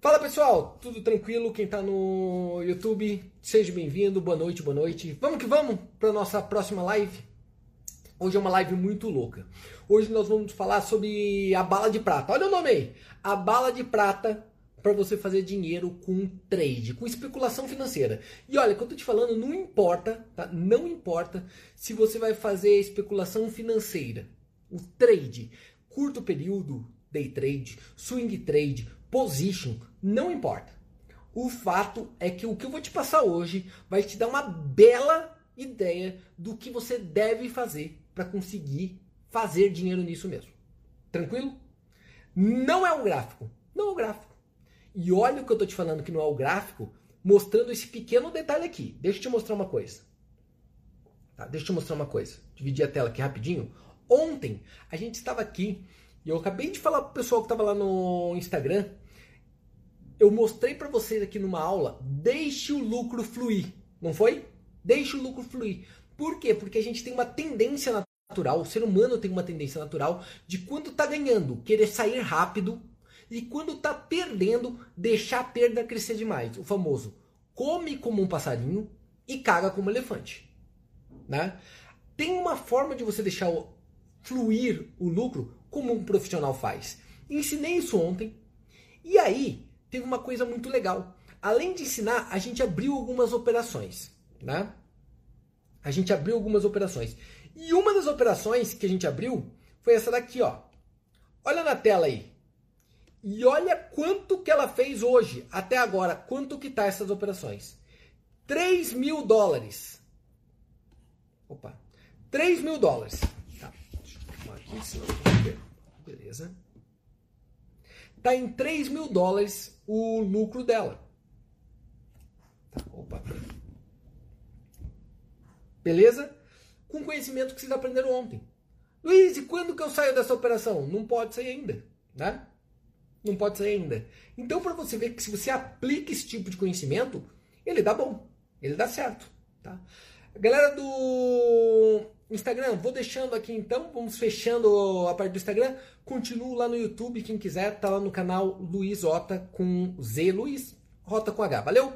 Fala 0.01 0.20
pessoal, 0.20 0.78
tudo 0.80 1.01
tranquilo? 1.01 1.51
Quem 1.51 1.66
tá 1.66 1.82
no 1.82 2.62
YouTube, 2.64 3.24
seja 3.41 3.72
bem-vindo, 3.72 4.22
boa 4.22 4.38
noite, 4.38 4.62
boa 4.62 4.76
noite. 4.76 5.18
Vamos 5.20 5.39
que 5.39 5.47
vamos 5.47 5.80
para 5.99 6.14
nossa 6.14 6.39
próxima 6.41 6.84
live. 6.84 7.24
Hoje 8.18 8.38
é 8.38 8.39
uma 8.39 8.49
live 8.49 8.76
muito 8.76 9.09
louca. 9.09 9.45
Hoje 9.89 10.09
nós 10.09 10.30
vamos 10.30 10.53
falar 10.53 10.80
sobre 10.80 11.53
a 11.53 11.61
bala 11.61 11.89
de 11.89 11.99
prata. 11.99 12.32
Olha 12.32 12.47
o 12.47 12.49
nome 12.49 12.70
aí. 12.70 12.95
A 13.22 13.36
bala 13.36 13.74
de 13.74 13.84
prata 13.84 14.47
para 14.82 14.93
você 14.93 15.18
fazer 15.18 15.41
dinheiro 15.41 15.99
com 16.05 16.26
trade, 16.49 16.93
com 16.93 17.05
especulação 17.05 17.68
financeira. 17.68 18.22
E 18.47 18.57
olha, 18.57 18.74
que 18.74 18.82
eu 18.82 18.88
tô 18.88 18.95
te 18.95 19.03
falando, 19.03 19.36
não 19.36 19.53
importa, 19.53 20.26
tá? 20.34 20.47
Não 20.47 20.88
importa 20.88 21.45
se 21.76 21.91
você 21.91 22.18
vai 22.18 22.34
fazer 22.34 22.80
especulação 22.80 23.49
financeira, 23.49 24.30
o 24.72 24.80
trade, 24.97 25.51
curto 25.89 26.22
período, 26.22 26.88
day 27.11 27.28
trade, 27.28 27.78
swing 27.97 28.38
trade, 28.38 28.89
position, 29.11 29.76
não 30.01 30.32
importa. 30.32 30.72
O 31.34 31.49
fato 31.49 32.09
é 32.18 32.30
que 32.30 32.45
o 32.45 32.55
que 32.55 32.66
eu 32.66 32.72
vou 32.72 32.80
te 32.80 32.91
passar 32.91 33.24
hoje 33.24 33.70
vai 33.89 34.03
te 34.03 34.16
dar 34.16 34.30
uma 34.30 34.41
bela 34.41 35.38
ideia 35.57 36.18
do 36.38 36.55
que 36.55 36.70
você 36.70 36.97
deve 36.97 37.49
fazer 37.49 38.05
para 38.16 38.26
conseguir 38.26 39.01
fazer 39.30 39.70
dinheiro 39.70 40.01
nisso 40.01 40.30
mesmo. 40.30 40.51
Tranquilo? 41.11 41.59
Não 42.34 42.88
é 42.88 42.93
um 42.93 43.03
gráfico. 43.03 43.51
Não 43.76 43.89
é 43.89 43.91
um 43.91 43.95
gráfico. 43.95 44.34
E 44.95 45.11
olha 45.11 45.41
o 45.41 45.45
que 45.45 45.51
eu 45.51 45.55
estou 45.55 45.68
te 45.68 45.76
falando 45.76 46.01
que 46.01 46.11
não 46.11 46.22
é 46.22 46.24
o 46.24 46.34
gráfico, 46.34 46.93
mostrando 47.22 47.72
esse 47.72 47.86
pequeno 47.88 48.32
detalhe 48.32 48.63
aqui. 48.63 48.97
Deixa 49.01 49.20
eu 49.20 49.24
te 49.24 49.30
mostrar 49.30 49.55
uma 49.55 49.68
coisa. 49.68 50.01
Tá, 51.36 51.45
deixa 51.45 51.63
eu 51.63 51.68
te 51.68 51.72
mostrar 51.74 51.95
uma 51.97 52.05
coisa. 52.05 52.39
Dividir 52.55 52.86
a 52.86 52.88
tela 52.88 53.09
aqui 53.09 53.22
rapidinho. 53.22 53.76
Ontem 54.09 54.61
a 54.89 54.95
gente 54.95 55.16
estava 55.16 55.41
aqui 55.41 55.86
e 56.26 56.30
eu 56.30 56.38
acabei 56.38 56.72
de 56.72 56.80
falar 56.80 57.01
para 57.01 57.11
o 57.11 57.13
pessoal 57.13 57.41
que 57.41 57.45
estava 57.45 57.63
lá 57.63 57.76
no 57.76 58.34
Instagram. 58.38 58.89
Eu 60.18 60.32
mostrei 60.32 60.74
para 60.74 60.88
vocês 60.88 61.22
aqui 61.22 61.38
numa 61.38 61.59
aula, 61.59 61.99
deixe 62.01 62.72
o 62.72 62.80
lucro 62.80 63.22
fluir. 63.22 63.74
Não 64.01 64.13
foi? 64.13 64.45
Deixe 64.82 65.18
o 65.18 65.22
lucro 65.22 65.43
fluir. 65.43 65.86
Por 66.16 66.39
quê? 66.39 66.53
Porque 66.53 66.78
a 66.78 66.84
gente 66.84 67.03
tem 67.03 67.11
uma 67.11 67.26
tendência 67.26 68.05
natural, 68.36 68.59
o 68.59 68.65
ser 68.65 68.83
humano 68.83 69.17
tem 69.17 69.31
uma 69.31 69.43
tendência 69.43 69.79
natural 69.79 70.23
de 70.45 70.57
quando 70.59 70.89
está 70.89 71.05
ganhando, 71.05 71.57
querer 71.63 71.88
sair 71.88 72.19
rápido 72.19 72.81
e 73.31 73.41
quando 73.41 73.73
está 73.73 73.93
perdendo, 73.93 74.79
deixar 74.95 75.39
a 75.39 75.43
perda 75.43 75.83
crescer 75.83 76.15
demais. 76.15 76.57
O 76.57 76.63
famoso 76.63 77.15
come 77.53 77.97
como 77.97 78.21
um 78.21 78.27
passarinho 78.27 78.89
e 79.25 79.38
caga 79.39 79.69
como 79.69 79.88
um 79.88 79.91
elefante. 79.91 80.53
Né? 81.27 81.57
Tem 82.17 82.33
uma 82.33 82.57
forma 82.57 82.95
de 82.95 83.03
você 83.03 83.23
deixar 83.23 83.49
fluir 84.21 84.89
o 84.99 85.07
lucro 85.07 85.55
como 85.71 85.93
um 85.93 86.03
profissional 86.03 86.53
faz. 86.53 86.99
Ensinei 87.29 87.77
isso 87.77 87.99
ontem. 87.99 88.36
E 89.03 89.17
aí, 89.17 89.67
teve 89.89 90.03
uma 90.03 90.19
coisa 90.19 90.45
muito 90.45 90.69
legal. 90.69 91.15
Além 91.41 91.73
de 91.73 91.83
ensinar, 91.83 92.27
a 92.29 92.38
gente 92.38 92.61
abriu 92.61 92.93
algumas 92.93 93.33
operações. 93.33 94.11
Né? 94.41 94.71
A 95.83 95.91
gente 95.91 96.11
abriu 96.13 96.36
algumas 96.36 96.65
operações. 96.65 97.15
E 97.56 97.74
uma 97.74 97.93
das 97.93 98.06
operações 98.06 98.74
que 98.74 98.86
a 98.86 98.89
gente 98.89 99.08
abriu 99.08 99.49
foi 99.82 99.93
essa 99.95 100.12
daqui, 100.12 100.41
ó. 100.41 100.62
Olha 101.43 101.64
na 101.64 101.76
tela 101.76 102.08
aí. 102.08 102.36
E 103.24 103.43
olha 103.45 103.76
quanto 103.76 104.43
que 104.43 104.51
ela 104.51 104.68
fez 104.68 105.01
hoje, 105.01 105.47
até 105.51 105.78
agora. 105.78 106.16
Quanto 106.16 106.60
que 106.60 106.70
tá 106.70 106.86
essas 106.86 107.10
operações? 107.10 107.80
3 108.45 108.93
mil 108.93 109.26
dólares. 109.26 110.01
Opa. 111.47 111.80
3 112.30 112.62
mil 112.62 112.78
dólares. 112.78 113.22
Tá. 113.60 113.72
Deixa 114.01 114.20
eu 114.45 114.53
aqui, 114.53 114.86
senão 114.86 115.06
eu. 115.47 115.60
Beleza. 116.06 116.56
Tá 118.22 118.36
em 118.36 118.51
3 118.51 118.89
mil 118.89 119.08
dólares 119.08 119.82
o 119.88 120.20
lucro 120.20 120.64
dela. 120.64 121.03
Tá. 122.72 122.84
Opa. 122.91 123.24
Beleza? 125.84 126.36
Com 126.95 127.03
conhecimento 127.03 127.53
que 127.53 127.59
vocês 127.59 127.73
aprenderam 127.73 128.09
ontem. 128.09 128.41
Luiz, 129.03 129.35
e 129.35 129.41
quando 129.41 129.75
que 129.75 129.83
eu 129.83 129.89
saio 129.89 130.15
dessa 130.15 130.33
operação? 130.33 130.87
Não 130.87 131.05
pode 131.05 131.35
sair 131.35 131.49
ainda, 131.49 131.83
né? 132.15 132.47
Não 133.21 133.35
pode 133.35 133.57
sair 133.57 133.73
ainda. 133.75 134.07
Então, 134.37 134.61
para 134.61 134.73
você 134.73 134.97
ver 134.97 135.09
que 135.09 135.21
se 135.21 135.29
você 135.29 135.49
aplica 135.49 136.13
esse 136.13 136.25
tipo 136.25 136.49
de 136.49 136.55
conhecimento, 136.55 137.21
ele 137.65 137.81
dá 137.81 137.93
bom, 137.93 138.25
ele 138.61 138.75
dá 138.75 138.87
certo, 138.87 139.29
tá? 139.61 139.77
Galera 140.39 140.73
do 140.73 142.05
Instagram, 142.31 142.77
vou 142.77 142.93
deixando 142.93 143.35
aqui 143.35 143.51
então, 143.51 143.91
vamos 143.93 144.17
fechando 144.17 145.05
a 145.09 145.13
parte 145.15 145.33
do 145.33 145.37
Instagram. 145.37 145.75
Continuo 146.05 146.53
lá 146.53 146.69
no 146.69 146.77
YouTube, 146.77 147.23
quem 147.23 147.37
quiser, 147.37 147.77
tá 147.77 147.89
lá 147.89 147.99
no 147.99 148.09
canal 148.09 148.57
Luiz 148.57 149.03
Ota 149.03 149.49
com 149.51 149.93
Z 150.01 150.31
Luiz, 150.31 150.77
Rota 151.03 151.33
com 151.33 151.43
H. 151.43 151.59
Valeu? 151.59 151.91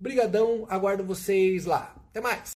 Brigadão, 0.00 0.64
aguardo 0.70 1.04
vocês 1.04 1.66
lá. 1.66 1.94
Até 2.08 2.22
mais. 2.22 2.56